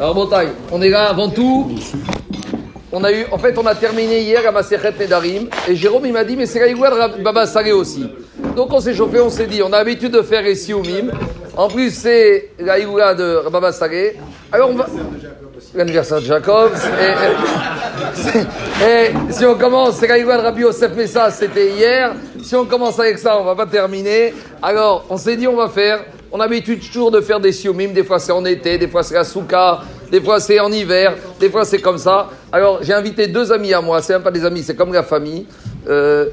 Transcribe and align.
Alors, 0.00 0.14
Botaï, 0.14 0.48
on 0.70 0.80
est 0.80 0.90
là 0.90 1.10
avant 1.10 1.28
tout. 1.28 1.72
On 2.92 3.02
a 3.02 3.10
eu, 3.10 3.26
en 3.32 3.38
fait, 3.38 3.58
on 3.58 3.66
a 3.66 3.74
terminé 3.74 4.20
hier 4.20 4.46
à 4.46 4.52
Maserhet 4.52 4.94
Nedarim. 4.98 5.48
Et 5.66 5.74
Jérôme, 5.74 6.06
il 6.06 6.12
m'a 6.12 6.22
dit, 6.22 6.36
mais 6.36 6.46
c'est 6.46 6.60
la 6.60 6.68
de 6.68 7.22
Baba 7.22 7.44
aussi. 7.74 8.08
Donc, 8.54 8.72
on 8.72 8.78
s'est 8.78 8.94
chauffé, 8.94 9.20
on 9.20 9.28
s'est 9.28 9.48
dit, 9.48 9.60
on 9.60 9.72
a 9.72 9.78
l'habitude 9.78 10.12
de 10.12 10.22
faire 10.22 10.46
ici 10.46 10.72
au 10.72 10.82
Mim. 10.82 11.10
En 11.56 11.66
plus, 11.66 11.90
c'est 11.90 12.50
la 12.60 12.78
de 12.78 13.50
Baba 13.50 13.72
Salé. 13.72 14.16
Alors, 14.52 14.70
on 14.70 14.74
va. 14.74 14.86
L'anniversaire 15.74 16.20
de 16.20 16.26
Jacob. 16.26 16.70
Et, 18.80 19.10
si 19.30 19.44
on 19.44 19.56
commence, 19.56 19.96
c'est 19.96 20.06
la 20.06 20.18
de 20.20 20.42
Rabbi 20.42 20.62
Yosef 20.62 20.94
Messa, 20.94 21.32
c'était 21.32 21.70
hier. 21.72 22.12
Si 22.44 22.54
on 22.54 22.66
commence 22.66 23.00
avec 23.00 23.18
ça, 23.18 23.36
on 23.40 23.44
va 23.44 23.56
pas 23.56 23.66
terminer. 23.66 24.32
Alors, 24.62 25.06
on 25.10 25.16
s'est 25.16 25.36
dit, 25.36 25.48
on 25.48 25.56
va 25.56 25.68
faire 25.68 26.04
on 26.30 26.40
a 26.40 26.44
l'habitude 26.44 26.80
toujours 26.80 27.10
de 27.10 27.20
faire 27.20 27.40
des 27.40 27.52
siomim, 27.52 27.88
des 27.88 28.04
fois 28.04 28.18
c'est 28.18 28.32
en 28.32 28.44
été, 28.44 28.78
des 28.78 28.88
fois 28.88 29.02
c'est 29.02 29.14
la 29.14 29.24
souka, 29.24 29.80
des 30.10 30.20
fois 30.20 30.40
c'est 30.40 30.60
en 30.60 30.70
hiver, 30.70 31.14
des 31.40 31.48
fois 31.48 31.64
c'est 31.64 31.80
comme 31.80 31.98
ça. 31.98 32.28
Alors 32.52 32.78
j'ai 32.82 32.92
invité 32.92 33.26
deux 33.26 33.50
amis 33.52 33.72
à 33.72 33.80
moi, 33.80 34.02
c'est 34.02 34.12
même 34.12 34.22
pas 34.22 34.30
des 34.30 34.44
amis, 34.44 34.62
c'est 34.62 34.76
comme 34.76 34.92
la 34.92 35.02
famille. 35.02 35.46
Euh, 35.88 36.26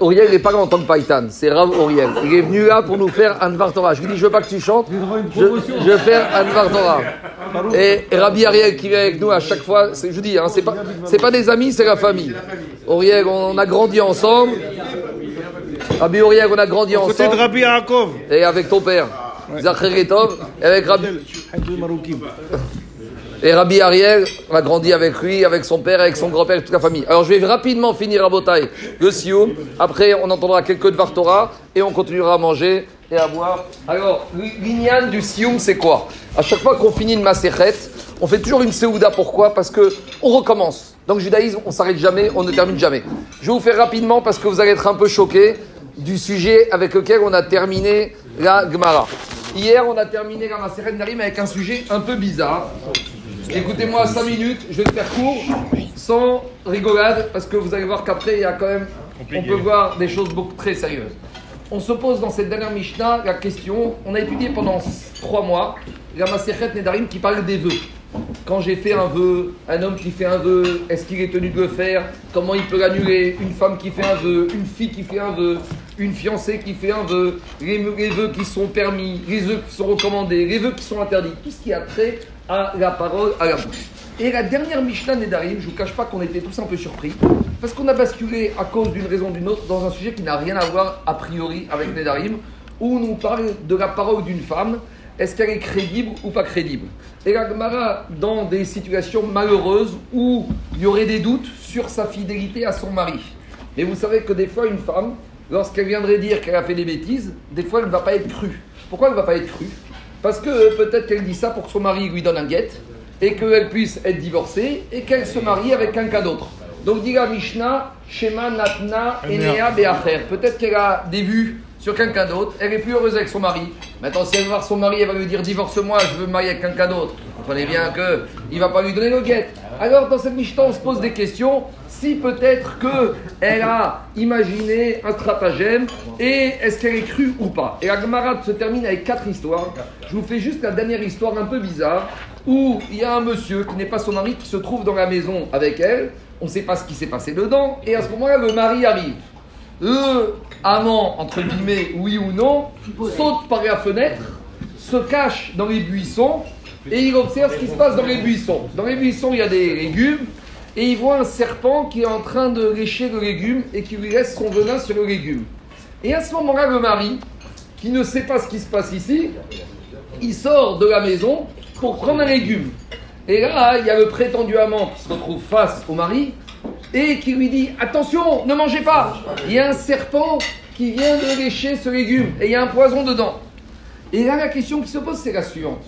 Auriel 0.00 0.30
n'est 0.30 0.40
pas 0.40 0.50
là 0.50 0.58
en 0.58 0.66
tant 0.66 0.78
que 0.78 0.86
Paitan, 0.86 1.26
c'est 1.28 1.50
Rav 1.50 1.70
Auriel. 1.70 2.08
Il 2.24 2.34
est 2.34 2.40
venu 2.40 2.66
là 2.66 2.82
pour 2.82 2.98
nous 2.98 3.08
faire 3.08 3.36
Anvar 3.40 3.72
Torah. 3.72 3.94
Je 3.94 4.00
lui 4.00 4.08
dis, 4.08 4.16
je 4.16 4.24
veux 4.24 4.30
pas 4.30 4.40
que 4.40 4.48
tu 4.48 4.58
chantes, 4.58 4.88
je, 5.36 5.40
je 5.40 5.90
vais 5.90 5.98
faire 5.98 6.26
Anvar 6.34 6.68
Torah. 6.70 7.00
Et, 7.74 8.06
Rabbi 8.16 8.44
Ariel 8.44 8.76
qui 8.76 8.88
vient 8.88 8.98
avec 8.98 9.20
nous 9.20 9.30
à 9.30 9.38
chaque 9.38 9.62
fois, 9.62 9.90
je 9.92 10.08
vous 10.08 10.20
dis, 10.20 10.36
hein, 10.36 10.46
c'est 10.48 10.62
pas, 10.62 10.74
pas 11.20 11.30
des 11.30 11.48
amis, 11.48 11.72
c'est 11.72 11.84
la 11.84 11.96
famille. 11.96 12.34
Auriel, 12.88 13.24
on 13.26 13.56
a 13.56 13.66
grandi 13.66 14.00
ensemble. 14.00 14.54
Rabbi 16.00 16.20
Auriel, 16.20 16.48
on 16.52 16.58
a 16.58 16.66
grandi 16.66 16.96
ensemble. 16.96 17.36
Rabbi 17.36 17.60
Yaakov. 17.60 18.10
Et 18.30 18.42
avec 18.42 18.68
ton 18.68 18.80
père. 18.80 19.06
Tov, 20.08 20.38
et 20.60 20.64
avec 20.64 20.86
Rabbi. 20.86 21.06
Et 23.40 23.52
Rabbi 23.52 23.80
Ariel 23.80 24.24
a 24.52 24.62
grandi 24.62 24.92
avec 24.92 25.22
lui, 25.22 25.44
avec 25.44 25.64
son 25.64 25.78
père, 25.78 26.00
avec 26.00 26.16
son 26.16 26.28
grand-père, 26.28 26.60
toute 26.60 26.72
la 26.72 26.80
famille. 26.80 27.04
Alors 27.06 27.22
je 27.22 27.34
vais 27.34 27.46
rapidement 27.46 27.94
finir 27.94 28.24
à 28.24 28.28
Botaï 28.28 28.68
le 28.98 29.10
Sioum. 29.12 29.54
Après, 29.78 30.14
on 30.14 30.28
entendra 30.30 30.62
quelques 30.62 30.90
de 30.90 30.96
Vartora 30.96 31.52
et 31.74 31.82
on 31.82 31.92
continuera 31.92 32.34
à 32.34 32.38
manger 32.38 32.88
et 33.10 33.16
à 33.16 33.28
boire. 33.28 33.64
Alors, 33.86 34.26
l'ignan 34.36 35.08
du 35.08 35.22
Sioum, 35.22 35.58
c'est 35.58 35.76
quoi? 35.76 36.08
À 36.36 36.42
chaque 36.42 36.58
fois 36.58 36.76
qu'on 36.76 36.90
finit 36.90 37.14
une 37.14 37.22
Maserhet, 37.22 37.74
on 38.20 38.26
fait 38.26 38.40
toujours 38.40 38.62
une 38.62 38.72
Seouda. 38.72 39.10
Pourquoi? 39.10 39.54
Parce 39.54 39.70
que 39.70 39.94
on 40.20 40.30
recommence. 40.36 40.96
Dans 41.06 41.14
le 41.14 41.20
judaïsme, 41.20 41.60
on 41.64 41.70
s'arrête 41.70 41.96
jamais, 41.96 42.30
on 42.34 42.42
ne 42.42 42.50
termine 42.50 42.78
jamais. 42.78 43.02
Je 43.40 43.46
vais 43.46 43.52
vous 43.52 43.60
faire 43.60 43.78
rapidement 43.78 44.20
parce 44.20 44.38
que 44.38 44.48
vous 44.48 44.60
allez 44.60 44.72
être 44.72 44.86
un 44.88 44.94
peu 44.94 45.06
choqués 45.06 45.54
du 45.96 46.18
sujet 46.18 46.68
avec 46.72 46.92
lequel 46.92 47.20
on 47.24 47.32
a 47.32 47.42
terminé 47.42 48.16
la 48.38 48.70
Gemara. 48.70 49.06
Hier, 49.56 49.82
on 49.88 49.96
a 49.96 50.06
terminé 50.06 50.48
la 50.48 50.58
Maseret 50.58 50.92
Narim 50.92 51.20
avec 51.20 51.38
un 51.38 51.46
sujet 51.46 51.84
un 51.90 52.00
peu 52.00 52.16
bizarre. 52.16 52.70
Écoutez-moi 53.50 54.06
5 54.06 54.24
minutes, 54.24 54.66
je 54.70 54.76
vais 54.76 54.84
te 54.84 54.92
faire 54.92 55.08
court, 55.10 55.42
sans 55.96 56.44
rigolade, 56.66 57.30
parce 57.32 57.46
que 57.46 57.56
vous 57.56 57.74
allez 57.74 57.84
voir 57.84 58.04
qu'après, 58.04 58.34
il 58.34 58.40
y 58.40 58.44
a 58.44 58.52
quand 58.52 58.66
même, 58.66 58.86
on 59.34 59.42
peut 59.42 59.54
voir 59.54 59.96
des 59.96 60.08
choses 60.08 60.28
beaucoup 60.28 60.54
très 60.54 60.74
sérieuses. 60.74 61.12
On 61.70 61.80
se 61.80 61.92
pose 61.92 62.20
dans 62.20 62.30
cette 62.30 62.48
dernière 62.48 62.70
Mishnah 62.70 63.22
la 63.24 63.34
question, 63.34 63.94
on 64.06 64.14
a 64.14 64.20
étudié 64.20 64.50
pendant 64.50 64.78
3 65.20 65.42
mois 65.42 65.76
la 66.16 66.30
Maseret 66.30 66.74
Nedarim 66.74 67.08
qui 67.08 67.18
parle 67.18 67.44
des 67.44 67.56
vœux. 67.56 67.70
Quand 68.46 68.60
j'ai 68.60 68.76
fait 68.76 68.94
un 68.94 69.06
vœu, 69.06 69.54
un 69.68 69.82
homme 69.82 69.96
qui 69.96 70.10
fait 70.10 70.24
un 70.24 70.38
vœu, 70.38 70.82
est-ce 70.88 71.04
qu'il 71.04 71.20
est 71.20 71.30
tenu 71.30 71.50
de 71.50 71.60
le 71.60 71.68
faire? 71.68 72.04
Comment 72.32 72.54
il 72.54 72.62
peut 72.62 72.78
l'annuler? 72.78 73.36
Une 73.40 73.52
femme 73.52 73.76
qui 73.76 73.90
fait 73.90 74.04
un 74.04 74.14
vœu, 74.14 74.48
une 74.54 74.64
fille 74.64 74.90
qui 74.90 75.02
fait 75.02 75.18
un 75.18 75.32
vœu, 75.32 75.58
une 75.98 76.14
fiancée 76.14 76.58
qui 76.58 76.72
fait 76.72 76.90
un 76.90 77.02
vœu, 77.02 77.40
les, 77.60 77.78
vœux 78.08 78.30
qui 78.32 78.46
sont 78.46 78.66
permis, 78.66 79.20
les 79.28 79.40
vœux 79.40 79.60
qui 79.68 79.74
sont 79.74 79.86
recommandés, 79.86 80.46
les 80.46 80.58
vœux 80.58 80.72
qui 80.72 80.84
sont 80.84 81.02
interdits, 81.02 81.32
tout 81.44 81.50
ce 81.50 81.62
qui 81.62 81.72
a 81.72 81.80
trait 81.80 82.20
à 82.48 82.72
la 82.78 82.90
parole, 82.92 83.32
à 83.38 83.46
la 83.46 83.56
bouche. 83.56 83.86
Et 84.18 84.32
la 84.32 84.42
dernière 84.42 84.82
Mishnah 84.82 85.14
Nedarim, 85.14 85.60
je 85.60 85.66
ne 85.66 85.70
vous 85.70 85.76
cache 85.76 85.92
pas 85.92 86.06
qu'on 86.06 86.22
était 86.22 86.40
tous 86.40 86.58
un 86.58 86.64
peu 86.64 86.76
surpris, 86.76 87.12
parce 87.60 87.74
qu'on 87.74 87.86
a 87.88 87.94
basculé 87.94 88.52
à 88.58 88.64
cause 88.64 88.90
d'une 88.92 89.06
raison 89.06 89.28
ou 89.28 89.32
d'une 89.32 89.48
autre 89.48 89.66
dans 89.68 89.84
un 89.84 89.90
sujet 89.90 90.12
qui 90.12 90.22
n'a 90.22 90.38
rien 90.38 90.56
à 90.56 90.64
voir 90.64 91.02
a 91.06 91.14
priori 91.14 91.68
avec 91.70 91.94
Nedarim, 91.94 92.38
où 92.80 92.96
on 92.96 93.00
nous 93.00 93.14
parle 93.16 93.50
de 93.68 93.76
la 93.76 93.88
parole 93.88 94.24
d'une 94.24 94.40
femme, 94.40 94.78
est-ce 95.18 95.34
qu'elle 95.34 95.50
est 95.50 95.58
crédible 95.58 96.12
ou 96.22 96.30
pas 96.30 96.44
crédible? 96.44 96.86
Et 97.28 97.34
la 97.34 97.46
Gemara, 97.46 98.06
dans 98.08 98.46
des 98.46 98.64
situations 98.64 99.22
malheureuses 99.22 99.98
où 100.14 100.46
il 100.74 100.80
y 100.80 100.86
aurait 100.86 101.04
des 101.04 101.18
doutes 101.18 101.44
sur 101.60 101.90
sa 101.90 102.06
fidélité 102.06 102.64
à 102.64 102.72
son 102.72 102.90
mari. 102.90 103.20
Mais 103.76 103.82
vous 103.82 103.94
savez 103.94 104.22
que 104.22 104.32
des 104.32 104.46
fois, 104.46 104.66
une 104.66 104.78
femme, 104.78 105.14
lorsqu'elle 105.50 105.88
viendrait 105.88 106.16
dire 106.16 106.40
qu'elle 106.40 106.54
a 106.54 106.62
fait 106.62 106.74
des 106.74 106.86
bêtises, 106.86 107.34
des 107.52 107.64
fois 107.64 107.80
elle 107.80 107.88
ne 107.88 107.90
va 107.90 107.98
pas 108.00 108.14
être 108.14 108.28
crue. 108.28 108.58
Pourquoi 108.88 109.08
elle 109.08 109.14
ne 109.14 109.20
va 109.20 109.26
pas 109.26 109.36
être 109.36 109.46
crue? 109.46 109.68
Parce 110.22 110.40
que 110.40 110.74
peut-être 110.74 111.06
qu'elle 111.06 111.22
dit 111.22 111.34
ça 111.34 111.50
pour 111.50 111.66
que 111.66 111.70
son 111.70 111.80
mari 111.80 112.08
lui 112.08 112.22
donne 112.22 112.38
un 112.38 112.46
guette 112.46 112.80
et 113.20 113.34
qu'elle 113.34 113.68
puisse 113.68 114.00
être 114.06 114.18
divorcée 114.18 114.84
et 114.90 115.02
qu'elle 115.02 115.26
se 115.26 115.38
marie 115.38 115.74
avec 115.74 115.92
quelqu'un 115.92 116.22
d'autre. 116.22 116.48
Donc 116.86 117.02
dit 117.02 117.12
la 117.12 117.26
Mishnah, 117.26 117.92
Shema 118.08 118.48
Natna 118.48 119.20
Enea 119.26 119.70
Beacher. 119.72 120.20
Peut-être 120.30 120.56
qu'elle 120.56 120.76
a 120.76 121.04
des 121.10 121.20
vues 121.20 121.60
sur 121.78 121.94
quelqu'un 121.94 122.26
d'autre, 122.26 122.54
elle 122.58 122.72
est 122.72 122.78
plus 122.78 122.92
heureuse 122.92 123.14
avec 123.14 123.28
son 123.28 123.40
mari. 123.40 123.72
Maintenant, 124.02 124.24
si 124.24 124.36
elle 124.36 124.44
va 124.44 124.48
voir 124.48 124.64
son 124.64 124.76
mari, 124.76 125.00
elle 125.00 125.08
va 125.08 125.14
lui 125.14 125.26
dire 125.26 125.42
divorce-moi, 125.42 125.98
je 126.00 126.20
veux 126.20 126.26
me 126.26 126.32
marier 126.32 126.50
avec 126.50 126.62
quelqu'un 126.62 126.88
d'autre. 126.88 127.14
Vous 127.14 127.42
comprenez 127.42 127.66
bien 127.66 127.92
qu'il 127.92 128.58
ne 128.58 128.60
va 128.60 128.68
pas 128.68 128.82
lui 128.82 128.92
donner 128.92 129.10
le 129.10 129.20
guette. 129.20 129.50
Alors, 129.80 130.08
dans 130.08 130.18
cette 130.18 130.34
Mishnah, 130.34 130.64
on 130.64 130.72
se 130.72 130.80
pose 130.80 131.00
des 131.00 131.12
questions 131.12 131.64
si 131.86 132.16
peut-être 132.16 132.78
qu'elle 132.80 133.62
a 133.62 134.02
imaginé 134.16 135.00
un 135.04 135.12
stratagème 135.12 135.86
et 136.18 136.54
est-ce 136.60 136.80
qu'elle 136.80 136.96
est 136.96 137.02
crue 137.02 137.34
ou 137.38 137.46
pas. 137.46 137.78
Et 137.80 137.86
la 137.86 137.98
se 138.44 138.50
termine 138.52 138.84
avec 138.84 139.04
quatre 139.04 139.26
histoires. 139.28 139.72
Je 140.08 140.16
vous 140.16 140.22
fais 140.22 140.40
juste 140.40 140.62
la 140.62 140.72
dernière 140.72 141.02
histoire 141.02 141.36
un 141.38 141.44
peu 141.44 141.60
bizarre 141.60 142.08
où 142.46 142.80
il 142.90 142.98
y 142.98 143.04
a 143.04 143.16
un 143.16 143.20
monsieur 143.20 143.64
qui 143.64 143.74
n'est 143.76 143.86
pas 143.86 143.98
son 143.98 144.12
mari 144.12 144.34
qui 144.34 144.48
se 144.48 144.56
trouve 144.56 144.84
dans 144.84 144.94
la 144.94 145.06
maison 145.06 145.48
avec 145.52 145.78
elle. 145.80 146.10
On 146.40 146.46
ne 146.46 146.50
sait 146.50 146.62
pas 146.62 146.76
ce 146.76 146.84
qui 146.84 146.94
s'est 146.94 147.06
passé 147.06 147.32
dedans. 147.32 147.80
Et 147.86 147.94
à 147.96 148.02
ce 148.02 148.08
moment-là, 148.10 148.36
le 148.38 148.52
mari 148.52 148.86
arrive. 148.86 149.14
Le 149.80 150.34
amant, 150.64 151.20
entre 151.20 151.40
guillemets, 151.40 151.92
oui 151.96 152.18
ou 152.18 152.32
non, 152.32 152.66
saute 153.16 153.48
par 153.48 153.62
la 153.62 153.76
fenêtre, 153.76 154.22
se 154.78 154.96
cache 154.96 155.52
dans 155.56 155.66
les 155.66 155.80
buissons 155.80 156.42
et 156.90 157.02
il 157.02 157.14
observe 157.14 157.52
ce 157.54 157.58
qui 157.58 157.68
se 157.68 157.74
passe 157.74 157.94
dans 157.94 158.06
les 158.06 158.16
buissons. 158.16 158.68
Dans 158.74 158.84
les 158.84 158.96
buissons, 158.96 159.30
il 159.32 159.38
y 159.38 159.42
a 159.42 159.48
des 159.48 159.74
légumes 159.74 160.26
et 160.76 160.84
il 160.86 160.96
voit 160.96 161.18
un 161.18 161.24
serpent 161.24 161.86
qui 161.86 162.02
est 162.02 162.06
en 162.06 162.20
train 162.20 162.48
de 162.48 162.70
lécher 162.70 163.08
le 163.08 163.20
légume 163.20 163.62
et 163.72 163.82
qui 163.82 163.96
lui 163.96 164.10
laisse 164.10 164.36
son 164.36 164.48
venin 164.50 164.78
sur 164.78 164.96
le 164.96 165.04
légume. 165.04 165.44
Et 166.02 166.14
à 166.14 166.22
ce 166.22 166.32
moment-là, 166.34 166.66
le 166.68 166.80
mari, 166.80 167.18
qui 167.76 167.90
ne 167.90 168.02
sait 168.02 168.22
pas 168.22 168.38
ce 168.38 168.48
qui 168.48 168.58
se 168.58 168.66
passe 168.66 168.92
ici, 168.92 169.30
il 170.20 170.34
sort 170.34 170.78
de 170.78 170.86
la 170.86 171.00
maison 171.00 171.46
pour 171.76 171.96
prendre 171.98 172.20
un 172.20 172.26
légume. 172.26 172.70
Et 173.28 173.40
là, 173.40 173.78
il 173.78 173.86
y 173.86 173.90
a 173.90 173.98
le 173.98 174.08
prétendu 174.08 174.56
amant 174.56 174.90
qui 174.96 175.02
se 175.02 175.12
retrouve 175.12 175.42
face 175.42 175.84
au 175.88 175.94
mari 175.94 176.32
et 176.94 177.18
qui 177.18 177.34
lui 177.34 177.48
dit 177.48 177.70
Attention, 177.80 178.46
ne 178.46 178.54
mangez 178.54 178.80
pas 178.80 179.18
Il 179.46 179.52
y 179.52 179.58
a 179.58 179.70
un 179.70 179.72
serpent 179.72 180.38
qui 180.74 180.92
vient 180.92 181.16
de 181.16 181.38
lécher 181.38 181.76
ce 181.76 181.88
légume 181.88 182.32
et 182.40 182.46
il 182.46 182.50
y 182.52 182.54
a 182.54 182.62
un 182.62 182.68
poison 182.68 183.04
dedans. 183.04 183.40
Et 184.12 184.24
là, 184.24 184.36
la 184.36 184.48
question 184.48 184.80
qui 184.80 184.88
se 184.88 184.98
pose, 184.98 185.18
c'est 185.18 185.32
la 185.32 185.42
suivante. 185.42 185.84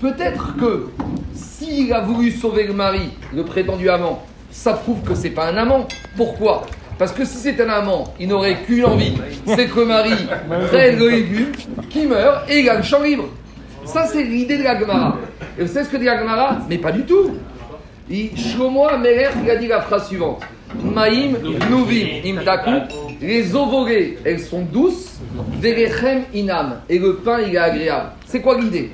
Peut-être 0.00 0.56
que 0.56 0.90
s'il 1.34 1.92
a 1.92 2.00
voulu 2.00 2.30
sauver 2.30 2.64
le 2.64 2.72
mari, 2.72 3.10
le 3.34 3.44
prétendu 3.44 3.88
amant, 3.88 4.22
ça 4.50 4.74
prouve 4.74 5.00
que 5.02 5.14
c'est 5.14 5.30
pas 5.30 5.46
un 5.46 5.56
amant. 5.56 5.88
Pourquoi? 6.16 6.66
Parce 6.98 7.12
que 7.12 7.24
si 7.24 7.38
c'est 7.38 7.60
un 7.60 7.68
amant, 7.68 8.12
il 8.20 8.28
n'aurait 8.28 8.62
qu'une 8.62 8.84
envie, 8.84 9.14
c'est 9.46 9.66
que 9.66 9.80
le 9.80 9.86
mari 9.86 10.12
prenne 10.68 10.98
le 10.98 11.08
légume, 11.08 11.52
qui 11.88 12.06
meurt 12.06 12.48
et 12.50 12.60
il 12.60 12.68
a 12.68 12.76
le 12.76 12.82
champ 12.82 13.02
libre. 13.02 13.24
Ça, 13.84 14.06
c'est 14.06 14.22
l'idée 14.22 14.58
de 14.58 14.62
la 14.62 14.78
Gemara. 14.78 15.18
Et 15.58 15.62
vous 15.62 15.72
savez 15.72 15.84
ce 15.84 15.90
que 15.90 15.96
dit 15.96 16.04
la 16.04 16.18
Gemara? 16.18 16.58
Mais 16.68 16.78
pas 16.78 16.92
du 16.92 17.02
tout. 17.04 17.32
Shlomo 18.10 18.86
il 19.44 19.50
a 19.50 19.56
dit 19.56 19.68
la 19.68 19.80
phrase 19.80 20.08
suivante 20.08 20.42
Maïm, 20.82 21.36
Nouvim, 21.70 22.06
Imtaku, 22.24 22.70
les 23.20 23.54
eaux 23.54 23.66
volées, 23.66 24.18
elles 24.24 24.40
sont 24.40 24.62
douces, 24.62 25.20
Verechem, 25.60 26.22
Inam, 26.34 26.80
et 26.88 26.98
le 26.98 27.16
pain, 27.16 27.40
il 27.46 27.54
est 27.54 27.58
agréable. 27.58 28.10
C'est 28.26 28.40
quoi 28.40 28.58
l'idée? 28.58 28.90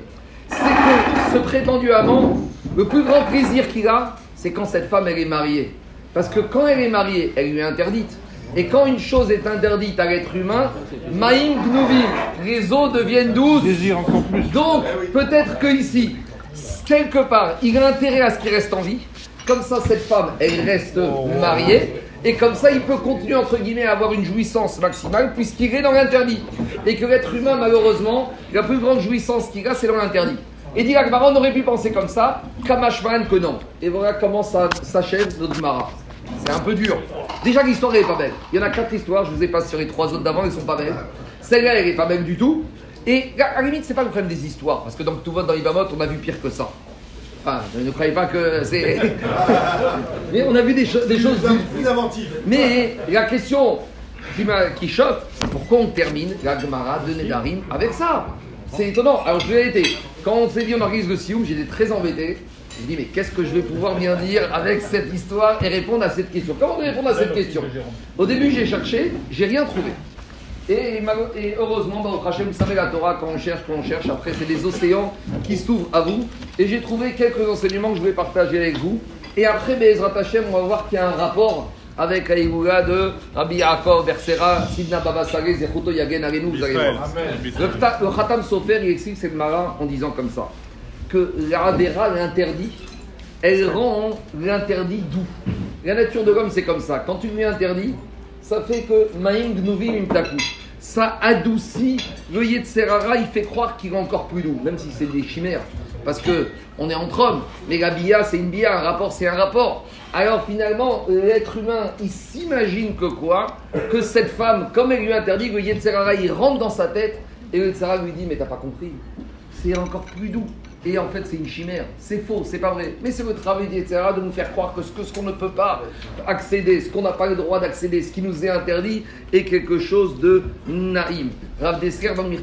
C'est 0.49 0.57
que 0.57 1.33
ce 1.33 1.37
prétendu 1.37 1.91
amant, 1.91 2.37
le 2.75 2.85
plus 2.85 3.03
grand 3.03 3.23
plaisir 3.23 3.67
qu'il 3.69 3.87
a, 3.87 4.17
c'est 4.35 4.51
quand 4.51 4.65
cette 4.65 4.89
femme, 4.89 5.07
elle 5.07 5.19
est 5.19 5.25
mariée. 5.25 5.73
Parce 6.13 6.27
que 6.27 6.39
quand 6.39 6.67
elle 6.67 6.81
est 6.81 6.89
mariée, 6.89 7.33
elle 7.35 7.51
lui 7.51 7.59
est 7.59 7.63
interdite. 7.63 8.17
Et 8.55 8.65
quand 8.65 8.85
une 8.87 8.99
chose 8.99 9.29
est 9.31 9.45
interdite 9.45 9.99
à 9.99 10.05
l'être 10.05 10.35
humain, 10.35 10.71
Maïm 11.13 11.53
Gnuvim, 11.53 12.07
les 12.43 12.73
eaux 12.73 12.89
deviennent 12.89 13.33
douces. 13.33 13.63
Donc, 14.53 14.85
peut-être 15.13 15.59
que 15.59 15.67
ici, 15.67 16.15
quelque 16.89 17.19
part, 17.19 17.57
il 17.61 17.77
a 17.77 17.87
intérêt 17.87 18.21
à 18.21 18.31
ce 18.31 18.39
qu'il 18.39 18.49
reste 18.49 18.73
en 18.73 18.81
vie. 18.81 18.97
Comme 19.45 19.61
ça, 19.61 19.77
cette 19.87 20.01
femme, 20.01 20.31
elle 20.39 20.61
reste 20.61 20.99
mariée. 21.39 22.01
Et 22.25 22.33
comme 22.33 22.55
ça, 22.55 22.71
il 22.71 22.81
peut 22.81 22.97
continuer, 22.97 23.35
entre 23.35 23.57
guillemets, 23.57 23.85
à 23.85 23.91
avoir 23.91 24.11
une 24.11 24.25
jouissance 24.25 24.79
maximale, 24.79 25.33
puisqu'il 25.35 25.73
est 25.73 25.83
dans 25.83 25.91
l'interdit. 25.91 26.43
Et 26.85 26.95
que 26.95 27.05
l'être 27.05 27.33
humain, 27.33 27.55
malheureusement, 27.57 28.33
la 28.51 28.63
plus 28.63 28.79
grande 28.79 29.01
jouissance 29.01 29.49
qu'il 29.49 29.67
a, 29.67 29.75
c'est 29.75 29.87
dans 29.87 29.95
l'interdit. 29.95 30.37
Et 30.75 30.83
dit 30.83 30.95
on 30.97 31.35
aurait 31.35 31.53
pu 31.53 31.63
penser 31.63 31.91
comme 31.91 32.07
ça, 32.07 32.41
Kamashman 32.65 33.27
que 33.27 33.35
non. 33.35 33.59
Et 33.81 33.89
voilà 33.89 34.13
comment 34.13 34.43
ça 34.43 34.69
s'achève 34.81 35.39
notre 35.39 35.61
Mara. 35.61 35.91
C'est 36.43 36.51
un 36.51 36.59
peu 36.59 36.73
dur. 36.73 36.97
Déjà, 37.43 37.63
l'histoire 37.63 37.91
n'est 37.91 38.01
pas 38.01 38.15
belle. 38.15 38.33
Il 38.51 38.59
y 38.59 38.61
en 38.61 38.65
a 38.65 38.69
quatre 38.69 38.93
histoires, 38.93 39.25
je 39.25 39.31
vous 39.31 39.43
ai 39.43 39.47
passé 39.47 39.69
sur 39.69 39.79
les 39.79 39.87
trois 39.87 40.07
autres 40.07 40.23
d'avant, 40.23 40.43
elles 40.43 40.51
sont 40.51 40.61
pas 40.61 40.75
belles. 40.75 40.95
Celle-là, 41.41 41.75
elle 41.75 41.85
n'est 41.85 41.95
pas 41.95 42.05
belle 42.05 42.23
du 42.23 42.35
tout. 42.35 42.65
Et 43.07 43.31
à 43.39 43.61
la 43.61 43.67
limite, 43.67 43.85
c'est 43.85 43.93
pas 43.93 44.03
le 44.03 44.09
problème 44.09 44.29
des 44.29 44.45
histoires, 44.45 44.83
parce 44.83 44.95
que 44.95 45.03
dans 45.03 45.15
tout 45.15 45.31
vote 45.31 45.47
dans 45.47 45.53
Ibamot, 45.53 45.85
on 45.95 46.01
a 46.01 46.05
vu 46.05 46.17
pire 46.17 46.41
que 46.41 46.49
ça. 46.49 46.69
Enfin, 47.41 47.61
ne 47.75 47.89
croyez 47.91 48.11
pas 48.11 48.25
que 48.25 48.63
c'est. 48.63 48.99
Mais 50.33 50.43
on 50.43 50.55
a 50.55 50.61
vu 50.61 50.73
des, 50.73 50.83
des 50.83 51.19
choses 51.19 51.37
plus 51.73 51.87
inventives. 51.87 52.31
Mais 52.45 52.97
la 53.09 53.23
question 53.23 53.79
qui, 54.35 54.45
qui 54.79 54.87
choque, 54.89 55.21
pourquoi 55.51 55.79
on 55.79 55.87
termine 55.87 56.35
la 56.43 56.59
Gemara 56.59 56.99
de 57.07 57.13
Nedarim 57.13 57.61
avec 57.71 57.93
ça 57.93 58.27
C'est 58.75 58.89
étonnant. 58.89 59.21
Alors, 59.25 59.39
je 59.39 59.53
l'ai 59.53 59.67
été. 59.69 59.83
Quand 60.23 60.35
on 60.35 60.49
s'est 60.49 60.65
dit 60.65 60.75
on 60.75 60.81
organise 60.81 61.07
le 61.07 61.15
Sioum, 61.15 61.45
j'étais 61.45 61.65
très 61.65 61.91
embêté. 61.91 62.37
Je 62.77 62.83
me 62.83 62.87
dis, 62.89 62.97
mais 62.97 63.05
qu'est-ce 63.05 63.31
que 63.31 63.43
je 63.43 63.49
vais 63.49 63.61
pouvoir 63.61 63.95
bien 63.95 64.15
dire 64.15 64.53
avec 64.53 64.81
cette 64.81 65.13
histoire 65.13 65.61
et 65.63 65.67
répondre 65.67 66.03
à 66.03 66.09
cette 66.09 66.31
question? 66.31 66.55
Comment 66.59 66.77
répondre 66.77 67.09
à 67.09 67.15
cette 67.15 67.33
question? 67.33 67.63
Au 68.17 68.25
début, 68.25 68.51
j'ai 68.51 68.65
cherché, 68.65 69.11
j'ai 69.31 69.45
rien 69.45 69.65
trouvé. 69.65 69.91
Et, 70.69 71.01
heureusement, 71.57 72.01
bah, 72.01 72.29
Hachem, 72.29 72.47
vous 72.47 72.53
savez, 72.53 72.75
la 72.75 72.87
Torah, 72.87 73.17
quand 73.19 73.27
on 73.33 73.39
cherche, 73.39 73.61
quand 73.65 73.73
on 73.73 73.83
cherche, 73.83 74.07
après, 74.07 74.31
c'est 74.37 74.45
des 74.45 74.65
océans 74.65 75.13
qui 75.43 75.57
s'ouvrent 75.57 75.89
à 75.91 76.01
vous. 76.01 76.27
Et 76.59 76.67
j'ai 76.67 76.79
trouvé 76.79 77.13
quelques 77.13 77.47
enseignements 77.49 77.91
que 77.91 77.97
je 77.97 78.03
vais 78.03 78.11
partager 78.11 78.57
avec 78.57 78.77
vous. 78.77 78.99
Et 79.35 79.45
après, 79.45 79.75
Bezrat 79.75 80.15
Hachem, 80.15 80.43
on 80.49 80.53
va 80.53 80.61
voir 80.61 80.87
qu'il 80.87 80.97
y 80.97 81.01
a 81.01 81.07
un 81.07 81.13
rapport 81.13 81.71
avec 81.97 82.29
l'Aïgoula 82.29 82.83
de 82.83 83.11
Rabbi 83.35 83.57
Yaakov, 83.57 84.05
Bersera, 84.05 84.67
Sidna 84.67 84.99
Baba 84.99 85.25
Saré, 85.25 85.55
Zechuto 85.55 85.91
Yagen 85.91 86.23
Alenu, 86.23 86.55
vous 86.57 86.63
allez 86.63 86.73
voir. 86.73 87.09
Le, 87.43 88.15
Khatam 88.15 88.43
Sofer, 88.43 88.79
il 88.83 88.91
explique 88.91 89.17
cette 89.17 89.35
marin 89.35 89.75
en 89.79 89.85
disant 89.85 90.11
comme 90.11 90.29
ça 90.29 90.49
que 91.09 91.33
la 91.49 91.71
l'interdit, 91.71 92.69
elle 93.41 93.69
rend 93.69 94.11
l'interdit 94.39 95.03
doux. 95.11 95.53
La 95.83 95.95
nature 95.95 96.23
de 96.23 96.31
l'homme, 96.31 96.49
c'est 96.51 96.61
comme 96.61 96.79
ça. 96.79 97.03
Quand 97.05 97.15
tu 97.15 97.27
lui 97.27 97.43
interdis, 97.43 97.95
ça 98.49 98.61
fait 98.63 98.81
que 98.81 99.15
Maïm 99.19 99.53
Gnuvim. 99.53 100.07
Ça 100.79 101.19
adoucit 101.21 101.97
le 102.33 102.43
Yetzerara, 102.43 103.17
il 103.17 103.27
fait 103.27 103.43
croire 103.43 103.77
qu'il 103.77 103.93
est 103.93 103.97
encore 103.97 104.27
plus 104.27 104.41
doux, 104.41 104.59
même 104.63 104.79
si 104.79 104.87
c'est 104.91 105.05
des 105.05 105.21
chimères. 105.21 105.61
Parce 106.03 106.19
que 106.19 106.47
on 106.79 106.89
est 106.89 106.95
entre 106.95 107.19
hommes, 107.19 107.41
mais 107.69 107.77
la 107.77 107.91
bia 107.91 108.23
c'est 108.23 108.37
une 108.37 108.49
bia, 108.49 108.75
un 108.75 108.81
rapport 108.81 109.11
c'est 109.11 109.27
un 109.27 109.35
rapport. 109.35 109.85
Alors 110.15 110.45
finalement, 110.45 111.05
l'être 111.07 111.57
humain, 111.57 111.91
il 112.01 112.09
s'imagine 112.09 112.95
que 112.95 113.05
quoi? 113.05 113.57
Que 113.91 114.01
cette 114.01 114.29
femme, 114.29 114.69
comme 114.73 114.91
elle 114.91 115.03
lui 115.03 115.13
interdit, 115.13 115.49
le 115.49 115.61
Yetzerara, 115.61 116.15
il 116.15 116.31
rentre 116.31 116.57
dans 116.57 116.71
sa 116.71 116.87
tête 116.87 117.21
et 117.53 117.59
le 117.59 117.67
Yetzerara 117.67 118.01
lui 118.01 118.13
dit 118.13 118.25
Mais 118.25 118.35
t'as 118.35 118.45
pas 118.45 118.57
compris, 118.57 118.93
c'est 119.61 119.77
encore 119.77 120.05
plus 120.05 120.29
doux. 120.29 120.47
Et 120.85 120.97
en 120.97 121.09
fait, 121.09 121.25
c'est 121.25 121.35
une 121.35 121.47
chimère. 121.47 121.85
C'est 121.97 122.19
faux, 122.19 122.43
c'est 122.45 122.59
pas 122.59 122.71
vrai. 122.71 122.95
Mais 123.03 123.11
c'est 123.11 123.23
le 123.23 123.33
travail 123.33 123.67
etc., 123.71 124.01
de 124.15 124.21
nous 124.21 124.31
faire 124.31 124.51
croire 124.51 124.73
que 124.73 124.81
ce 124.81 124.91
qu'on 124.91 125.03
ce 125.03 125.19
ne 125.19 125.31
peut 125.31 125.51
pas 125.51 125.83
accéder, 126.25 126.79
ce 126.79 126.89
qu'on 126.89 127.01
n'a 127.01 127.11
pas 127.11 127.27
le 127.27 127.35
droit 127.35 127.59
d'accéder, 127.59 128.01
ce 128.01 128.13
qui 128.13 128.21
nous 128.21 128.45
est 128.45 128.49
interdit, 128.49 129.03
est 129.33 129.43
quelque 129.43 129.77
chose 129.79 130.19
de 130.19 130.43
naïm. 130.67 131.31
Rav 131.59 131.81
Desker, 131.81 132.13
dans 132.15 132.23
le 132.23 132.33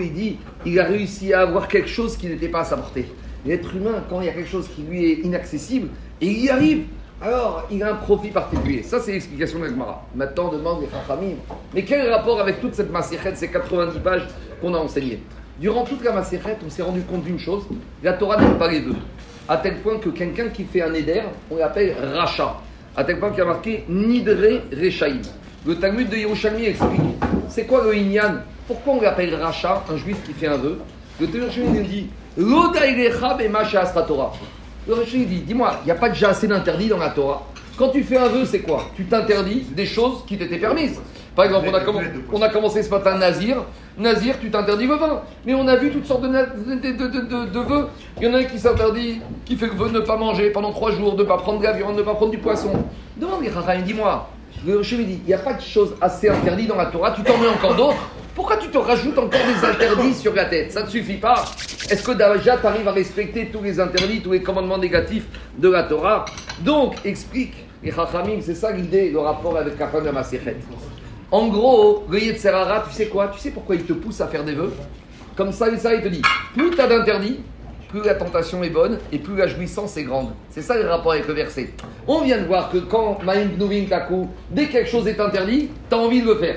il 0.00 0.12
dit 0.12 0.36
il 0.66 0.78
a 0.78 0.84
réussi 0.84 1.32
à 1.32 1.40
avoir 1.40 1.66
quelque 1.68 1.88
chose 1.88 2.16
qui 2.16 2.26
n'était 2.26 2.48
pas 2.48 2.60
à 2.60 2.64
sa 2.64 2.76
portée. 2.76 3.06
L'être 3.46 3.74
humain, 3.74 4.04
quand 4.10 4.20
il 4.20 4.26
y 4.26 4.28
a 4.28 4.32
quelque 4.32 4.50
chose 4.50 4.68
qui 4.68 4.82
lui 4.82 5.10
est 5.10 5.14
inaccessible, 5.24 5.88
et 6.20 6.26
il 6.26 6.44
y 6.44 6.50
arrive, 6.50 6.84
alors 7.22 7.66
il 7.70 7.82
a 7.82 7.92
un 7.92 7.96
profit 7.96 8.30
particulier. 8.30 8.82
Ça, 8.82 9.00
c'est 9.00 9.12
l'explication 9.12 9.60
de 9.60 9.64
l'Agmara. 9.64 10.06
Maintenant, 10.14 10.50
on 10.52 10.56
demande 10.56 10.82
les 10.82 10.88
Chachamim. 10.88 11.36
Mais 11.74 11.84
quel 11.84 12.10
rapport 12.12 12.40
avec 12.40 12.60
toute 12.60 12.74
cette 12.74 12.92
massérette, 12.92 13.36
ces 13.36 13.48
90 13.48 13.98
pages 14.00 14.28
qu'on 14.60 14.74
a 14.74 14.78
enseignées? 14.78 15.20
Durant 15.60 15.82
toute 15.82 16.04
la 16.04 16.12
Maserhet, 16.12 16.56
on 16.64 16.70
s'est 16.70 16.82
rendu 16.82 17.00
compte 17.02 17.24
d'une 17.24 17.38
chose 17.38 17.64
la 18.04 18.12
Torah 18.12 18.40
n'aime 18.40 18.58
pas 18.58 18.70
les 18.70 18.78
vœux. 18.78 18.94
À 19.48 19.56
tel 19.56 19.78
point 19.78 19.98
que 19.98 20.10
quelqu'un 20.10 20.50
qui 20.50 20.62
fait 20.62 20.82
un 20.82 20.94
éder, 20.94 21.20
on 21.50 21.56
l'appelle 21.56 21.96
Racha. 22.14 22.60
À 22.96 23.02
tel 23.02 23.18
point 23.18 23.30
qu'il 23.30 23.40
a 23.40 23.46
marqué 23.46 23.84
Nidre 23.88 24.60
Rechaim. 24.72 25.20
Le 25.66 25.74
Talmud 25.74 26.08
de 26.08 26.16
Yerushalmi 26.16 26.64
explique 26.66 27.00
c'est 27.48 27.64
quoi 27.64 27.82
le 27.82 27.96
Inyan? 27.96 28.42
Pourquoi 28.68 28.94
on 28.94 29.00
l'appelle 29.00 29.34
Racha, 29.34 29.82
un 29.90 29.96
juif 29.96 30.18
qui 30.24 30.32
fait 30.32 30.46
un 30.46 30.58
vœu? 30.58 30.78
Le 31.20 31.26
Talmud 31.26 31.82
dit 31.88 32.06
Torah. 34.06 34.32
Le 34.86 34.94
Rashi 34.94 35.26
dit 35.26 35.40
dis-moi, 35.40 35.80
il 35.82 35.86
n'y 35.86 35.90
a 35.90 35.96
pas 35.96 36.10
déjà 36.10 36.28
assez 36.28 36.46
d'interdits 36.46 36.88
dans 36.88 36.98
la 36.98 37.10
Torah? 37.10 37.44
Quand 37.76 37.88
tu 37.88 38.04
fais 38.04 38.16
un 38.16 38.28
vœu, 38.28 38.44
c'est 38.44 38.60
quoi? 38.60 38.84
Tu 38.94 39.04
t'interdis 39.06 39.66
des 39.72 39.86
choses 39.86 40.24
qui 40.24 40.38
t'étaient 40.38 40.58
permises. 40.58 41.00
Par 41.38 41.44
exemple, 41.44 41.68
on 42.32 42.42
a, 42.42 42.48
commencé 42.48 42.82
ce 42.82 42.90
matin 42.90 43.16
Nazir. 43.16 43.58
Nazir, 43.96 44.40
tu 44.40 44.50
t'interdis 44.50 44.88
le 44.88 44.96
vin. 44.96 45.22
Mais 45.46 45.54
on 45.54 45.68
a 45.68 45.76
vu 45.76 45.92
toutes 45.92 46.04
sortes 46.04 46.22
de, 46.22 46.26
de, 46.26 47.60
vœux. 47.60 47.86
Il 48.16 48.24
y 48.24 48.28
en 48.28 48.34
a 48.34 48.38
un 48.38 48.42
qui 48.42 48.58
s'interdit, 48.58 49.20
qui 49.44 49.54
fait 49.54 49.66
le 49.66 49.74
vœu 49.74 49.88
de 49.88 49.94
ne 49.94 50.00
pas 50.00 50.16
manger 50.16 50.50
pendant 50.50 50.72
trois 50.72 50.90
jours, 50.90 51.14
de 51.14 51.22
ne 51.22 51.28
pas 51.28 51.36
prendre 51.36 51.60
de 51.60 51.64
la 51.64 51.74
viande, 51.74 51.94
de 51.94 52.00
ne 52.00 52.04
pas 52.04 52.16
prendre 52.16 52.32
du 52.32 52.38
poisson. 52.38 52.72
Demande 53.16 53.44
les 53.44 53.82
dis-moi. 53.82 54.28
Je 54.66 54.96
lui 54.96 55.04
dis, 55.04 55.20
il 55.24 55.28
n'y 55.28 55.32
a 55.32 55.38
pas 55.38 55.52
de 55.52 55.60
choses 55.60 55.94
assez 56.00 56.28
interdites 56.28 56.66
dans 56.66 56.74
la 56.74 56.86
Torah, 56.86 57.12
tu 57.12 57.22
t'en 57.22 57.38
mets 57.38 57.46
encore 57.46 57.76
d'autres. 57.76 58.10
Pourquoi 58.34 58.56
tu 58.56 58.66
te 58.70 58.78
rajoutes 58.78 59.16
encore 59.16 59.40
des 59.46 59.64
interdits 59.64 60.14
sur 60.14 60.34
la 60.34 60.46
tête? 60.46 60.72
Ça 60.72 60.82
ne 60.82 60.88
suffit 60.88 61.18
pas. 61.18 61.44
Est-ce 61.88 62.02
que 62.02 62.10
déjà 62.10 62.56
tu 62.56 62.66
arrives 62.66 62.88
à 62.88 62.92
respecter 62.92 63.48
tous 63.52 63.62
les 63.62 63.78
interdits, 63.78 64.22
tous 64.22 64.32
les 64.32 64.42
commandements 64.42 64.78
négatifs 64.78 65.26
de 65.56 65.68
la 65.68 65.84
Torah? 65.84 66.24
Donc, 66.62 66.96
explique 67.04 67.54
les 67.84 67.92
Chachamim, 67.92 68.40
c'est 68.40 68.56
ça 68.56 68.72
l'idée, 68.72 69.10
le 69.10 69.20
rapport 69.20 69.56
avec 69.56 69.78
la 69.78 69.86
fin 69.86 70.00
de 70.00 70.06
la 70.06 70.12
en 71.30 71.48
gros, 71.48 72.04
le 72.10 72.20
Yetzerara, 72.20 72.84
tu 72.88 72.94
sais 72.94 73.06
quoi? 73.06 73.28
Tu 73.28 73.38
sais 73.38 73.50
pourquoi 73.50 73.74
il 73.74 73.84
te 73.84 73.92
pousse 73.92 74.20
à 74.20 74.28
faire 74.28 74.44
des 74.44 74.54
vœux? 74.54 74.72
Comme 75.36 75.52
ça, 75.52 75.66
ça, 75.76 75.94
il 75.94 76.02
te 76.02 76.08
dit 76.08 76.22
plus 76.54 76.70
tu 76.70 76.80
as 76.80 76.86
d'interdits, 76.86 77.40
plus 77.88 78.02
la 78.02 78.14
tentation 78.14 78.62
est 78.64 78.70
bonne 78.70 78.98
et 79.12 79.18
plus 79.18 79.36
la 79.36 79.46
jouissance 79.46 79.96
est 79.96 80.04
grande. 80.04 80.30
C'est 80.50 80.62
ça 80.62 80.76
le 80.76 80.88
rapport 80.88 81.12
avec 81.12 81.28
le 81.28 81.34
verset. 81.34 81.70
On 82.06 82.22
vient 82.22 82.38
de 82.38 82.46
voir 82.46 82.70
que 82.70 82.78
quand 82.78 83.22
Maïm 83.22 83.50
Taku, 83.88 84.28
dès 84.50 84.66
que 84.66 84.72
quelque 84.72 84.90
chose 84.90 85.06
est 85.06 85.20
interdit, 85.20 85.68
tu 85.88 85.94
as 85.94 85.98
envie 85.98 86.22
de 86.22 86.26
le 86.26 86.36
faire. 86.36 86.56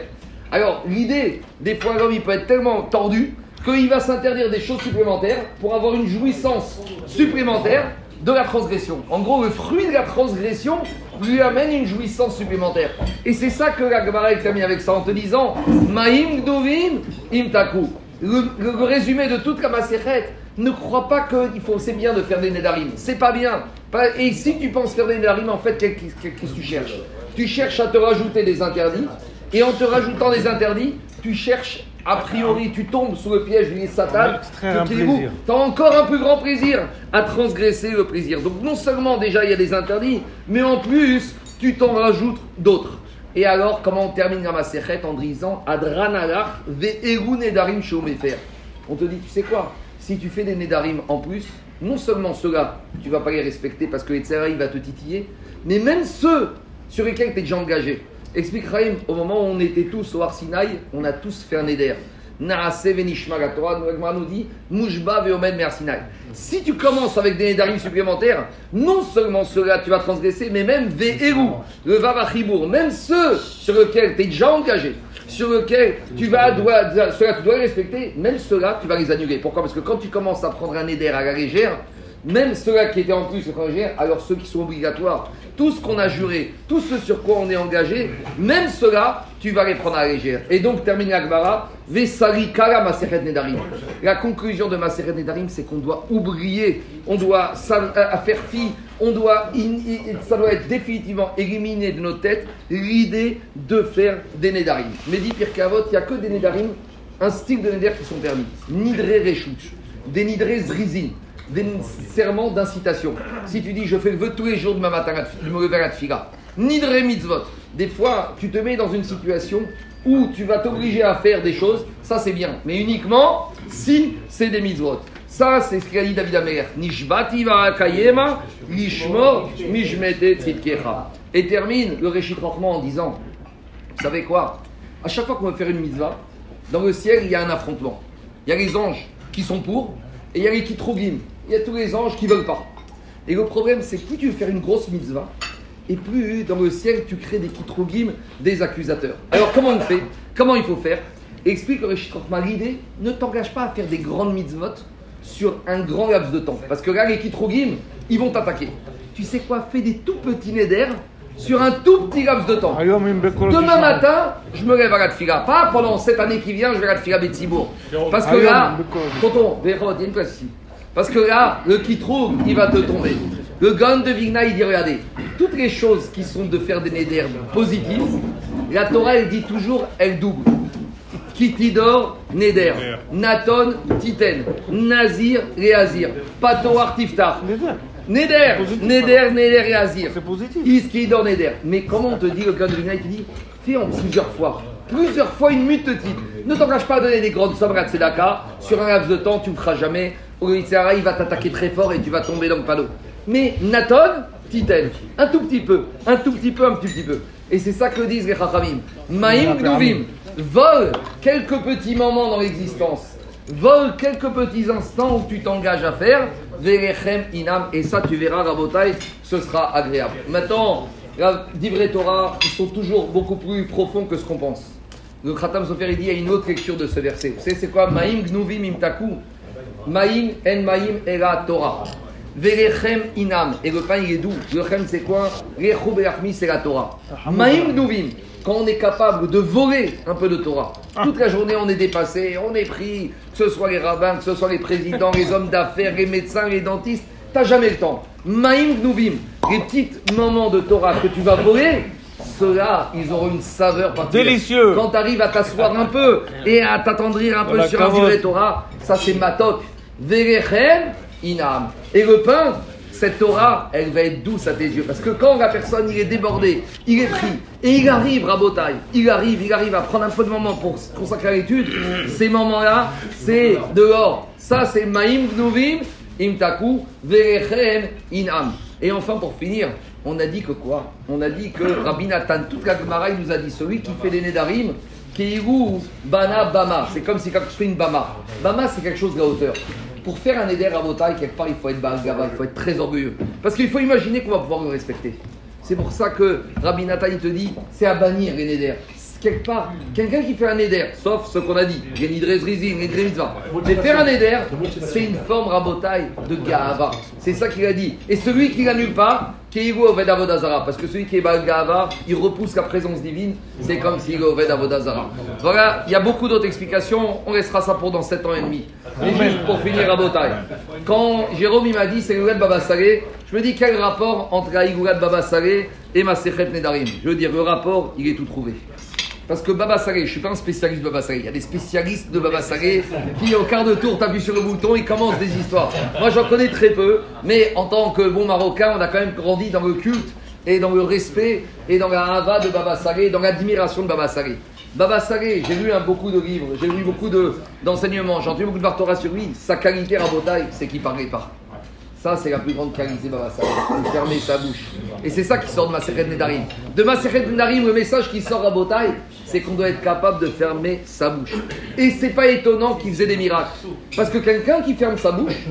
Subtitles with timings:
[0.51, 4.81] Alors, l'idée, des fois, l'homme, il peut être tellement tordu qu'il va s'interdire des choses
[4.81, 7.91] supplémentaires pour avoir une jouissance supplémentaire
[8.23, 9.03] de la transgression.
[9.09, 10.77] En gros, le fruit de la transgression
[11.21, 12.91] lui amène une jouissance supplémentaire.
[13.25, 15.55] Et c'est ça que la Gemara termine avec ça en te disant
[15.89, 16.43] Maïm
[17.33, 17.87] Imtaku.
[18.21, 22.21] Le, le, résumé de toute la Maserhet, ne crois pas que faut, c'est bien de
[22.21, 22.91] faire des Nedarim.
[22.95, 23.63] C'est pas bien.
[24.17, 26.95] Et si tu penses faire des Nedarim, en fait, qu'est-ce que tu cherches?
[27.35, 29.07] Tu cherches à te rajouter des interdits.
[29.53, 33.71] Et en te rajoutant des interdits, tu cherches a priori, tu tombes sous le piège
[33.71, 38.41] du Satan, tu as encore un plus grand plaisir à transgresser le plaisir.
[38.41, 42.39] Donc non seulement déjà il y a des interdits, mais en plus tu t'en rajoutes
[42.57, 42.97] d'autres.
[43.35, 48.35] Et alors, comment on termine la Maserhet en disant Adranalach ve'eru nedarim shomefer
[48.89, 49.73] On te dit, tu sais quoi?
[49.99, 51.45] Si tu fais des nedarim en plus,
[51.81, 55.29] non seulement ceux-là, tu vas pas les respecter parce que il va te titiller,
[55.65, 56.49] mais même ceux
[56.89, 58.03] sur lesquels tu es déjà engagé.
[58.33, 61.67] Explique Raïm, au moment où on était tous au Arsinaï, on a tous fait un
[61.67, 61.95] éder.
[62.39, 62.47] Nous
[64.29, 64.47] dit.
[66.31, 70.87] Si tu commences avec des nédarim supplémentaires, non seulement ceux-là tu vas transgresser, mais même
[70.87, 71.49] ve'eru,
[71.85, 74.95] le vavachibour, même ceux sur lesquels tu es déjà engagé,
[75.27, 79.11] sur lesquels tu vas, dois, ceux-là tu dois les respecter, même ceux-là tu vas les
[79.11, 79.39] annuler.
[79.39, 79.61] Pourquoi?
[79.61, 81.77] Parce que quand tu commences à prendre un éder à la légère,
[82.23, 83.43] même ceux-là qui étaient en plus
[83.97, 87.49] alors ceux qui sont obligatoires, tout ce qu'on a juré, tout ce sur quoi on
[87.49, 90.41] est engagé, même ceux-là, tu vas les prendre à la légère.
[90.49, 93.57] Et donc, termine l'Akbara, Vesari Kala Maseret Nedarim.
[94.03, 99.11] La conclusion de Maseret Nedarim, c'est qu'on doit oublier, on doit euh, faire fi, on
[99.11, 99.51] doit,
[100.27, 104.91] ça doit être définitivement éliminé de nos têtes l'idée de faire des Nedarim.
[105.07, 106.69] Mais dit Pierre Cavot, il n'y a que des Nedarim,
[107.19, 108.45] un style de Neder qui sont permis.
[108.69, 109.73] Nidre Rechouch,
[110.07, 111.09] des Nidre Zrizin
[111.51, 111.65] des
[112.13, 113.13] serments d'incitation.
[113.45, 115.61] Si tu dis je fais le vœu tous les jours de ma matin de me
[115.61, 117.43] lever à la tfila, nidre mitzvot.
[117.73, 119.61] Des fois, tu te mets dans une situation
[120.05, 124.49] où tu vas t'obliger à faire des choses, ça c'est bien, mais uniquement si c'est
[124.49, 124.99] des mitzvot.
[125.27, 126.65] Ça, c'est ce qu'a dit David Amer.
[126.75, 127.45] Nishbati
[127.77, 131.09] kayema, lishmor, mishmete tzidkecha.
[131.33, 133.17] Et termine le Réchit en disant
[133.95, 134.61] Vous savez quoi?
[135.01, 136.17] À chaque fois qu'on va faire une mitzvah,
[136.69, 138.01] dans le ciel, il y a un affrontement.
[138.45, 139.95] Il y a les anges qui sont pour,
[140.35, 141.19] et il y a les kitrogim.
[141.51, 142.65] Il y a tous les anges qui ne veulent pas.
[143.27, 145.27] Et le problème, c'est que plus tu veux faire une grosse mitzvah,
[145.89, 149.17] et plus dans le ciel, tu crées des kitrogim, des accusateurs.
[149.31, 150.01] Alors, comment on fait?
[150.33, 150.99] Comment il faut faire?
[151.45, 152.13] Explique le Réchit
[152.45, 154.75] l'idée ne t'engage pas à faire des grandes mitzvot
[155.21, 156.57] sur un grand laps de temps.
[156.69, 157.71] Parce que là, les Kitrogim,
[158.09, 158.69] ils vont t'attaquer.
[159.13, 159.67] Tu sais quoi?
[159.69, 160.85] Fais des tout petits néder
[161.35, 162.77] sur un tout petit laps de temps.
[162.79, 165.39] Demain matin, je me lève à la tfila.
[165.39, 167.73] Pas pendant cette année qui vient, je vais à la tfila Betsibourg.
[168.09, 168.77] Parce que là,
[169.19, 170.45] tonton, il y a une place ici.
[170.93, 173.15] Parce que là, le Kitrog, il va te tomber.
[173.59, 174.99] Le Gan de Vigna, il dit regardez,
[175.37, 178.01] toutes les choses qui sont de faire des néder positifs,
[178.71, 180.49] la Torah, elle dit toujours, elle double.
[181.33, 182.73] Kitidor, Neder.
[183.11, 184.43] Naton, Titen.
[184.69, 186.09] Nazir, Réazir.
[186.39, 187.41] Patoar, Tiftar.
[188.07, 190.11] Neder, Neder, Neder et Azir.
[190.13, 190.61] C'est positif.
[190.65, 191.51] Iskidor, Neder.
[191.63, 193.25] Mais comment on te dit, le cas de il te dit,
[193.65, 194.61] fais en plusieurs fois.
[194.87, 196.45] Plusieurs fois une mute type.
[196.45, 198.43] Ne t'engage pas à donner des grandes sommes à Tzedaka.
[198.59, 200.13] Sur un laps de temps, tu ne feras jamais.
[200.41, 202.85] Il va t'attaquer très fort et tu vas tomber dans le panneau.
[203.27, 204.89] Mais Naton, Titen.
[205.17, 205.85] Un tout petit peu.
[206.07, 207.19] Un tout petit peu, un tout petit peu.
[207.51, 208.79] Et c'est ça que disent les Chachamim.
[209.09, 210.05] Maïm Gnuvim.
[210.37, 213.17] Vole quelques petits moments dans l'existence.
[213.53, 216.29] Vole quelques petits instants où tu t'engages à faire.
[216.59, 217.65] Verechem Inam.
[217.73, 218.93] Et ça, tu verras, Rabotai,
[219.23, 220.15] ce sera agréable.
[220.29, 220.87] Maintenant,
[221.55, 224.63] d'Ivre Torah, ils sont toujours beaucoup plus profonds que ce qu'on pense.
[225.23, 227.29] Le Khatam Sofer, il dit, il y a une autre lecture de ce verset.
[227.37, 227.91] Vous savez, c'est quoi?
[227.91, 229.17] Maïm Gnuvim Imtaku.
[229.87, 231.83] Maïm En Maïm Ela Torah.
[232.35, 233.55] Verechem Inam.
[233.63, 234.33] Et le pain, il est doux.
[234.53, 235.29] Le chem, c'est quoi?
[235.57, 235.97] Rechou
[236.31, 236.99] c'est la Torah.
[237.31, 238.09] Maïm Gnuvim
[238.43, 240.73] quand on est capable de voler un peu de Torah.
[240.95, 241.03] Ah.
[241.03, 244.23] Toute la journée, on est dépassé, on est pris, que ce soit les rabbins, que
[244.23, 248.03] ce soit les présidents, les hommes d'affaires, les médecins, les dentistes, t'as jamais le temps.
[248.25, 249.13] Maïm Gnuvim,
[249.51, 251.83] les petits moments de Torah que tu vas voler,
[252.39, 254.25] ceux-là, ils auront une saveur particulière.
[254.25, 254.75] Délicieux.
[254.75, 258.19] Quand tu arrives à t'asseoir un peu et à t'attendrir un peu sur un vrai
[258.19, 259.61] Torah, ça c'est matok.
[259.99, 261.69] Verechem inam.
[261.93, 262.55] Et le pain,
[262.91, 264.83] cette Torah, elle va être douce à tes yeux.
[264.83, 268.35] Parce que quand la personne, il est débordé, il est pris, et il arrive à
[268.35, 271.67] Botaï, il arrive, il arrive à prendre un peu de moment pour consacrer à l'étude,
[272.07, 274.27] ces moments-là, c'est dehors.
[274.37, 275.79] Ça, c'est Maïm Gnuvim,
[276.19, 278.53] Imtaku, Verechem, Inam.
[278.81, 279.69] Et enfin, pour finir,
[280.05, 283.17] on a dit que quoi On a dit que Rabbi Nathan, toute la Gemara, il
[283.17, 284.73] nous a dit celui qui fait des Nedarim,
[285.13, 286.87] Keiru, Bana, Bama.
[286.93, 288.15] C'est comme si je fais une Bama.
[288.43, 289.53] Bama, c'est quelque chose de la hauteur.
[290.03, 292.79] Pour faire un éder à quelque part, il faut être Balgava, il faut être très
[292.79, 293.15] orgueilleux.
[293.43, 295.13] Parce qu'il faut imaginer qu'on va pouvoir le respecter.
[295.61, 298.73] C'est pour ça que Rabbi Nathan, il te dit, c'est à bannir les néder
[299.21, 301.81] quelque part, quelqu'un qui fait un éder, sauf ce qu'on a dit,
[303.65, 304.37] mais faire un éder,
[304.81, 306.91] c'est une forme rabotaille de Gahava.
[307.19, 307.95] C'est ça qu'il a dit.
[308.09, 309.35] Et celui qui l'annule pas,
[310.65, 314.23] parce que celui qui est Gahava, il repousse la présence divine, c'est comme s'il est
[314.23, 315.09] Oved Avodazara.
[315.39, 318.41] Voilà, il y a beaucoup d'autres explications, on restera ça pour dans 7 ans et
[318.41, 318.65] demi.
[319.03, 320.29] Et juste pour finir Rabotai,
[320.85, 324.93] quand Jérôme m'a dit c'est Baba Babassalé, je me dis quel rapport entre la Baba
[324.93, 326.85] Babassalé et ma Sechet Nedarim?
[327.03, 328.53] Je veux dire, le rapport, il est tout trouvé.
[329.31, 331.19] Parce que Baba Saré, je ne suis pas un spécialiste de Baba Saré.
[331.19, 332.83] Il y a des spécialistes de Baba Saré
[333.17, 335.71] qui, au quart de tour, t'appuient sur le bouton, ils commencent des histoires.
[335.97, 339.13] Moi, j'en connais très peu, mais en tant que bon Marocain, on a quand même
[339.15, 340.09] grandi dans le culte
[340.45, 344.09] et dans le respect et dans la hava de Baba Saré, dans l'admiration de Baba
[344.09, 344.35] Saré.
[344.75, 347.09] Baba Saré, j'ai lu beaucoup de livres, j'ai lu beaucoup
[347.63, 349.29] d'enseignements, j'ai entendu beaucoup de Bartora sur lui.
[349.33, 351.31] Sa qualité à Botaï, c'est qu'il ne parlait pas.
[352.01, 354.71] Ça, c'est la plus grande qualité de de fermer sa bouche.
[355.03, 356.45] Et c'est ça qui sort de Maseret Nedarim.
[356.75, 358.89] De Maseret Nedarim, le message qui sort à Botaï,
[359.31, 361.33] c'est qu'on doit être capable de fermer sa bouche.
[361.77, 363.51] Et c'est pas étonnant qu'il faisait des miracles.
[363.95, 365.47] Parce que quelqu'un qui ferme sa bouche,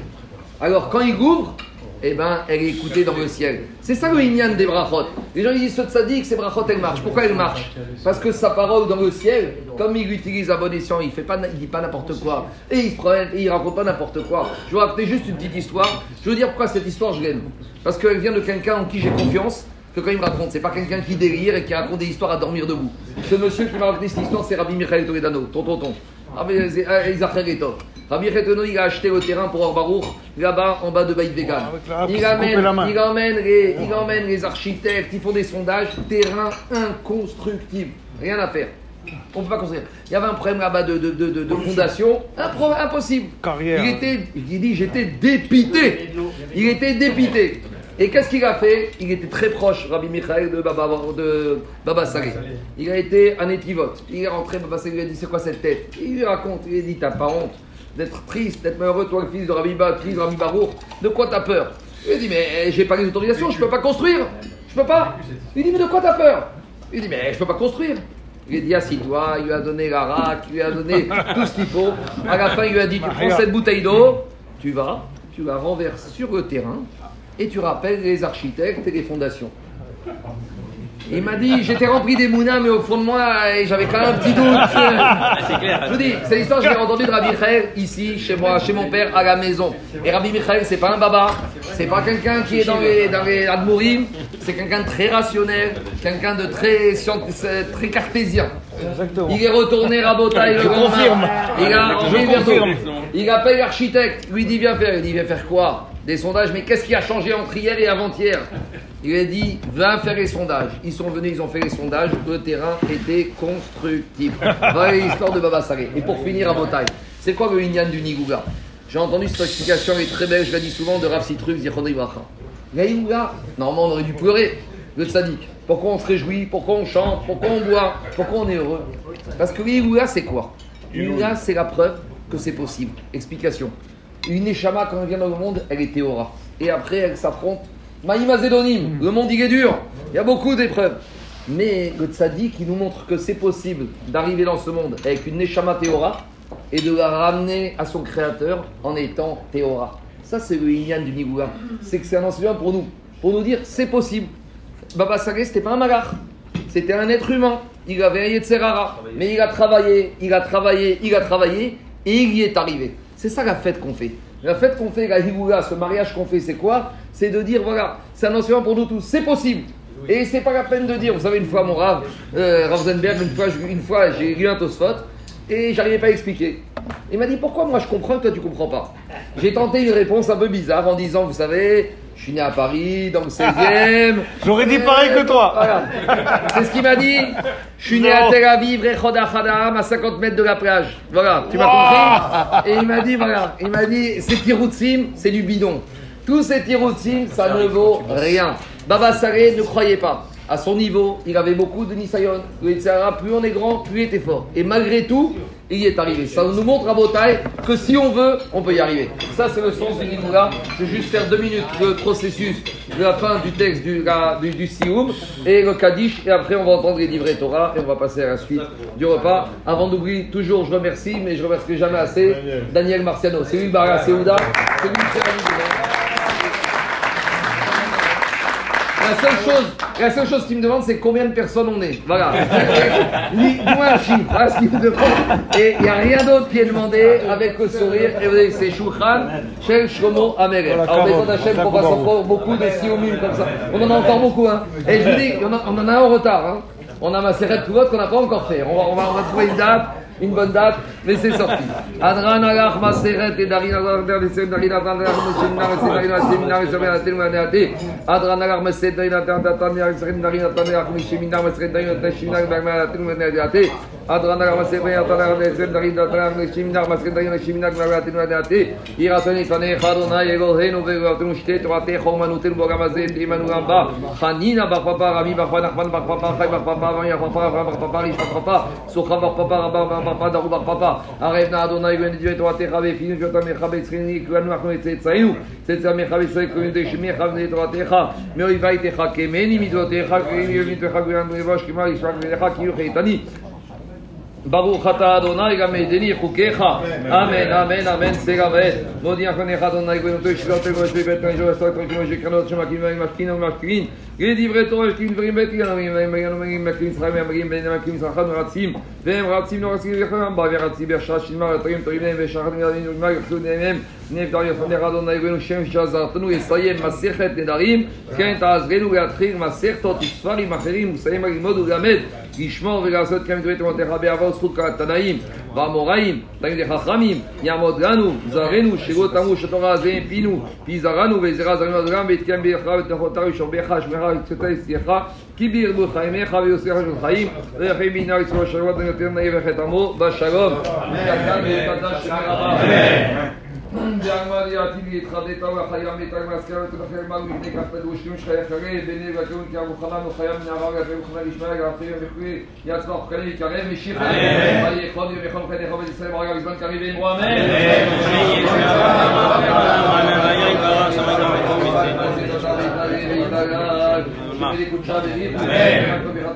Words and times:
alors 0.60 0.90
quand 0.90 1.00
il 1.00 1.14
ouvre, 1.16 1.56
eh 2.02 2.14
ben, 2.14 2.40
elle 2.48 2.62
est 2.62 2.70
écoutée 2.70 3.04
dans 3.04 3.14
le 3.14 3.28
ciel. 3.28 3.62
C'est 3.80 3.94
ça 3.94 4.12
le 4.12 4.22
Inyan 4.22 4.54
des 4.54 4.66
brachot. 4.66 5.06
Les 5.34 5.42
gens 5.42 5.50
ils 5.50 5.60
disent, 5.60 5.76
ce 5.76 5.82
que 5.82 6.24
ces 6.24 6.36
brachot, 6.36 6.64
elles 6.68 6.78
marchent. 6.78 7.02
Pourquoi 7.02 7.24
elles 7.24 7.34
marchent? 7.34 7.72
Parce 8.04 8.18
que 8.18 8.32
sa 8.32 8.50
parole 8.50 8.88
dans 8.88 8.96
le 8.96 9.10
ciel, 9.10 9.54
comme 9.76 9.96
il 9.96 10.10
utilise 10.12 10.50
à 10.50 10.56
bon 10.56 10.72
escient, 10.72 11.00
il 11.00 11.08
ne 11.08 11.48
dit 11.48 11.66
pas 11.66 11.80
n'importe 11.80 12.18
quoi. 12.20 12.46
Et 12.70 12.78
il 12.78 12.92
se 12.92 13.50
raconte 13.50 13.76
pas 13.76 13.84
n'importe 13.84 14.26
quoi. 14.28 14.48
Je 14.68 14.74
vais 14.74 14.80
raconter 14.80 15.06
juste 15.06 15.26
une 15.28 15.36
petite 15.36 15.56
histoire. 15.56 16.02
Je 16.22 16.30
veux 16.30 16.36
dire 16.36 16.48
pourquoi 16.48 16.68
cette 16.68 16.86
histoire, 16.86 17.12
je 17.14 17.22
l'aime. 17.22 17.42
Parce 17.84 17.98
qu'elle 17.98 18.18
vient 18.18 18.32
de 18.32 18.40
quelqu'un 18.40 18.76
en 18.76 18.84
qui 18.84 19.00
j'ai 19.00 19.10
confiance 19.10 19.66
que 19.94 20.00
quand 20.00 20.10
il 20.10 20.18
me 20.18 20.24
raconte, 20.24 20.52
c'est 20.52 20.60
pas 20.60 20.70
quelqu'un 20.70 21.00
qui 21.00 21.16
délire 21.16 21.56
et 21.56 21.64
qui 21.64 21.74
raconte 21.74 21.98
des 21.98 22.06
histoires 22.06 22.30
à 22.30 22.36
dormir 22.36 22.66
debout. 22.66 22.90
Ce 23.28 23.34
monsieur 23.34 23.66
qui 23.66 23.76
m'a 23.76 23.86
raconté 23.86 24.08
cette 24.08 24.22
histoire, 24.22 24.44
c'est 24.44 24.54
Rabbi 24.56 24.74
Michael 24.74 25.06
Toledano, 25.06 25.40
ton 25.52 25.62
tonton. 25.62 25.94
Rabbi 26.34 26.54
Eto. 26.54 27.76
Rabbi 28.10 28.28
Chetono, 28.32 28.64
il 28.64 28.76
a 28.76 28.84
acheté 28.84 29.08
le 29.08 29.20
terrain 29.20 29.46
pour 29.46 29.60
Orbarouk, 29.60 30.04
là-bas, 30.36 30.80
en 30.82 30.90
bas 30.90 31.04
de 31.04 31.14
Baït 31.14 31.32
Vegan. 31.32 31.62
Il, 32.08 32.26
emmène, 32.26 33.36
les, 33.36 33.76
il 33.80 33.94
emmène 33.94 34.26
les 34.26 34.44
architectes, 34.44 35.10
ils 35.12 35.20
font 35.20 35.30
des 35.30 35.44
sondages, 35.44 35.90
terrain 36.08 36.50
inconstructible, 36.72 37.92
rien 38.20 38.38
à 38.40 38.48
faire. 38.48 38.66
On 39.34 39.38
ne 39.40 39.44
peut 39.44 39.50
pas 39.50 39.58
construire. 39.58 39.82
Il 40.06 40.12
y 40.12 40.16
avait 40.16 40.26
un 40.26 40.34
problème 40.34 40.58
là-bas 40.58 40.82
de, 40.82 40.98
de, 40.98 41.10
de, 41.10 41.44
de, 41.44 41.54
fondation. 41.54 42.22
impossible. 42.36 43.28
Carrière. 43.42 43.84
Il 43.84 43.90
était, 43.90 44.20
il 44.34 44.60
dit, 44.60 44.74
j'étais 44.74 45.04
dépité. 45.04 46.10
Il 46.54 46.68
était 46.68 46.94
dépité. 46.94 47.62
Et 48.02 48.08
qu'est-ce 48.08 48.30
qu'il 48.30 48.44
a 48.44 48.54
fait? 48.54 48.92
Il 48.98 49.10
était 49.12 49.26
très 49.26 49.50
proche, 49.50 49.86
Rabbi 49.90 50.08
Michael, 50.08 50.50
de 50.50 50.62
Baba, 50.62 50.88
de 51.14 51.58
Baba 51.84 52.06
Saré. 52.06 52.32
Il 52.78 52.90
a 52.90 52.96
été 52.96 53.38
un 53.38 53.50
étivote. 53.50 54.02
Il 54.10 54.22
est 54.22 54.28
rentré, 54.28 54.58
Baba 54.58 54.78
Saré 54.78 54.92
lui 54.92 55.02
a 55.02 55.04
dit 55.04 55.14
C'est 55.14 55.28
quoi 55.28 55.38
cette 55.38 55.60
tête? 55.60 55.94
Il 56.00 56.14
lui 56.14 56.24
raconte, 56.24 56.62
il 56.66 56.72
lui 56.72 56.78
a 56.78 56.82
dit 56.82 56.96
T'as 56.96 57.10
pas 57.10 57.28
honte 57.28 57.52
d'être 57.96 58.24
triste, 58.24 58.62
d'être 58.62 58.78
malheureux, 58.78 59.06
toi 59.06 59.24
le 59.24 59.38
fils 59.38 59.46
de 59.46 59.52
Rabbi 59.52 59.74
Ba, 59.74 59.98
fils 60.02 60.14
de 60.14 60.20
Rabbi 60.20 60.36
Baruch, 60.36 60.70
de 61.02 61.08
quoi 61.08 61.26
t'as 61.26 61.40
peur? 61.40 61.72
Il 62.08 62.18
dit, 62.18 62.28
mais 62.28 62.72
j'ai 62.72 62.86
pas 62.86 62.96
les 62.96 63.06
autorisations, 63.06 63.50
je 63.50 63.58
peux 63.58 63.68
pas 63.68 63.80
construire. 63.80 64.26
Je 64.68 64.74
peux 64.74 64.86
pas. 64.86 65.16
Il 65.54 65.64
dit, 65.64 65.72
mais 65.72 65.78
de 65.78 65.86
quoi 65.86 66.00
t'as 66.00 66.14
peur? 66.14 66.48
Il 66.92 67.02
dit, 67.02 67.08
mais 67.08 67.32
je 67.34 67.38
peux 67.38 67.46
pas 67.46 67.54
construire. 67.54 67.96
Il 68.48 68.52
lui 68.52 68.58
a 68.58 68.60
dit, 68.62 68.74
assis-toi, 68.74 69.36
il 69.40 69.44
lui 69.44 69.52
a 69.52 69.60
donné 69.60 69.90
la 69.90 70.04
raque, 70.04 70.44
il 70.48 70.54
lui 70.54 70.62
a 70.62 70.70
donné 70.70 71.08
tout 71.34 71.46
ce 71.46 71.54
qu'il 71.54 71.66
faut. 71.66 71.90
À 72.26 72.36
la 72.36 72.50
fin, 72.50 72.64
il 72.64 72.72
lui 72.72 72.80
a 72.80 72.86
dit, 72.86 73.00
tu 73.00 73.08
prends 73.08 73.36
cette 73.36 73.52
bouteille 73.52 73.82
d'eau, 73.82 74.24
tu 74.60 74.72
vas, 74.72 75.04
tu 75.34 75.42
la 75.44 75.56
renverses 75.56 76.10
sur 76.12 76.32
le 76.32 76.46
terrain 76.46 76.78
et 77.40 77.48
tu 77.48 77.58
rappelles 77.58 78.02
les 78.02 78.22
architectes 78.22 78.86
et 78.86 78.90
les 78.92 79.02
fondations. 79.02 79.50
Il 81.12 81.22
m'a 81.22 81.34
dit, 81.34 81.64
j'étais 81.64 81.86
rempli 81.86 82.14
des 82.14 82.28
mounas, 82.28 82.60
mais 82.60 82.68
au 82.68 82.80
fond 82.82 82.96
de 82.98 83.02
moi, 83.02 83.18
j'avais 83.66 83.86
quand 83.86 83.98
même 83.98 84.10
un 84.10 84.18
petit 84.18 84.32
doute. 84.32 84.44
C'est 85.48 85.58
clair. 85.58 85.82
Je 85.86 85.90
vous 85.92 85.96
dis, 85.96 86.14
c'est 86.24 86.36
l'histoire 86.36 86.60
que 86.60 86.68
j'ai 86.68 86.76
entendue 86.76 87.04
de 87.04 87.10
Rabbi 87.10 87.28
Michael 87.28 87.64
ici, 87.76 88.16
chez 88.16 88.36
moi, 88.36 88.60
chez 88.60 88.72
mon 88.72 88.88
père, 88.88 89.16
à 89.16 89.24
la 89.24 89.34
maison. 89.34 89.74
Et 90.04 90.10
Rabbi 90.12 90.30
Michael, 90.30 90.60
c'est 90.64 90.76
pas 90.76 90.94
un 90.94 90.98
baba, 90.98 91.32
c'est 91.62 91.86
pas 91.86 92.02
quelqu'un 92.02 92.42
qui 92.42 92.60
est 92.60 92.64
dans 92.64 92.78
les, 92.78 93.08
dans 93.08 93.24
les 93.24 93.44
Admourim, 93.46 94.04
c'est 94.40 94.52
quelqu'un 94.52 94.82
de 94.82 94.86
très 94.86 95.08
rationnel, 95.08 95.72
quelqu'un 96.00 96.36
de 96.36 96.46
très, 96.46 96.94
scient- 96.94 97.18
très 97.72 97.88
cartésien. 97.88 98.46
Il 99.30 99.42
est 99.42 99.48
retourné 99.50 100.00
Rabotaille 100.02 100.54
le 100.54 100.60
Je 100.60 100.68
lendemain. 100.68 100.84
confirme. 100.86 101.28
Il 101.60 101.72
a, 101.72 101.98
Je 102.08 102.36
confirme. 102.36 102.74
Il 103.14 103.28
appelle 103.30 103.58
l'architecte, 103.58 104.28
lui 104.32 104.44
dit 104.44 104.58
viens 104.58 104.76
faire. 104.76 104.94
Il 104.94 105.02
dit 105.02 105.12
viens 105.12 105.24
faire 105.24 105.44
quoi? 105.48 105.89
Des 106.06 106.16
sondages, 106.16 106.50
mais 106.52 106.62
qu'est-ce 106.62 106.84
qui 106.84 106.94
a 106.94 107.02
changé 107.02 107.34
entre 107.34 107.54
hier 107.56 107.78
et 107.78 107.86
avant-hier? 107.86 108.40
Il 109.04 109.16
a 109.16 109.24
dit 109.24 109.58
viens 109.74 109.98
faire 109.98 110.14
les 110.14 110.26
sondages. 110.26 110.72
Ils 110.82 110.92
sont 110.92 111.10
venus, 111.10 111.32
ils 111.34 111.42
ont 111.42 111.48
fait 111.48 111.60
les 111.60 111.68
sondages, 111.68 112.10
le 112.26 112.40
terrain 112.40 112.78
était 112.90 113.30
constructible. 113.38 114.34
Voilà 114.40 114.92
l'histoire 114.92 115.30
de 115.30 115.40
Baba 115.40 115.60
Saré. 115.60 115.90
Et 115.94 116.00
pour 116.00 116.22
finir 116.22 116.50
à 116.50 116.54
Botaï, 116.54 116.86
c'est 117.20 117.34
quoi 117.34 117.50
le 117.52 117.62
Inyan 117.62 117.90
du 117.90 118.00
Nigouga 118.00 118.42
J'ai 118.88 118.98
entendu 118.98 119.28
cette 119.28 119.42
explication, 119.42 119.92
elle 119.96 120.02
est 120.02 120.12
très 120.12 120.26
belle, 120.26 120.46
je 120.46 120.52
la 120.52 120.60
dis 120.60 120.70
souvent, 120.70 120.98
de 120.98 121.06
Rav 121.06 121.22
Citrus, 121.22 121.60
Zichrono 121.60 121.88
Ibracha. 121.88 122.22
Le 122.74 122.82
Nigouga, 122.82 123.32
normalement 123.58 123.84
on 123.84 123.90
aurait 123.92 124.02
dû 124.02 124.14
pleurer, 124.14 124.58
le 124.96 125.04
tzaddik. 125.04 125.48
Pourquoi 125.66 125.92
on 125.92 125.98
se 125.98 126.06
réjouit? 126.06 126.46
Pourquoi 126.46 126.76
on 126.76 126.86
chante? 126.86 127.26
Pourquoi 127.26 127.50
on 127.50 127.60
boit? 127.60 127.94
Pourquoi 128.16 128.40
on 128.40 128.48
est 128.48 128.56
heureux? 128.56 128.84
Parce 129.36 129.52
que 129.52 129.62
le 129.62 130.00
c'est 130.06 130.24
quoi? 130.24 130.54
Le 130.94 131.12
c'est 131.36 131.54
la 131.54 131.64
preuve 131.64 131.98
que 132.30 132.38
c'est 132.38 132.52
possible. 132.52 132.92
Explication. 133.12 133.70
Une 134.28 134.44
Neshama, 134.44 134.86
quand 134.86 135.00
elle 135.00 135.08
vient 135.08 135.18
dans 135.18 135.28
le 135.28 135.36
monde, 135.36 135.64
elle 135.68 135.80
est 135.80 135.92
théora. 135.92 136.32
Et 136.60 136.70
après, 136.70 136.98
elle 136.98 137.16
s'affronte. 137.16 137.60
Maïma 138.04 138.38
Zédonim, 138.38 138.98
le 139.00 139.10
monde 139.10 139.30
il 139.30 139.40
est 139.40 139.48
dur. 139.48 139.78
Il 140.12 140.16
y 140.16 140.18
a 140.18 140.22
beaucoup 140.24 140.54
d'épreuves. 140.54 140.96
Mais 141.48 141.92
le 141.98 142.06
tzaddik, 142.06 142.54
il 142.60 142.66
nous 142.66 142.74
montre 142.74 143.06
que 143.06 143.16
c'est 143.16 143.34
possible 143.34 143.86
d'arriver 144.08 144.44
dans 144.44 144.58
ce 144.58 144.70
monde 144.70 144.96
avec 145.04 145.26
une 145.26 145.38
Neshama 145.38 145.74
théora 145.74 146.24
et 146.70 146.80
de 146.80 146.94
la 146.94 147.08
ramener 147.08 147.74
à 147.78 147.84
son 147.84 148.02
créateur 148.02 148.66
en 148.82 148.94
étant 148.96 149.38
théora. 149.52 149.98
Ça, 150.22 150.38
c'est 150.38 150.56
le 150.56 150.70
Inyan 150.70 151.02
du 151.02 151.12
Nigouga. 151.12 151.50
C'est 151.82 151.98
que 151.98 152.06
c'est 152.06 152.16
un 152.16 152.24
enseignement 152.24 152.54
pour 152.54 152.72
nous. 152.72 152.84
Pour 153.20 153.32
nous 153.32 153.42
dire, 153.42 153.60
c'est 153.64 153.86
possible. 153.86 154.26
Baba 154.96 155.18
Saré, 155.18 155.44
c'était 155.44 155.60
pas 155.60 155.72
un 155.72 155.76
magar. 155.76 156.14
C'était 156.68 156.92
un 156.92 157.08
être 157.08 157.30
humain. 157.30 157.60
Il 157.88 158.02
avait 158.02 158.26
un 158.26 158.28
Yetzerara. 158.28 159.00
Mais 159.16 159.34
il 159.34 159.40
a 159.40 159.48
travaillé, 159.48 160.12
il 160.20 160.32
a 160.32 160.40
travaillé, 160.40 160.98
il 161.02 161.14
a 161.14 161.20
travaillé 161.20 161.78
et 162.06 162.16
il 162.22 162.34
y 162.34 162.42
est 162.42 162.56
arrivé. 162.56 162.94
C'est 163.20 163.28
ça 163.28 163.44
la 163.44 163.54
fête 163.54 163.78
qu'on 163.80 163.92
fait. 163.92 164.12
La 164.42 164.54
fête 164.54 164.78
qu'on 164.78 164.90
fait, 164.90 165.06
la 165.06 165.20
ce 165.20 165.74
mariage 165.74 166.14
qu'on 166.14 166.24
fait, 166.24 166.40
c'est 166.40 166.54
quoi 166.54 166.92
C'est 167.12 167.28
de 167.28 167.42
dire, 167.42 167.62
voilà, 167.62 167.98
c'est 168.14 168.26
un 168.28 168.34
enseignement 168.34 168.62
pour 168.62 168.74
nous 168.74 168.86
tous. 168.86 169.02
C'est 169.02 169.20
possible. 169.20 169.64
Et 170.08 170.24
c'est 170.24 170.40
pas 170.40 170.54
la 170.54 170.64
peine 170.64 170.86
de 170.86 170.94
dire, 170.94 171.12
vous 171.12 171.20
savez, 171.20 171.36
une 171.36 171.44
fois, 171.44 171.62
mon 171.62 171.74
Rav, 171.74 172.02
euh, 172.34 172.66
Rav 172.70 172.82
Zenberg, 172.82 173.18
une 173.68 173.82
fois, 173.82 174.10
j'ai 174.12 174.34
lu 174.34 174.48
un 174.48 174.54
Tosfot 174.54 175.04
et 175.50 175.74
j'arrivais 175.74 175.98
pas 175.98 176.06
à 176.06 176.10
expliquer. 176.10 176.62
Il 177.12 177.18
m'a 177.18 177.26
dit, 177.26 177.36
pourquoi 177.36 177.66
moi 177.66 177.78
je 177.78 177.88
comprends 177.88 178.16
que 178.16 178.22
toi 178.22 178.30
tu 178.30 178.40
comprends 178.40 178.68
pas? 178.68 178.94
J'ai 179.36 179.52
tenté 179.52 179.82
une 179.82 179.92
réponse 179.92 180.30
un 180.30 180.36
peu 180.36 180.48
bizarre 180.48 180.88
en 180.88 180.94
disant, 180.94 181.26
vous 181.26 181.34
savez, 181.34 181.90
je 182.20 182.24
suis 182.24 182.32
né 182.34 182.42
à 182.42 182.50
Paris, 182.50 183.10
dans 183.10 183.22
le 183.22 183.28
16e. 183.30 184.16
J'aurais 184.44 184.66
dit 184.66 184.78
pareil 184.78 185.10
que 185.14 185.26
toi. 185.26 185.54
Voilà. 185.54 185.84
C'est 186.52 186.64
ce 186.64 186.70
qu'il 186.72 186.82
m'a 186.82 186.94
dit. 186.94 187.16
Je 187.78 187.86
suis 187.86 188.00
né 188.00 188.12
à. 188.12 188.28
Tel 188.30 188.44
Aviv, 188.44 188.82
Rechod 188.82 189.16
Achadam, 189.16 189.74
à 189.74 189.82
50 189.82 190.18
mètres 190.18 190.36
de 190.36 190.42
la 190.42 190.56
plage. 190.56 190.98
Voilà, 191.10 191.44
tu 191.50 191.56
m'as 191.56 191.64
compris 191.64 192.70
Et 192.70 192.76
il 192.76 192.86
m'a 192.86 193.00
dit, 193.00 193.16
voilà, 193.16 193.56
il 193.58 193.68
m'a 193.68 193.86
dit, 193.86 194.20
ces 194.20 194.36
tiroutsim, 194.36 195.12
c'est 195.14 195.30
du 195.30 195.42
bidon. 195.42 195.80
Tous 196.26 196.42
ces 196.42 196.62
tiroutsim, 196.62 197.26
ça 197.32 197.54
ne 197.54 197.64
vaut 197.64 198.02
rien. 198.10 198.54
Baba 198.86 199.14
Saré 199.14 199.54
ne 199.56 199.62
croyait 199.62 199.96
pas. 199.96 200.26
À 200.46 200.58
son 200.58 200.76
niveau, 200.76 201.20
il 201.26 201.38
avait 201.38 201.54
beaucoup 201.54 201.86
de 201.86 201.94
Nisayon. 201.94 202.42
Le 202.62 203.18
plus 203.22 203.32
on 203.32 203.42
est 203.42 203.50
grand, 203.50 203.78
plus 203.78 204.02
il 204.02 204.04
était 204.04 204.18
fort. 204.18 204.46
Et 204.54 204.62
malgré 204.62 205.06
tout, 205.06 205.36
y 205.76 205.86
est 205.86 205.98
arrivé. 205.98 206.26
Ça 206.26 206.42
nous 206.44 206.62
montre 206.62 206.88
à 206.88 206.94
Botaï 206.94 207.38
que 207.66 207.76
si 207.76 207.96
on 207.96 208.10
veut, 208.10 208.38
on 208.52 208.62
peut 208.62 208.74
y 208.74 208.80
arriver. 208.80 209.10
Ça, 209.36 209.48
c'est 209.48 209.60
le 209.60 209.70
sens 209.72 209.98
du 209.98 210.06
Nimoula. 210.06 210.50
Je 210.78 210.84
vais 210.84 210.90
juste 210.96 211.10
faire 211.10 211.28
deux 211.28 211.38
minutes 211.38 211.64
de 211.80 211.92
processus 211.92 212.56
de 212.98 213.02
la 213.02 213.14
fin 213.14 213.38
du 213.44 213.52
texte 213.52 213.82
du, 213.82 214.02
la- 214.02 214.38
du, 214.40 214.50
du 214.50 214.66
Sioum 214.66 215.12
et 215.46 215.62
le 215.62 215.74
Kaddish. 215.74 216.26
Et 216.26 216.30
après, 216.30 216.56
on 216.56 216.64
va 216.64 216.72
entendre 216.72 216.98
les 216.98 217.06
livrets 217.06 217.34
Torah 217.34 217.74
et 217.76 217.80
on 217.80 217.86
va 217.86 217.96
passer 217.96 218.22
à 218.22 218.28
la 218.30 218.36
suite 218.36 218.62
du 218.96 219.06
repas. 219.06 219.48
Avant 219.66 219.88
d'oublier, 219.88 220.24
toujours, 220.30 220.64
je 220.66 220.74
remercie, 220.74 221.16
mais 221.24 221.36
je 221.36 221.44
remercie 221.44 221.76
jamais 221.78 221.98
assez 221.98 222.34
Daniel 222.72 223.02
Marciano. 223.02 223.44
C'est 223.44 223.56
lui 223.58 223.66
le 223.66 223.70
Bara 223.72 224.04
Seouda. 224.04 224.36
C'est 224.82 224.88
lui 224.88 224.94
le 224.96 225.89
La 229.10 229.16
seule 229.28 229.38
chose, 229.44 229.64
la 230.00 230.10
seule 230.10 230.26
chose 230.28 230.46
qu'il 230.46 230.56
me 230.58 230.62
demande, 230.62 230.82
c'est 230.84 230.98
combien 230.98 231.24
de 231.24 231.32
personnes 231.32 231.68
on 231.68 231.80
est. 231.82 232.00
Voilà. 232.06 232.32
Dis- 233.34 233.54
Dis-moi 233.58 233.86
un 233.94 233.98
chiffre. 233.98 234.20
Voilà 234.30 234.48
ce 234.48 234.58
qu'il 234.58 234.70
me 234.70 234.78
demande. 234.80 235.00
Et 235.58 235.74
il 235.78 235.82
n'y 235.82 235.88
a 235.88 235.94
rien 235.94 236.18
d'autre 236.24 236.48
qui 236.48 236.58
est 236.60 236.64
demandé 236.66 237.20
avec 237.28 237.58
le 237.58 237.68
sourire. 237.68 238.10
Et 238.20 238.24
vous 238.24 238.30
voyez, 238.30 238.50
c'est 238.50 238.70
Shulchan, 238.70 239.26
Shel 239.66 239.88
Shlomo. 239.88 240.34
Voilà, 240.36 240.82
Alors, 240.92 241.26
d'Hachem, 241.26 241.56
qu'on 241.56 241.70
Bravo. 241.70 241.76
passe 241.76 241.86
encore 241.86 242.24
beaucoup 242.24 242.56
de 242.56 242.64
siomim 242.80 243.16
comme 243.20 243.34
ça. 243.34 243.46
On 243.74 243.82
en 243.82 243.90
a 243.90 243.94
encore 243.98 244.20
beaucoup. 244.20 244.48
Hein. 244.48 244.62
Et 244.88 245.00
je 245.00 245.08
vous 245.10 245.16
dis, 245.16 245.32
on, 245.44 245.52
a- 245.52 245.62
on 245.68 245.78
en 245.78 245.88
a 245.88 245.92
un 245.92 246.00
en 246.00 246.08
retard. 246.08 246.46
Hein. 246.46 246.58
On 247.00 247.12
a 247.14 247.20
ma 247.20 247.32
serrette 247.32 247.64
tout 247.66 247.72
qu'on 247.72 247.96
n'a 247.96 248.06
pas 248.06 248.16
encore 248.18 248.46
fait. 248.46 248.62
On 248.62 248.76
va, 248.76 248.82
on, 248.90 248.94
va, 248.94 249.02
on 249.10 249.14
va 249.14 249.22
trouver 249.22 249.46
une 249.46 249.56
date. 249.56 249.82
Une 250.20 250.30
bonne 250.30 250.52
date, 250.52 250.74
mais 251.04 251.16
c'est 251.16 251.32
sorti. 251.32 251.64
Adran 252.00 252.42
alach 252.42 252.80
maseret 252.80 253.34
et 253.38 253.46
darin 253.46 253.72
alach 253.72 254.06
darin 254.06 254.26
alach 254.26 254.36
et 254.36 254.46
darin 254.46 254.70
alach 254.70 254.94
et 257.34 257.38
atel. 257.38 257.68
Adran 258.06 258.40
alach 258.40 258.60
Rabba 280.00 280.09
פרפה 280.18 280.38
ארוך 280.38 280.50
ברפפה, 280.50 280.92
הרי 281.20 281.44
נא 281.50 281.64
אדוני 281.64 281.96
גויין 281.96 282.14
את 282.14 282.36
תורתך 282.36 282.76
והפינו 282.82 283.20
שאותמך 283.20 283.62
בצחיני, 283.62 284.24
כולנו 284.26 284.52
אנחנו 284.52 284.70
לצאצאינו, 284.70 285.32
עמך 285.68 286.12
בישראל 286.12 286.46
קוראים 286.46 286.70
דשמיך 286.74 287.16
ובני 287.20 287.46
תורתך, 287.46 287.96
מאויבי 288.36 288.90
תחכמני 288.90 289.58
מדברותיך, 289.58 290.14
כאילו 290.30 290.66
מיתך 290.66 290.98
גויין 291.04 291.28
בלבוש, 291.28 291.62
כמר 291.62 291.86
ישחק 291.88 292.12
כי 292.48 292.56
כאילו 292.56 292.76
חייתני 292.76 293.18
ברוך 294.46 294.86
אתה 294.86 295.16
אדוני 295.16 295.56
גם 295.56 295.72
מעדני 295.72 296.14
חוקיך 296.14 296.64
אמן 297.06 297.52
אמן 297.52 297.86
אמן 297.88 298.14
סגה 298.14 298.48
ועת 298.52 298.74
מודיע 299.02 299.32
חנך 299.32 299.62
אדוני 299.62 299.98
גבנותו 299.98 300.28
ישיבות 300.28 300.62
תגוש 300.62 300.92
בבית 300.92 301.20
כנשו 301.20 301.46
ועשו 301.46 301.64
כמו 301.88 302.06
שקרנות 302.10 302.48
שמקים 302.48 302.78
ומשכין 302.82 303.30
ומשכין 303.30 303.86
לדברי 304.18 304.66
תורה 304.70 304.90
שכים 304.90 305.08
דברים 305.08 305.34
בית 305.34 305.48
ינומים 305.52 305.92
והם 305.94 306.14
ינומים 306.14 306.64
מקרים 306.64 306.92
שכם 306.92 307.10
ומגיעים 307.14 307.48
בין 307.48 307.66
המקים 307.66 307.98
שכם 307.98 308.22
ורצים 308.28 308.72
והם 309.04 309.26
רצים 309.26 309.62
לא 309.62 309.72
רצים 309.72 309.92
לכם 309.94 310.36
בה 310.36 310.46
ורצים 310.52 310.88
בשעה 310.88 311.20
שילמה 311.20 311.50
רתרים 311.50 311.80
תורים 311.84 312.02
להם 312.02 312.16
ושחת 312.18 312.52
מילדים 312.56 312.82
וגמר 312.90 313.10
יחסו 313.10 313.36
להם 313.44 313.76
נפטר 314.10 314.44
יפנך 314.44 314.82
אדוני 314.82 315.18
גבנו 315.18 315.40
שם 315.40 315.66
שעזרתנו 315.66 316.30
יסיים 316.30 316.76
מסכת 316.86 317.30
נדרים 317.36 317.86
כן 318.16 318.36
תעזרנו 318.40 318.92
להתחיל 318.92 319.36
מסכתות 319.36 319.96
וספרים 320.00 320.52
אחרים 320.52 320.94
וסיים 320.94 321.24
ללמוד 321.24 321.58
וללמד 321.58 321.98
לשמור 322.40 322.82
ולעשות 322.82 323.26
כמה 323.26 323.36
דברי 323.36 323.56
תמותיך 323.56 323.88
בעבור 324.00 324.30
זכות 324.32 324.56
כל 324.56 324.66
התנאים 324.66 325.18
והאמוראים, 325.54 326.22
תלמידי 326.40 326.68
חכמים, 326.68 327.20
יעמוד 327.42 327.80
לנו, 327.80 328.12
זרנו, 328.28 328.78
שלא 328.78 329.08
תמו 329.12 329.36
שתורה 329.36 329.76
זה 329.76 329.98
פינו, 330.08 330.44
פי 330.64 330.80
זרנו 330.80 331.16
וזרע 331.22 331.56
זרנו 331.56 331.88
אדם 331.88 332.04
ויתקיים 332.08 332.42
בירך 332.42 332.66
ותנחותיו 332.66 333.28
ישרבך, 333.28 333.74
שמך 333.84 334.00
וצאתי 334.24 334.56
שיחה, 334.66 335.00
כי 335.36 335.48
בירבו 335.48 335.88
חיימך 335.88 336.36
ויוסיף 336.44 336.74
של 336.74 337.00
חיים, 337.00 337.28
ויחי 337.58 337.90
בינה 337.90 338.20
יצרו 338.20 338.46
שבועות 338.46 338.76
יותר 338.80 339.08
נעים 339.08 339.32
וחטא 339.36 339.62
עמו 339.62 339.94
בשלום. 339.98 340.52
אמן. 342.12 343.39
Amen. 365.40 366.19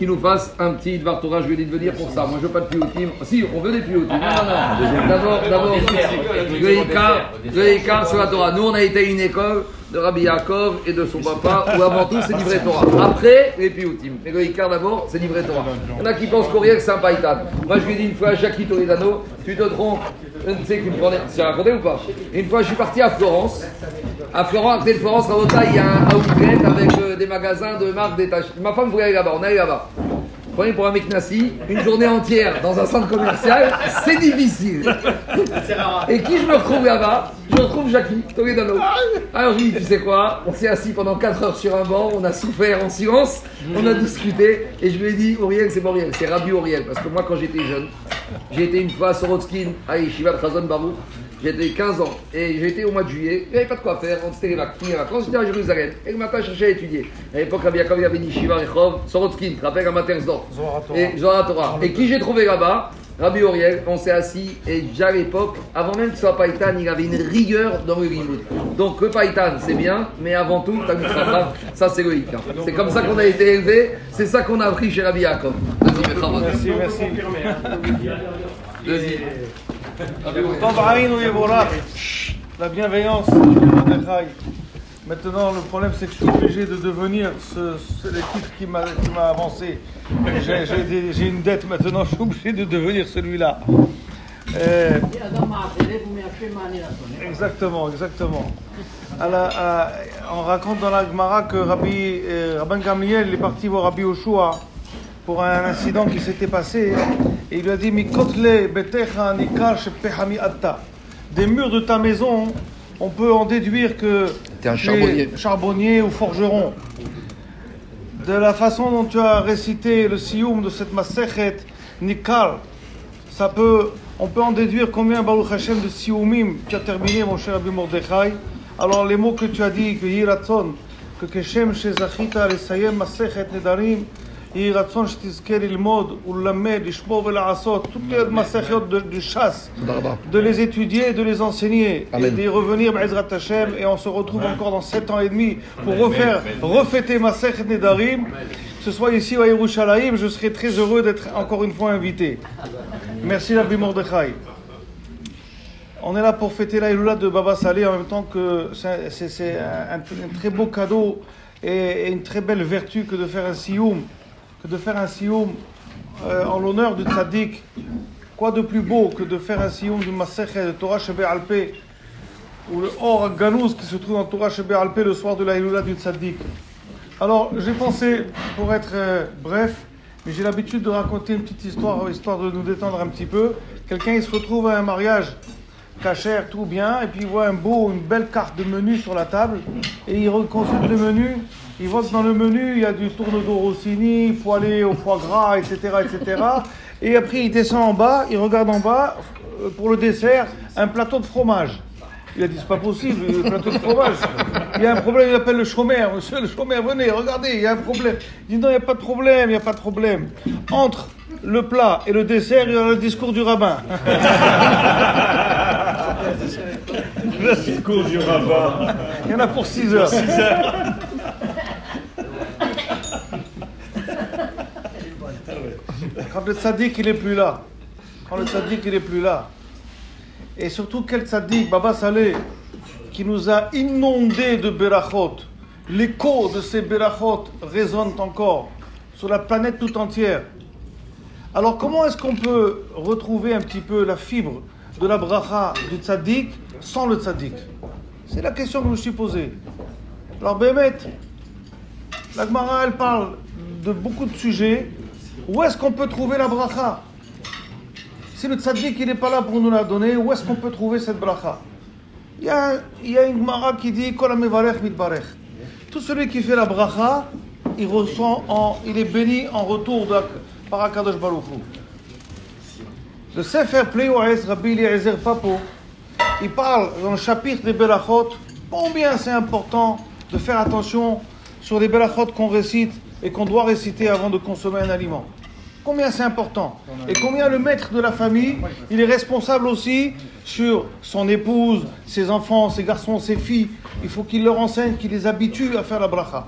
qui 0.00 0.06
nous 0.06 0.18
fasse 0.18 0.54
un 0.58 0.72
petit 0.72 0.98
Dvar 0.98 1.20
Torah. 1.20 1.42
Je 1.42 1.46
lui 1.46 1.52
ai 1.52 1.56
dit 1.58 1.66
de 1.66 1.76
venir 1.76 1.92
pour 1.92 2.10
ça. 2.10 2.24
Moi, 2.24 2.38
je 2.40 2.46
veux 2.46 2.52
pas 2.52 2.60
de 2.60 2.68
pioutim. 2.68 3.10
Si, 3.22 3.44
on 3.54 3.60
veut 3.60 3.70
des 3.70 3.82
pioutim. 3.82 4.14
Non, 4.14 4.18
non, 4.18 4.44
non. 4.80 5.08
D'abord, 5.08 5.40
d'abord, 5.42 5.76
le 7.44 7.74
Ikar 7.74 8.08
sur 8.08 8.16
la 8.16 8.26
Torah. 8.26 8.52
Nous, 8.52 8.62
on 8.62 8.72
a 8.72 8.80
été 8.80 9.10
une 9.10 9.20
école 9.20 9.64
de 9.92 9.98
Rabbi 9.98 10.22
Yaakov 10.22 10.80
et 10.86 10.92
de 10.92 11.04
son 11.04 11.18
papa, 11.20 11.76
où 11.76 11.82
avant 11.82 12.04
tout 12.04 12.18
c'est 12.26 12.36
livré 12.36 12.58
Torah. 12.58 12.86
Après, 13.06 13.54
les 13.58 13.70
pioutim. 13.70 14.12
Mais 14.24 14.30
le 14.30 14.44
Ikar 14.44 14.70
d'abord, 14.70 15.06
c'est 15.10 15.18
livré 15.18 15.42
Torah. 15.42 15.64
Il 15.96 15.98
y 15.98 16.02
en 16.02 16.06
a 16.06 16.14
qui 16.14 16.26
pensent 16.26 16.48
qu'Auriel 16.48 16.80
c'est 16.80 16.92
un 16.92 16.98
païtan. 16.98 17.38
Moi 17.66 17.78
je 17.78 17.86
lui 17.86 17.94
ai 17.94 17.96
dit 17.96 18.04
une 18.06 18.14
fois 18.14 18.28
à 18.28 18.34
Jackie 18.34 18.66
Toledano, 18.66 19.24
tu 19.44 19.56
te 19.56 19.62
trompes, 19.64 20.00
je 20.46 20.52
ne 20.52 20.64
sais 20.64 20.80
me 20.80 20.92
prenait. 20.92 21.20
C'est 21.28 21.42
raconté 21.42 21.72
ou 21.72 21.80
pas 21.80 22.00
Une 22.32 22.48
fois 22.48 22.62
je 22.62 22.68
suis 22.68 22.76
parti 22.76 23.02
à 23.02 23.10
Florence. 23.10 23.64
À 24.32 24.44
Florence, 24.44 24.74
à 24.74 24.78
côté 24.78 24.94
de 24.94 24.98
Florence, 24.98 25.26
il 25.70 25.74
y 25.74 25.78
a 25.78 25.84
un 25.84 26.16
outlet 26.16 26.64
avec 26.64 26.98
euh, 26.98 27.16
des 27.16 27.26
magasins 27.26 27.76
de 27.78 27.90
marques 27.90 28.16
détachées. 28.16 28.50
Ma 28.60 28.72
femme 28.72 28.90
voulait 28.90 29.04
aller 29.04 29.12
là-bas, 29.14 29.34
on 29.36 29.42
est 29.42 29.46
allé 29.46 29.56
là-bas. 29.56 29.88
Prenez 30.60 30.74
pour 30.74 30.86
un 30.86 30.92
mec 30.92 31.08
Nassi, 31.08 31.54
une 31.70 31.80
journée 31.80 32.06
entière 32.06 32.60
dans 32.60 32.78
un 32.78 32.84
centre 32.84 33.08
commercial, 33.08 33.72
c'est 34.04 34.18
difficile. 34.18 34.94
Et 36.06 36.20
qui 36.20 36.36
je 36.36 36.44
me 36.44 36.54
retrouve 36.54 36.84
là-bas? 36.84 37.32
Je 37.50 37.62
retrouve 37.62 37.90
Jackie, 37.90 38.22
Toledano. 38.36 38.74
Alors 39.32 39.54
je 39.54 39.58
dis, 39.58 39.72
tu 39.72 39.82
sais 39.82 40.00
quoi? 40.00 40.42
On 40.46 40.52
s'est 40.52 40.68
assis 40.68 40.92
pendant 40.92 41.14
4 41.14 41.42
heures 41.42 41.56
sur 41.56 41.74
un 41.74 41.84
banc, 41.84 42.10
on 42.14 42.22
a 42.24 42.32
souffert 42.34 42.84
en 42.84 42.90
silence, 42.90 43.42
on 43.74 43.86
a 43.86 43.94
discuté, 43.94 44.66
et 44.82 44.90
je 44.90 44.98
lui 44.98 45.08
ai 45.08 45.12
dit, 45.14 45.38
Auriel, 45.40 45.70
c'est 45.70 45.80
pas 45.80 45.88
Auriel, 45.88 46.10
c'est 46.14 46.26
Rabbi 46.26 46.52
Auriel. 46.52 46.84
Parce 46.84 46.98
que 46.98 47.08
moi, 47.08 47.24
quand 47.26 47.36
j'étais 47.36 47.64
jeune, 47.64 47.86
j'ai 48.52 48.64
été 48.64 48.82
une 48.82 48.90
fois 48.90 49.08
à 49.08 49.14
Sorotskin, 49.14 49.72
à 49.88 49.96
Yeshiva 49.96 50.34
Khazon 50.34 50.66
Baruch, 50.66 50.96
J'étais 51.42 51.70
15 51.70 52.00
ans 52.00 52.18
et 52.34 52.58
j'étais 52.58 52.84
au 52.84 52.92
mois 52.92 53.02
de 53.02 53.08
juillet. 53.08 53.46
Il 53.46 53.52
n'y 53.52 53.58
avait 53.58 53.68
pas 53.68 53.76
de 53.76 53.80
quoi 53.80 53.96
faire. 53.96 54.18
On 54.28 54.32
s'était 54.32 54.48
les 54.48 54.56
vacances. 54.56 55.24
J'étais 55.24 55.38
à 55.38 55.44
Jérusalem. 55.44 55.90
Et 56.06 56.12
le 56.12 56.18
matin, 56.18 56.38
je 56.40 56.46
cherchais 56.46 56.66
à 56.66 56.68
étudier. 56.70 57.10
À 57.34 57.38
l'époque, 57.38 57.62
il 57.72 58.00
y 58.00 58.04
avait 58.04 58.18
Nishiva, 58.18 58.56
Rechov, 58.56 59.00
Sorotskin, 59.06 59.52
tu 59.58 59.64
rappelles, 59.64 59.88
à 59.88 59.92
Matersdorf. 59.92 60.44
Et 60.94 61.16
Zohar 61.18 61.78
Et 61.82 61.92
qui 61.92 62.08
j'ai 62.08 62.18
trouvé 62.18 62.44
là-bas? 62.44 62.90
Rabbi 63.20 63.42
Auriel, 63.42 63.82
on 63.86 63.98
s'est 63.98 64.12
assis 64.12 64.56
et 64.66 64.80
déjà 64.80 65.08
à 65.08 65.10
l'époque, 65.10 65.56
avant 65.74 65.94
même 65.94 66.08
qu'il 66.08 66.18
soit 66.18 66.38
Païtan, 66.38 66.72
il 66.78 66.88
avait 66.88 67.04
une 67.04 67.16
rigueur 67.16 67.82
dans 67.86 68.00
le 68.00 68.06
limoud. 68.06 68.40
Donc 68.78 68.98
le 69.02 69.10
Païtan, 69.10 69.58
c'est 69.58 69.74
bien, 69.74 70.08
mais 70.22 70.34
avant 70.34 70.60
tout, 70.62 70.80
ça 71.74 71.90
c'est 71.90 72.02
le 72.02 72.12
hein. 72.12 72.40
C'est 72.64 72.72
comme 72.72 72.88
ça 72.88 73.02
qu'on 73.02 73.18
a 73.18 73.26
été 73.26 73.56
élevé, 73.56 73.90
c'est 74.10 74.24
ça 74.24 74.40
qu'on 74.40 74.58
a 74.60 74.68
appris 74.68 74.90
chez 74.90 75.02
Rabbi 75.02 75.20
Yaakov. 75.20 75.52
Merci, 75.82 76.70
merci. 76.78 77.02
Deuxième. 78.86 79.20
La 82.58 82.68
bienveillance 82.68 83.26
Maintenant, 85.06 85.52
le 85.52 85.60
problème, 85.62 85.90
c'est 85.98 86.06
que 86.06 86.12
je 86.12 86.16
suis 86.18 86.28
obligé 86.28 86.66
de 86.66 86.76
devenir 86.76 87.32
ce, 87.40 87.76
qui 88.58 88.66
m'a 88.66 88.84
avancé. 89.28 89.80
J'ai 90.46 91.26
une 91.26 91.42
dette 91.42 91.68
maintenant, 91.68 92.04
je 92.08 92.10
suis 92.14 92.22
obligé 92.22 92.52
de 92.52 92.64
devenir 92.64 93.08
celui-là. 93.08 93.58
Euh, 94.56 94.98
exactement, 97.28 97.90
exactement. 97.90 98.52
on 99.20 100.42
raconte 100.42 100.80
dans 100.80 100.90
la 100.90 101.04
Gemara 101.06 101.42
que 101.42 101.56
Rabbi, 101.56 102.20
euh, 102.24 102.64
Gamliel 102.84 103.34
est 103.34 103.36
parti 103.36 103.68
voir 103.68 103.84
Rabbi 103.84 104.04
Oshua 104.04 104.60
pour 105.26 105.42
un 105.42 105.64
incident 105.64 106.06
qui 106.06 106.20
s'était 106.20 106.46
passé. 106.46 106.92
Et 107.52 107.58
il 107.58 107.64
lui 107.64 107.70
a 107.70 107.76
dit 107.76 107.90
Des 107.90 108.04
murs 111.46 111.70
de 111.70 111.80
ta 111.80 111.98
maison, 111.98 112.52
on 113.00 113.08
peut 113.08 113.32
en 113.32 113.44
déduire 113.44 113.96
que 113.96 114.26
tu 114.60 114.68
es 114.68 114.70
un 114.70 114.76
charbonnier. 114.76 115.28
charbonnier 115.36 116.02
ou 116.02 116.10
forgeron. 116.10 116.72
De 118.26 118.34
la 118.34 118.54
façon 118.54 118.90
dont 118.90 119.04
tu 119.04 119.18
as 119.18 119.40
récité 119.40 120.06
le 120.06 120.16
sioum 120.16 120.62
de 120.62 120.70
cette 120.70 120.92
masechet 120.92 121.56
Nikal, 122.00 122.58
ça 123.30 123.48
peut, 123.48 123.90
on 124.18 124.28
peut 124.28 124.42
en 124.42 124.52
déduire 124.52 124.90
combien 124.90 125.22
Baruch 125.22 125.50
Hashem 125.50 125.80
de 125.80 125.88
sioumim 125.88 126.56
tu 126.68 126.76
as 126.76 126.80
terminé, 126.80 127.24
mon 127.24 127.36
cher 127.36 127.56
Abim 127.56 127.72
Mordechai. 127.72 128.34
Alors 128.78 129.06
les 129.06 129.16
mots 129.16 129.32
que 129.32 129.46
tu 129.46 129.62
as 129.62 129.70
dit, 129.70 129.96
que 129.96 130.06
Yiratzon, 130.06 130.74
que 131.20 131.26
Keshem 131.26 131.74
Shezachita 131.74 132.46
Lesayem 132.46 132.94
Masechet 132.94 133.48
Nedarim, 133.52 134.04
יהי 134.55 134.71
רצון 134.71 135.07
שתזכה 135.07 135.57
ללמוד 135.57 136.19
וללמד, 136.27 136.81
לשמור 136.85 137.25
ולעשות, 137.25 137.87
toutes 137.93 138.09
les 138.09 138.31
מסכיות 138.31 138.89
de 138.89 139.19
chasse, 139.19 139.69
de 140.31 140.37
les 140.37 140.61
étudier, 140.61 141.11
de 141.11 141.21
les 141.21 141.41
enseigner, 141.41 142.07
et 142.17 142.31
d'y 142.31 142.47
revenir, 142.47 142.93
Bezrat 142.93 143.27
Hashem, 143.31 143.73
et 143.77 143.85
on 143.85 143.97
se 143.97 144.07
retrouve 144.07 144.45
encore 144.45 144.71
dans 144.71 144.81
7 144.81 145.11
ans 145.11 145.19
et 145.19 145.27
demi 145.27 145.57
pour 145.83 145.97
refaire, 145.97 146.41
refêter 146.61 147.19
Masechet 147.19 147.65
Nedarim. 147.65 148.27
Ce 148.81 148.91
soit 148.91 149.11
ici 149.13 149.35
à 149.35 149.45
Yerushalayim, 149.47 150.15
je 150.15 150.27
serai 150.27 150.53
très 150.53 150.69
heureux 150.69 151.01
d'être 151.01 151.27
encore 151.35 151.63
une 151.65 151.73
fois 151.73 151.91
invité. 151.91 152.39
Merci 153.23 153.57
Rabbi 153.57 153.75
Mordechai. 153.75 154.35
On 156.01 156.15
est 156.15 156.21
là 156.21 156.33
pour 156.33 156.53
fêter 156.53 156.79
la 156.79 156.93
de 156.93 157.27
Baba 157.27 157.55
Saleh 157.55 157.85
en 157.85 157.93
même 157.93 158.05
temps 158.05 158.21
que 158.23 158.69
c'est 158.73 159.57
un, 159.59 159.95
un, 159.95 159.99
très 160.39 160.51
beau 160.51 160.67
cadeau 160.67 161.19
et, 161.63 162.09
une 162.09 162.21
très 162.21 162.41
belle 162.41 162.63
vertu 162.63 163.05
que 163.05 163.15
de 163.15 163.25
faire 163.25 163.45
un 163.45 163.55
sioum 163.55 164.03
que 164.62 164.68
de 164.68 164.76
faire 164.76 164.96
un 164.96 165.06
sioum 165.06 165.50
euh, 166.24 166.44
en 166.44 166.58
l'honneur 166.58 166.96
du 166.96 167.04
tzaddik. 167.04 167.62
Quoi 168.36 168.52
de 168.52 168.62
plus 168.62 168.80
beau 168.80 169.08
que 169.08 169.22
de 169.22 169.38
faire 169.38 169.60
un 169.60 169.68
sioum 169.68 170.00
du 170.00 170.10
Masech 170.10 170.54
de 170.54 170.72
Torah 170.72 170.98
Shebe 170.98 171.20
Alpe 171.20 171.74
ou 172.72 172.80
le 172.80 172.90
Or 173.00 173.34
Ganouz 173.34 173.74
qui 173.74 173.84
se 173.84 173.96
trouve 173.96 174.16
dans 174.16 174.24
Torah 174.24 174.50
Shebe 174.50 174.72
Alpe 174.72 174.98
le 174.98 175.14
soir 175.14 175.36
de 175.36 175.44
la 175.44 175.58
Hilula 175.58 175.82
du 175.82 175.94
tzaddik. 175.94 176.38
Alors 177.20 177.52
j'ai 177.58 177.72
pensé, 177.72 178.24
pour 178.56 178.72
être 178.72 178.92
euh, 178.94 179.26
bref, 179.42 179.76
mais 180.24 180.32
j'ai 180.32 180.42
l'habitude 180.42 180.82
de 180.82 180.88
raconter 180.88 181.34
une 181.34 181.42
petite 181.42 181.64
histoire, 181.64 182.08
histoire 182.10 182.38
de 182.38 182.50
nous 182.50 182.62
détendre 182.62 183.00
un 183.00 183.08
petit 183.08 183.26
peu. 183.26 183.52
Quelqu'un 183.88 184.12
il 184.12 184.22
se 184.22 184.30
retrouve 184.30 184.68
à 184.68 184.78
un 184.78 184.82
mariage 184.82 185.36
cachère, 186.02 186.48
tout 186.48 186.64
bien, 186.64 187.02
et 187.02 187.06
puis 187.06 187.20
il 187.22 187.26
voit 187.26 187.46
un 187.46 187.52
beau, 187.52 187.90
une 187.90 188.00
belle 188.00 188.28
carte 188.28 188.56
de 188.56 188.64
menu 188.64 188.96
sur 188.96 189.14
la 189.14 189.26
table, 189.26 189.60
et 190.08 190.18
il 190.18 190.28
reconsulte 190.30 190.88
le 190.88 190.96
menu, 190.96 191.36
il 191.80 191.88
voit 191.88 192.02
que 192.02 192.12
dans 192.12 192.22
le 192.22 192.34
menu, 192.34 192.74
il 192.76 192.82
y 192.82 192.84
a 192.84 192.92
du 192.92 193.08
tourne-dos 193.08 193.54
Rossini, 193.54 194.32
poêlé 194.32 194.84
au 194.84 194.92
foie 194.92 195.18
gras, 195.18 195.56
etc., 195.58 195.78
etc. 196.04 196.42
Et 197.00 197.16
après, 197.16 197.44
il 197.44 197.50
descend 197.50 197.82
en 197.82 197.94
bas, 197.94 198.26
il 198.30 198.36
regarde 198.36 198.68
en 198.68 198.80
bas, 198.80 199.16
euh, 199.62 199.70
pour 199.70 199.88
le 199.88 199.96
dessert, 199.96 200.46
un 200.76 200.88
plateau 200.88 201.18
de 201.18 201.24
fromage. 201.24 201.80
Il 202.36 202.44
a 202.44 202.48
dit, 202.48 202.56
c'est 202.58 202.68
pas 202.68 202.76
possible, 202.76 203.26
le 203.26 203.42
plateau 203.42 203.70
de 203.70 203.78
fromage. 203.78 204.16
Il 204.76 204.82
y 204.82 204.86
a 204.86 204.92
un 204.92 205.00
problème, 205.00 205.30
il 205.30 205.34
appelle 205.34 205.56
le 205.56 205.64
chômeur. 205.64 206.14
Monsieur 206.14 206.40
le 206.40 206.48
chômeur, 206.48 206.82
venez, 206.82 207.10
regardez, 207.10 207.52
il 207.54 207.60
y 207.60 207.66
a 207.66 207.72
un 207.72 207.76
problème. 207.76 208.16
Il 208.48 208.56
dit, 208.56 208.62
non, 208.62 208.68
il 208.68 208.72
n'y 208.72 208.76
a 208.76 208.80
pas 208.80 208.94
de 208.94 209.00
problème, 209.00 209.48
il 209.48 209.52
n'y 209.52 209.58
a 209.58 209.60
pas 209.60 209.72
de 209.72 209.80
problème. 209.80 210.28
Entre 210.70 211.08
le 211.42 211.66
plat 211.66 212.00
et 212.06 212.12
le 212.12 212.24
dessert, 212.24 212.68
il 212.68 212.74
y 212.74 212.76
a 212.76 212.84
le 212.84 212.96
discours 212.96 213.32
du 213.32 213.40
rabbin. 213.40 213.78
le 217.40 217.56
discours 217.56 218.04
du 218.04 218.18
rabbin. 218.18 218.94
Il 219.24 219.30
y 219.32 219.34
en 219.34 219.40
a 219.40 219.46
pour 219.46 219.64
6 219.64 219.94
heures. 219.94 220.08
6 220.08 220.30
heures. 220.38 220.74
Quand 226.32 226.46
le 226.46 226.54
tzaddik 226.54 226.96
il 226.98 227.08
est 227.08 227.14
plus 227.14 227.34
là, 227.34 227.62
quand 228.28 228.36
le 228.36 228.46
tzaddik 228.46 228.82
il 228.86 228.94
est 228.94 229.00
plus 229.00 229.20
là, 229.20 229.48
et 230.56 230.68
surtout 230.68 231.02
quel 231.02 231.26
tzaddik, 231.26 231.68
Baba 231.68 231.92
Saleh, 231.92 232.36
qui 233.10 233.24
nous 233.24 233.50
a 233.50 233.68
inondés 233.72 234.56
de 234.56 234.70
berachot, 234.70 235.38
l'écho 235.88 236.48
de 236.54 236.60
ces 236.60 236.82
berachot 236.82 237.46
résonne 237.62 238.12
encore 238.18 238.70
sur 239.16 239.28
la 239.28 239.40
planète 239.40 239.78
tout 239.80 239.98
entière. 239.98 240.42
Alors 241.52 241.78
comment 241.78 242.04
est-ce 242.04 242.16
qu'on 242.16 242.36
peut 242.36 242.84
retrouver 242.94 243.52
un 243.52 243.60
petit 243.60 243.80
peu 243.80 244.04
la 244.04 244.16
fibre 244.16 244.62
de 245.00 245.06
la 245.08 245.18
bracha 245.18 245.74
du 245.90 245.96
tzaddik 245.96 246.50
sans 246.80 247.06
le 247.06 247.16
tzaddik 247.16 247.54
C'est 248.28 248.42
la 248.42 248.52
question 248.52 248.80
que 248.82 248.86
je 248.86 248.90
me 248.92 248.96
suis 248.96 249.10
posée. 249.10 249.52
Alors, 250.40 250.56
Bémet, 250.58 250.96
la 252.36 252.46
Gemara, 252.46 252.84
elle 252.84 252.92
parle 252.92 253.36
de 253.84 253.92
beaucoup 253.92 254.24
de 254.26 254.34
sujets. 254.34 254.88
Où 255.48 255.62
est-ce 255.62 255.76
qu'on 255.76 255.92
peut 255.92 256.08
trouver 256.08 256.38
la 256.38 256.48
bracha? 256.48 257.02
Si 258.36 258.48
le 258.48 258.56
tzaddik, 258.56 258.96
il 258.98 259.06
n'est 259.06 259.14
pas 259.14 259.30
là 259.30 259.42
pour 259.42 259.60
nous 259.60 259.70
la 259.70 259.84
donner, 259.84 260.16
où 260.16 260.32
est-ce 260.32 260.44
qu'on 260.44 260.54
peut 260.54 260.70
trouver 260.70 260.98
cette 260.98 261.18
bracha? 261.18 261.60
Il 262.38 262.46
y, 262.46 262.50
a, 262.50 262.74
il 263.04 263.10
y 263.10 263.18
a 263.18 263.26
une 263.26 263.38
Gemara 263.38 263.74
qui 263.74 263.92
dit. 263.92 264.14
Tout 265.90 266.00
celui 266.00 266.28
qui 266.28 266.42
fait 266.42 266.56
la 266.56 266.64
bracha, 266.64 267.26
il, 267.76 267.86
ressent 267.86 268.44
en, 268.48 268.78
il 268.86 268.96
est 268.96 269.04
béni 269.04 269.46
en 269.52 269.64
retour 269.64 270.06
de, 270.06 270.16
par 270.70 270.80
Akadosh 270.82 271.16
Baruch 271.16 271.44
Hu. 271.52 271.58
Le 273.36 273.42
Sefer 273.42 273.82
Pleoes 273.92 274.46
Rabbi 274.46 274.72
Eliezer 274.72 275.18
Papo, 275.18 275.58
il 276.42 276.50
parle 276.50 276.90
dans 277.02 277.10
le 277.10 277.16
chapitre 277.16 277.62
des 277.64 277.72
Belachot 277.74 278.30
combien 278.70 279.16
c'est 279.18 279.30
important 279.30 279.98
de 280.32 280.38
faire 280.38 280.58
attention 280.58 281.20
sur 281.60 281.78
les 281.78 281.88
Belachot 281.88 282.26
qu'on 282.26 282.48
récite 282.48 282.92
et 283.22 283.30
qu'on 283.30 283.44
doit 283.44 283.64
réciter 283.64 284.08
avant 284.08 284.30
de 284.30 284.38
consommer 284.38 284.80
un 284.80 284.90
aliment. 284.90 285.24
Combien 285.84 286.10
c'est 286.10 286.22
important 286.22 286.78
Et 287.08 287.14
combien 287.14 287.48
le 287.48 287.58
maître 287.58 287.92
de 287.92 288.00
la 288.00 288.12
famille, 288.12 288.58
il 288.90 289.00
est 289.00 289.06
responsable 289.06 289.66
aussi 289.66 290.12
sur 290.44 290.86
son 291.00 291.28
épouse, 291.28 291.86
ses 292.06 292.30
enfants, 292.30 292.68
ses 292.68 292.84
garçons, 292.84 293.18
ses 293.18 293.36
filles. 293.36 293.68
Il 294.02 294.10
faut 294.10 294.22
qu'il 294.22 294.44
leur 294.44 294.58
enseigne, 294.58 294.96
qu'il 294.96 295.10
les 295.10 295.26
habitue 295.26 295.76
à 295.78 295.82
faire 295.82 296.00
la 296.00 296.08
bracha. 296.08 296.46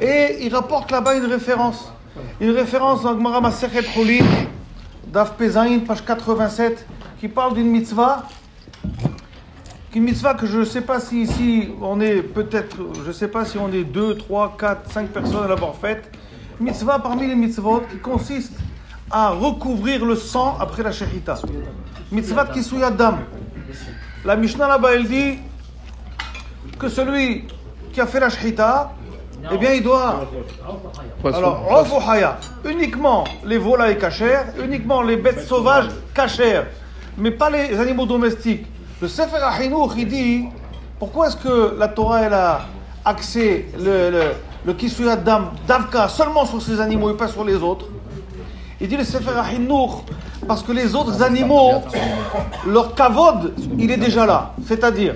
Et 0.00 0.38
il 0.40 0.54
rapporte 0.54 0.90
là-bas 0.90 1.16
une 1.16 1.26
référence. 1.26 1.92
Une 2.40 2.50
référence 2.50 3.02
dans 3.02 3.12
Gemara 3.12 3.40
Masechet 3.42 3.82
Cholin, 3.94 4.24
Daf 5.12 5.32
Pezaïn, 5.32 5.80
page 5.80 6.04
87, 6.04 6.86
qui 7.20 7.28
parle 7.28 7.54
d'une 7.54 7.68
mitzvah. 7.68 8.24
Une 9.92 10.04
mitzvah 10.04 10.34
que 10.34 10.46
je 10.46 10.58
ne 10.58 10.64
sais 10.64 10.82
pas 10.82 11.00
si 11.00 11.22
ici 11.22 11.68
on 11.82 12.00
est 12.00 12.22
peut-être, 12.22 12.76
je 13.02 13.08
ne 13.08 13.12
sais 13.12 13.26
pas 13.26 13.44
si 13.44 13.58
on 13.58 13.72
est 13.72 13.82
2, 13.82 14.18
3, 14.18 14.56
4, 14.56 14.92
5 14.92 15.08
personnes 15.08 15.44
à 15.44 15.48
l'avoir 15.48 15.74
faite. 15.74 16.16
Mitzvah 16.60 17.00
parmi 17.00 17.26
les 17.26 17.34
mitzvot 17.34 17.82
qui 17.90 17.98
consiste 17.98 18.52
à 19.10 19.30
recouvrir 19.30 20.06
le 20.06 20.14
sang 20.14 20.56
après 20.60 20.84
la 20.84 20.92
shechita. 20.92 21.40
Mitzvah 22.12 22.44
de 22.44 22.96
dam. 22.96 23.18
La 24.24 24.36
Mishnah 24.36 24.68
là-bas 24.68 24.94
elle 24.94 25.08
dit 25.08 25.38
que 26.78 26.88
celui 26.88 27.48
qui 27.92 28.00
a 28.00 28.06
fait 28.06 28.20
la 28.20 28.30
shechita, 28.30 28.92
eh 29.52 29.58
bien 29.58 29.72
il 29.72 29.82
doit. 29.82 30.24
Alors, 31.24 32.08
Haya, 32.08 32.38
uniquement 32.64 33.24
les 33.44 33.58
volailles 33.58 33.98
cachères, 33.98 34.52
uniquement 34.62 35.02
les 35.02 35.16
bêtes 35.16 35.40
sauvages 35.40 35.88
cachères, 36.14 36.68
mais 37.18 37.32
pas 37.32 37.50
les 37.50 37.76
animaux 37.80 38.06
domestiques. 38.06 38.66
Le 39.00 39.08
Sefer 39.08 39.38
Ahinour, 39.42 39.94
il 39.96 40.08
dit 40.08 40.44
pourquoi 40.98 41.28
est-ce 41.28 41.36
que 41.36 41.74
la 41.78 41.88
Torah 41.88 42.18
a 42.18 42.60
axé 43.02 43.66
le, 43.78 44.10
le, 44.10 44.22
le 44.66 44.72
Kisuyat 44.74 45.16
Dam, 45.16 45.52
Davka, 45.66 46.06
seulement 46.08 46.44
sur 46.44 46.60
ces 46.60 46.82
animaux 46.82 47.10
et 47.10 47.16
pas 47.16 47.28
sur 47.28 47.42
les 47.42 47.56
autres? 47.56 47.86
Il 48.78 48.88
dit 48.88 48.98
le 48.98 49.04
Sefer 49.04 49.38
Ahinour 49.42 50.04
parce 50.46 50.62
que 50.62 50.72
les 50.72 50.94
autres 50.94 51.22
animaux, 51.22 51.82
leur 52.66 52.94
kavod, 52.94 53.54
il 53.78 53.90
est 53.90 53.96
déjà 53.96 54.26
là. 54.26 54.52
C'est-à-dire, 54.66 55.14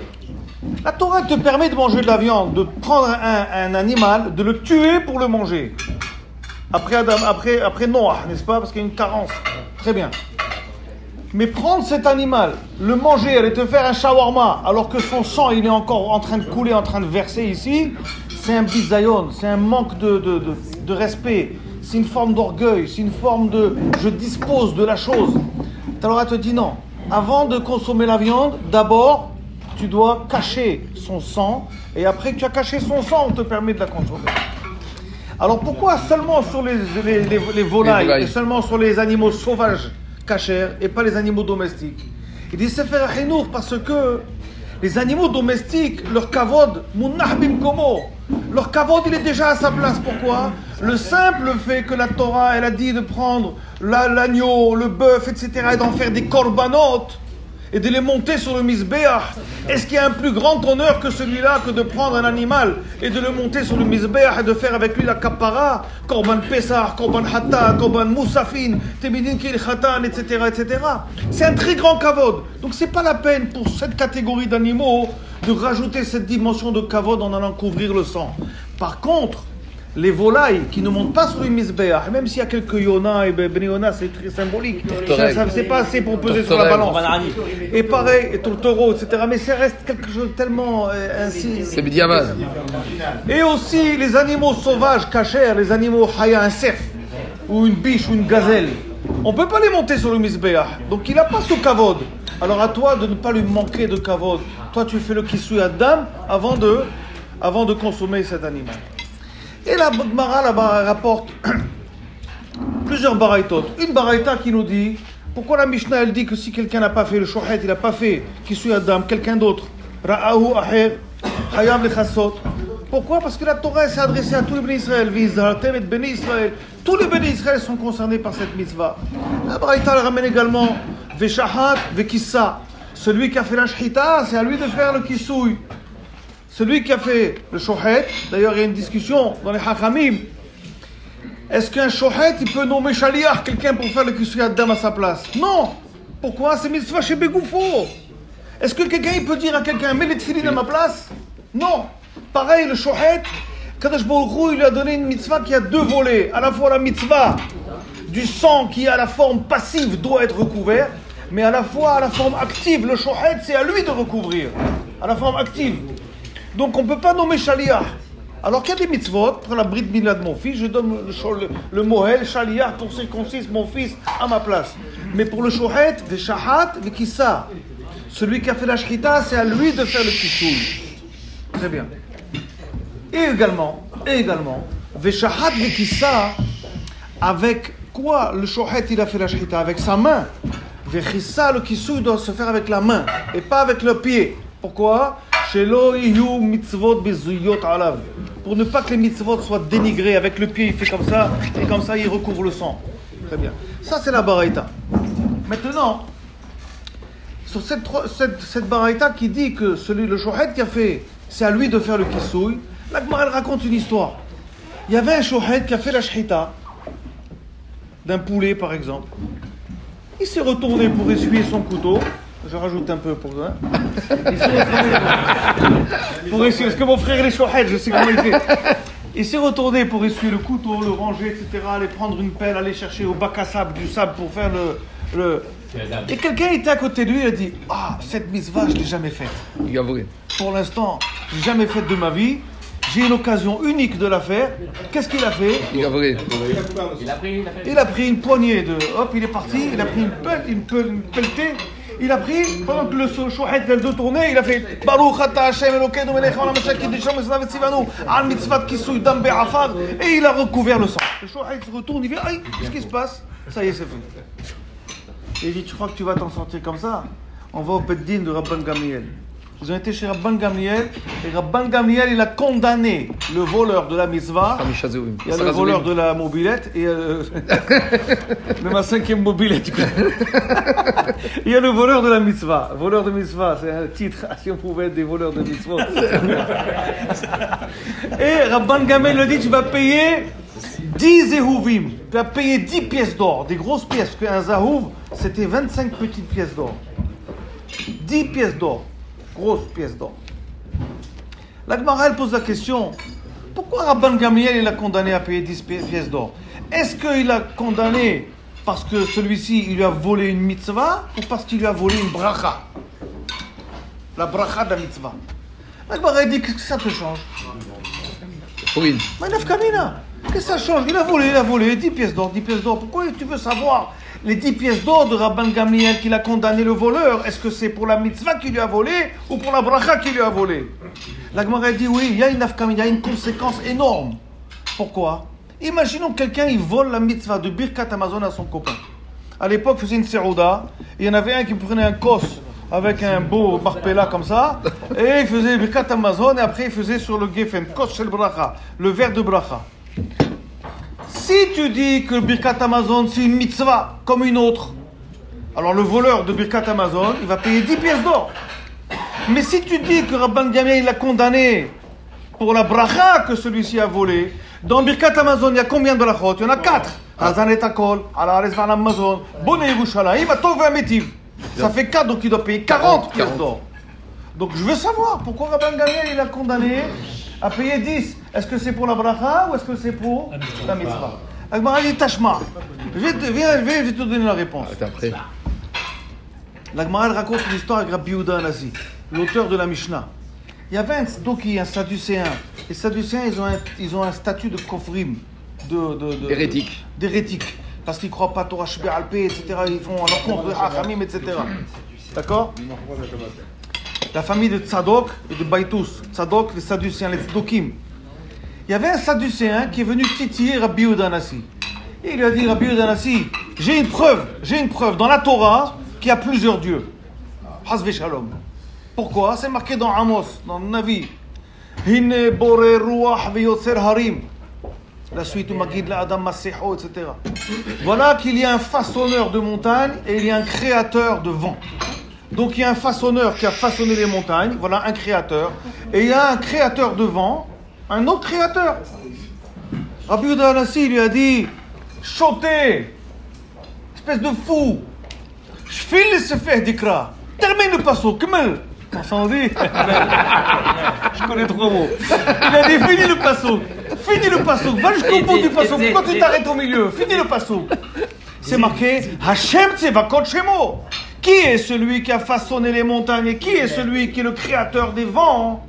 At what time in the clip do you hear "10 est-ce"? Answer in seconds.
377.79-378.47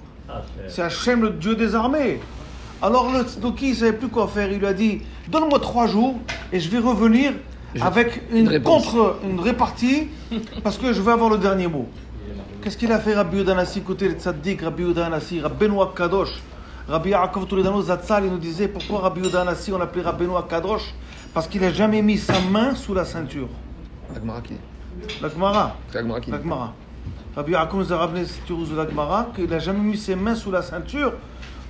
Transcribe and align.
C'est 0.68 0.82
Hachem, 0.82 1.22
le 1.22 1.30
Dieu 1.30 1.56
des 1.56 1.74
armées. 1.74 2.20
Alors 2.82 3.10
le 3.10 3.22
Tzdoki, 3.22 3.68
il 3.68 3.70
ne 3.70 3.74
savait 3.74 3.92
plus 3.94 4.08
quoi 4.08 4.28
faire. 4.28 4.52
Il 4.52 4.58
lui 4.58 4.66
a 4.66 4.74
dit 4.74 5.00
Donne-moi 5.28 5.58
trois 5.60 5.86
jours 5.86 6.16
et 6.52 6.60
je 6.60 6.68
vais 6.68 6.76
revenir 6.76 7.32
avec 7.80 8.20
une, 8.30 8.60
contre, 8.60 9.18
une 9.24 9.40
répartie 9.40 10.08
parce 10.62 10.76
que 10.76 10.92
je 10.92 11.00
veux 11.00 11.10
avoir 11.10 11.30
le 11.30 11.38
dernier 11.38 11.68
mot. 11.68 11.88
Qu'est-ce 12.60 12.76
qu'il 12.76 12.92
a 12.92 12.98
fait 12.98 13.14
Rabbi 13.14 13.40
Udanassi 13.40 13.80
côté 13.80 14.08
le 14.08 14.14
Tzaddik, 14.16 14.60
Rabbi 14.60 14.82
Udanassi, 14.82 15.40
Rabbeinu 15.40 15.76
Kadosh 15.96 16.34
Rabbi 16.86 17.08
Yaakov 17.08 17.46
Toledano 17.46 17.80
Zatzal, 17.80 18.26
il 18.26 18.30
nous 18.30 18.36
disait 18.36 18.68
pourquoi 18.68 19.00
Rabbi 19.00 19.26
Udanassi 19.26 19.72
on 19.72 19.78
l'appelait 19.78 20.02
Rabbeinu 20.02 20.32
Kadosh 20.50 20.92
Parce 21.32 21.48
qu'il 21.48 21.62
n'a 21.62 21.72
jamais 21.72 22.02
mis 22.02 22.18
sa 22.18 22.38
main 22.40 22.74
sous 22.74 22.92
la 22.92 23.06
ceinture. 23.06 23.48
La 25.22 25.28
Gemara 25.28 25.28
qui 25.28 25.30
La 25.30 25.30
Gemara. 25.30 25.76
C'est 25.88 25.94
la 25.96 26.02
Gemara 26.02 26.20
qui 26.20 26.30
La 26.30 26.42
Gemara. 26.42 26.74
Rabbi 27.34 27.52
Yaakov 27.52 27.80
nous 27.80 27.92
a 27.92 28.10
cette 28.24 28.48
de 28.48 28.76
la 28.76 28.88
Gemara 28.88 29.28
qu'il 29.34 29.46
n'a 29.46 29.58
jamais 29.58 29.80
mis 29.80 29.96
ses 29.96 30.16
mains 30.16 30.34
sous 30.34 30.50
la 30.50 30.62
ceinture 30.62 31.12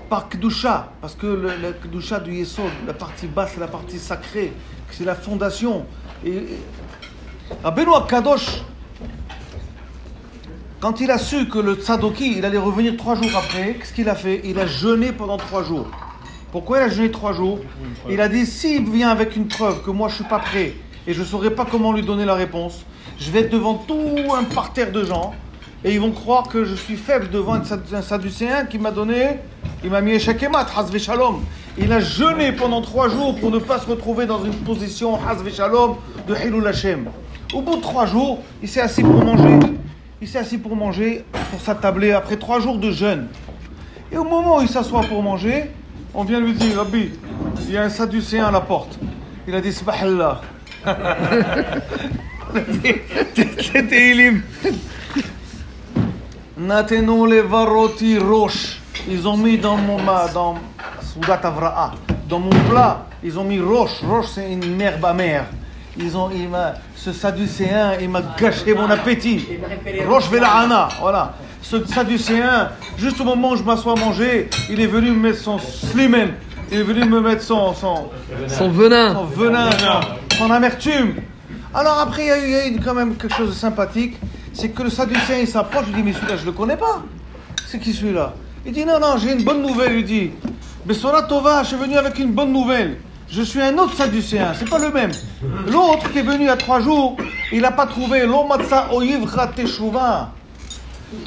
par 0.09 0.29
Kedusha, 0.29 0.93
parce 1.01 1.17
que 1.17 1.27
le, 1.27 1.49
le 1.61 1.73
Kedusha 1.73 2.21
du 2.21 2.33
Yesod, 2.33 2.71
la 2.87 2.95
partie 2.95 3.27
basse, 3.27 3.53
c'est 3.55 3.61
la 3.61 3.67
partie 3.67 3.99
sacrée, 3.99 4.53
c'est 4.93 5.05
la 5.05 5.17
fondation. 5.17 5.85
Et, 6.25 6.31
et 6.31 6.59
Rabbeinu 7.65 7.91
Kadosh, 8.09 8.63
quand 10.79 11.01
il 11.01 11.11
a 11.11 11.19
su 11.19 11.49
que 11.49 11.59
le 11.59 11.75
Tsadoki, 11.75 12.39
il 12.39 12.45
allait 12.45 12.59
revenir 12.59 12.97
trois 12.97 13.17
jours 13.17 13.33
après, 13.37 13.75
qu'est-ce 13.75 13.93
qu'il 13.93 14.09
a 14.09 14.15
fait? 14.15 14.43
Il 14.45 14.61
a 14.61 14.67
jeûné 14.67 15.11
pendant 15.11 15.39
trois 15.39 15.65
jours. 15.65 15.89
Pourquoi 16.53 16.79
il 16.79 16.83
a 16.85 16.89
jeûné 16.89 17.11
trois 17.11 17.33
jours? 17.33 17.59
Il 18.09 18.21
a 18.21 18.29
dit, 18.29 18.47
s'il 18.47 18.89
vient 18.89 19.09
avec 19.09 19.35
une 19.35 19.49
preuve 19.49 19.83
que 19.83 19.91
moi 19.91 20.09
je 20.09 20.13
ne 20.13 20.17
suis 20.19 20.29
pas 20.29 20.39
prêt 20.39 20.75
et 21.09 21.15
je 21.15 21.21
ne 21.21 21.27
saurais 21.27 21.51
pas 21.51 21.65
comment 21.65 21.93
lui 21.93 22.03
donner 22.03 22.25
la 22.25 22.35
réponse, 22.35 22.85
je 23.19 23.31
vais 23.31 23.41
être 23.41 23.51
devant 23.51 23.75
tout 23.75 24.17
un 24.37 24.45
parterre 24.45 24.93
de 24.93 25.05
gens 25.05 25.35
et 25.85 25.93
ils 25.95 26.01
vont 26.01 26.11
croire 26.13 26.49
que 26.49 26.65
je 26.65 26.75
suis 26.75 26.97
faible 26.97 27.31
devant 27.31 27.55
un, 27.55 27.65
sad- 27.65 27.83
un 27.95 28.03
Sadducéen 28.03 28.65
qui 28.67 28.79
m'a 28.79 28.91
donné, 28.91 29.39
il 29.85 29.91
m'a 29.91 30.01
mis 30.01 30.13
échec 30.13 30.43
et 30.43 30.49
mat, 30.49 30.67
Hazve 30.77 30.99
Shalom. 30.99 31.41
Il 31.79 31.93
a 31.93 32.01
jeûné 32.01 32.53
pendant 32.53 32.81
trois 32.81 33.09
jours 33.09 33.37
pour 33.39 33.51
ne 33.51 33.59
pas 33.59 33.79
se 33.79 33.87
retrouver 33.87 34.27
dans 34.27 34.43
une 34.45 34.55
position 34.55 35.19
Hazve 35.29 35.53
Shalom 35.55 35.97
de 36.27 36.35
Hilul 36.35 36.67
Hashem. 36.67 37.07
Au 37.55 37.61
bout 37.61 37.77
de 37.77 37.83
trois 37.83 38.07
jours, 38.07 38.41
il 38.63 38.69
s'est 38.69 38.81
assis 38.81 39.03
pour 39.03 39.25
manger. 39.25 39.59
Il 40.21 40.27
s'est 40.27 40.39
assis 40.39 40.59
pour 40.59 40.75
manger, 40.75 41.25
pour 41.51 41.61
s'attabler 41.61 42.13
après 42.13 42.37
trois 42.37 42.59
jours 42.59 42.79
de 42.79 42.91
jeûne. 42.91 43.29
Et 44.11 44.17
au 44.17 44.25
moment 44.25 44.59
où 44.59 44.63
il 44.63 44.69
s'assoit 44.69 45.03
pour 45.03 45.23
manger, 45.23 45.71
on 46.15 46.25
vient 46.25 46.41
lui 46.41 46.55
dire, 46.55 46.79
Rabbi, 46.79 47.11
il 47.67 47.71
y 47.73 47.77
a 47.77 47.83
un 47.83 47.91
Sadducéen 47.91 48.47
à 48.47 48.51
la 48.51 48.61
porte. 48.63 48.99
Il 49.47 49.55
a 49.55 49.61
dit, 49.61 49.73
Subhanallah. 49.73 50.41
Varoti 57.43 58.19
roche. 58.19 58.79
Ils 59.09 59.27
ont 59.29 59.37
mis 59.37 59.59
dans 59.59 59.77
mon 59.77 59.99
dans 60.33 60.59
Soudat 61.03 61.41
Avra'a, 61.43 61.93
dans 62.29 62.39
mon 62.39 62.51
plat, 62.51 63.07
ils 63.23 63.39
ont 63.39 63.45
mis 63.45 63.61
roche. 63.61 64.03
Roche, 64.03 64.27
c'est 64.35 64.51
une 64.51 64.81
herbe 64.81 65.05
amère. 65.05 65.45
Ils 65.99 66.17
ont, 66.17 66.31
il 66.31 66.49
ce 66.95 67.13
sadducéen, 67.13 67.93
il 68.01 68.11
m'a 68.11 68.23
gâché 68.39 68.75
mon 68.75 68.91
appétit. 68.91 69.47
Roche 70.07 70.29
Velahana, 70.29 70.89
voilà. 71.01 71.35
Ce 71.63 71.85
sadducéen, 71.87 72.71
juste 72.99 73.21
au 73.21 73.25
moment 73.25 73.51
où 73.51 73.57
je 73.57 73.63
m'assois 73.63 73.93
à 73.93 73.97
manger, 73.97 74.51
il 74.69 74.81
est 74.81 74.87
venu 74.87 75.11
me 75.11 75.29
mettre 75.29 75.39
son 75.39 75.59
slimen. 75.59 76.33
Il 76.71 76.79
est 76.79 76.83
venu 76.83 77.05
me 77.05 77.21
mettre 77.21 77.43
son, 77.43 77.73
son, 77.75 78.11
Son 78.49 78.69
venin. 78.71 79.15
son 79.15 79.25
venin, 79.25 79.71
son, 79.71 80.37
son 80.37 80.51
amertume. 80.51 81.15
Alors 81.77 81.99
après, 81.99 82.23
il 82.23 82.29
y 82.29 82.55
a 82.55 82.69
eu, 82.69 82.81
quand 82.83 82.95
même 82.95 83.17
quelque 83.17 83.35
chose 83.35 83.51
de 83.51 83.55
sympathique. 83.55 84.17
C'est 84.55 84.71
que 84.71 84.83
le 84.83 84.89
Sadducéen, 84.89 85.41
il 85.41 85.47
s'approche, 85.47 85.85
il 85.89 85.95
dit, 85.95 86.03
mais 86.03 86.15
celui-là, 86.15 86.37
je 86.39 86.41
ne 86.41 86.47
le 86.47 86.53
connais 86.53 86.79
pas. 86.79 87.03
C'est 87.67 87.79
qui 87.79 87.93
celui-là? 87.93 88.33
Il 88.65 88.73
dit, 88.73 88.87
non, 88.87 88.99
non, 88.99 89.19
j'ai 89.19 89.33
une 89.33 89.45
bonne 89.45 89.61
nouvelle, 89.61 89.99
il 89.99 90.05
dit. 90.07 90.31
Bessora 90.87 91.25
Tova, 91.25 91.63
je 91.65 91.69
suis 91.69 91.77
venu 91.77 91.99
avec 91.99 92.19
une 92.19 92.33
bonne 92.33 92.51
nouvelle. 92.51 92.97
Je 93.29 93.43
suis 93.43 93.61
un 93.61 93.77
autre 93.77 93.95
Sadducéen, 93.95 94.55
c'est 94.59 94.71
pas 94.71 94.79
le 94.79 94.91
même. 94.91 95.11
L'autre 95.71 96.11
qui 96.13 96.21
est 96.21 96.23
venu 96.23 96.45
il 96.45 96.47
y 96.47 96.49
a 96.49 96.57
trois 96.57 96.81
jours, 96.81 97.19
il 97.53 97.61
n'a 97.61 97.73
pas 97.73 97.85
trouvé 97.85 98.25
l'Omatsa 98.25 98.95
Oyivra 98.95 99.49
Teshuva. 99.49 100.31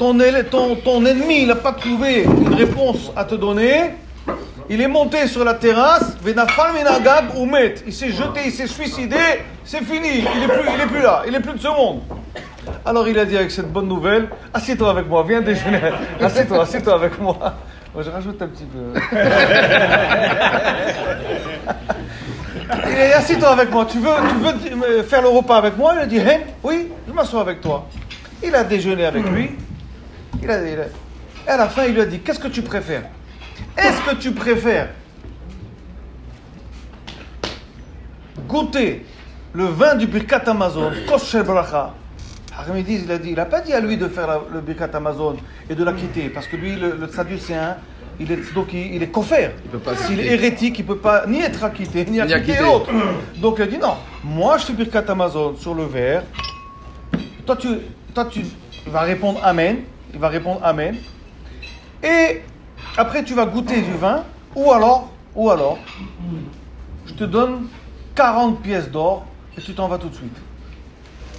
Ton, 0.00 0.18
ton, 0.50 0.74
ton 0.76 1.06
ennemi, 1.06 1.42
il 1.42 1.46
n'a 1.46 1.54
pas 1.54 1.72
trouvé 1.72 2.24
une 2.24 2.54
réponse 2.54 3.12
à 3.14 3.24
te 3.24 3.36
donner. 3.36 3.90
Il 4.72 4.80
est 4.80 4.86
monté 4.88 5.26
sur 5.26 5.42
la 5.44 5.54
terrasse. 5.54 6.16
Il 6.24 7.92
s'est 7.92 8.10
jeté, 8.10 8.40
il 8.46 8.52
s'est 8.52 8.68
suicidé, 8.68 9.16
c'est 9.64 9.82
fini. 9.82 10.24
Il 10.34 10.40
n'est 10.40 10.46
plus, 10.46 10.68
il 10.74 10.80
est 10.80 10.86
plus 10.86 11.02
là, 11.02 11.22
il 11.26 11.32
n'est 11.32 11.40
plus 11.40 11.54
de 11.54 11.58
ce 11.60 11.66
monde. 11.66 12.02
Alors 12.86 13.08
il 13.08 13.18
a 13.18 13.24
dit 13.24 13.36
avec 13.36 13.50
cette 13.50 13.70
bonne 13.72 13.88
nouvelle, 13.88 14.28
assieds-toi 14.54 14.90
avec 14.90 15.08
moi, 15.08 15.24
viens 15.26 15.40
déjeuner. 15.40 15.80
Assieds-toi, 16.20 16.62
assieds-toi 16.62 16.94
avec 16.94 17.18
moi. 17.20 17.36
Moi 17.92 18.04
je 18.04 18.10
rajoute 18.10 18.40
un 18.40 18.46
petit 18.46 18.64
peu. 18.64 19.00
Il 22.72 22.96
a 22.96 23.06
dit, 23.06 23.12
assieds-toi 23.12 23.48
avec 23.50 23.70
moi, 23.72 23.84
tu 23.90 23.98
veux, 23.98 24.10
tu 24.64 24.74
veux 24.74 25.02
faire 25.02 25.22
le 25.22 25.28
repas 25.28 25.56
avec 25.56 25.76
moi? 25.76 25.94
Il 25.96 26.00
a 26.02 26.06
dit, 26.06 26.20
hein, 26.20 26.38
oui, 26.62 26.88
je 27.08 27.12
m'assois 27.12 27.40
avec 27.40 27.60
toi. 27.60 27.88
Il 28.44 28.54
a 28.54 28.62
déjeuné 28.62 29.04
avec 29.06 29.26
lui. 29.28 29.50
Il 30.42 30.48
a, 30.50 30.62
il 30.62 30.78
a- 30.78 30.84
et 31.46 31.50
à 31.50 31.56
la 31.56 31.68
fin, 31.68 31.84
il 31.86 31.94
lui 31.94 32.00
a 32.02 32.04
dit, 32.06 32.20
qu'est-ce 32.20 32.38
que 32.38 32.48
tu 32.48 32.62
préfères? 32.62 33.02
Est-ce 33.82 34.10
que 34.10 34.14
tu 34.20 34.32
préfères 34.32 34.88
goûter 38.48 39.04
le 39.52 39.64
vin 39.64 39.94
du 39.94 40.06
Birkat 40.06 40.42
Amazon, 40.46 40.90
Kosher 41.08 41.42
Bracha 41.42 41.94
il 42.76 43.10
a 43.10 43.16
dit, 43.18 43.30
il 43.30 43.34
n'a 43.36 43.46
pas 43.46 43.60
dit 43.60 43.72
à 43.72 43.80
lui 43.80 43.96
de 43.96 44.06
faire 44.06 44.26
la- 44.26 44.40
le 44.52 44.60
Birkat 44.60 44.90
Amazon 44.92 45.36
et 45.68 45.74
de 45.74 45.82
la 45.82 45.92
quitter, 45.94 46.28
parce 46.28 46.46
que 46.46 46.56
lui, 46.56 46.76
le, 46.76 46.94
le 47.00 47.08
Sadducéen, 47.08 47.76
il 48.18 48.30
est 48.30 48.36
tzdoki, 48.36 48.90
il 48.94 49.02
est 49.02 49.06
kofer. 49.10 49.52
peut 49.72 49.78
pas 49.78 49.96
S'il 49.96 50.20
est 50.20 50.26
hérétique, 50.26 50.78
il 50.78 50.82
ne 50.82 50.88
peut 50.88 50.98
pas 50.98 51.24
ni 51.26 51.40
être 51.40 51.64
acquitté, 51.64 52.04
ni 52.04 52.12
Ni 52.12 52.20
acquitter 52.20 52.60
l'autre. 52.60 52.90
Donc 53.38 53.54
il 53.58 53.62
a 53.62 53.66
dit, 53.66 53.78
non, 53.78 53.94
moi 54.22 54.58
je 54.58 54.66
fais 54.66 54.72
Birkat 54.74 55.04
Amazon 55.08 55.56
sur 55.56 55.74
le 55.74 55.84
verre, 55.84 56.22
toi 57.46 57.56
tu, 57.56 57.68
toi 58.14 58.26
tu 58.26 58.42
vas 58.86 59.00
répondre 59.02 59.40
Amen, 59.42 59.78
il 60.12 60.20
va 60.20 60.28
répondre 60.28 60.60
Amen, 60.62 60.96
et 62.02 62.42
après 62.96 63.24
tu 63.24 63.34
vas 63.34 63.46
goûter 63.46 63.80
du 63.82 63.92
vin, 63.92 64.24
ou 64.54 64.72
alors, 64.72 65.10
ou 65.34 65.50
alors, 65.50 65.78
je 67.06 67.14
te 67.14 67.24
donne 67.24 67.68
40 68.14 68.60
pièces 68.60 68.90
d'or 68.90 69.24
et 69.56 69.60
tu 69.60 69.74
t'en 69.74 69.88
vas 69.88 69.98
tout 69.98 70.08
de 70.08 70.14
suite. 70.14 70.36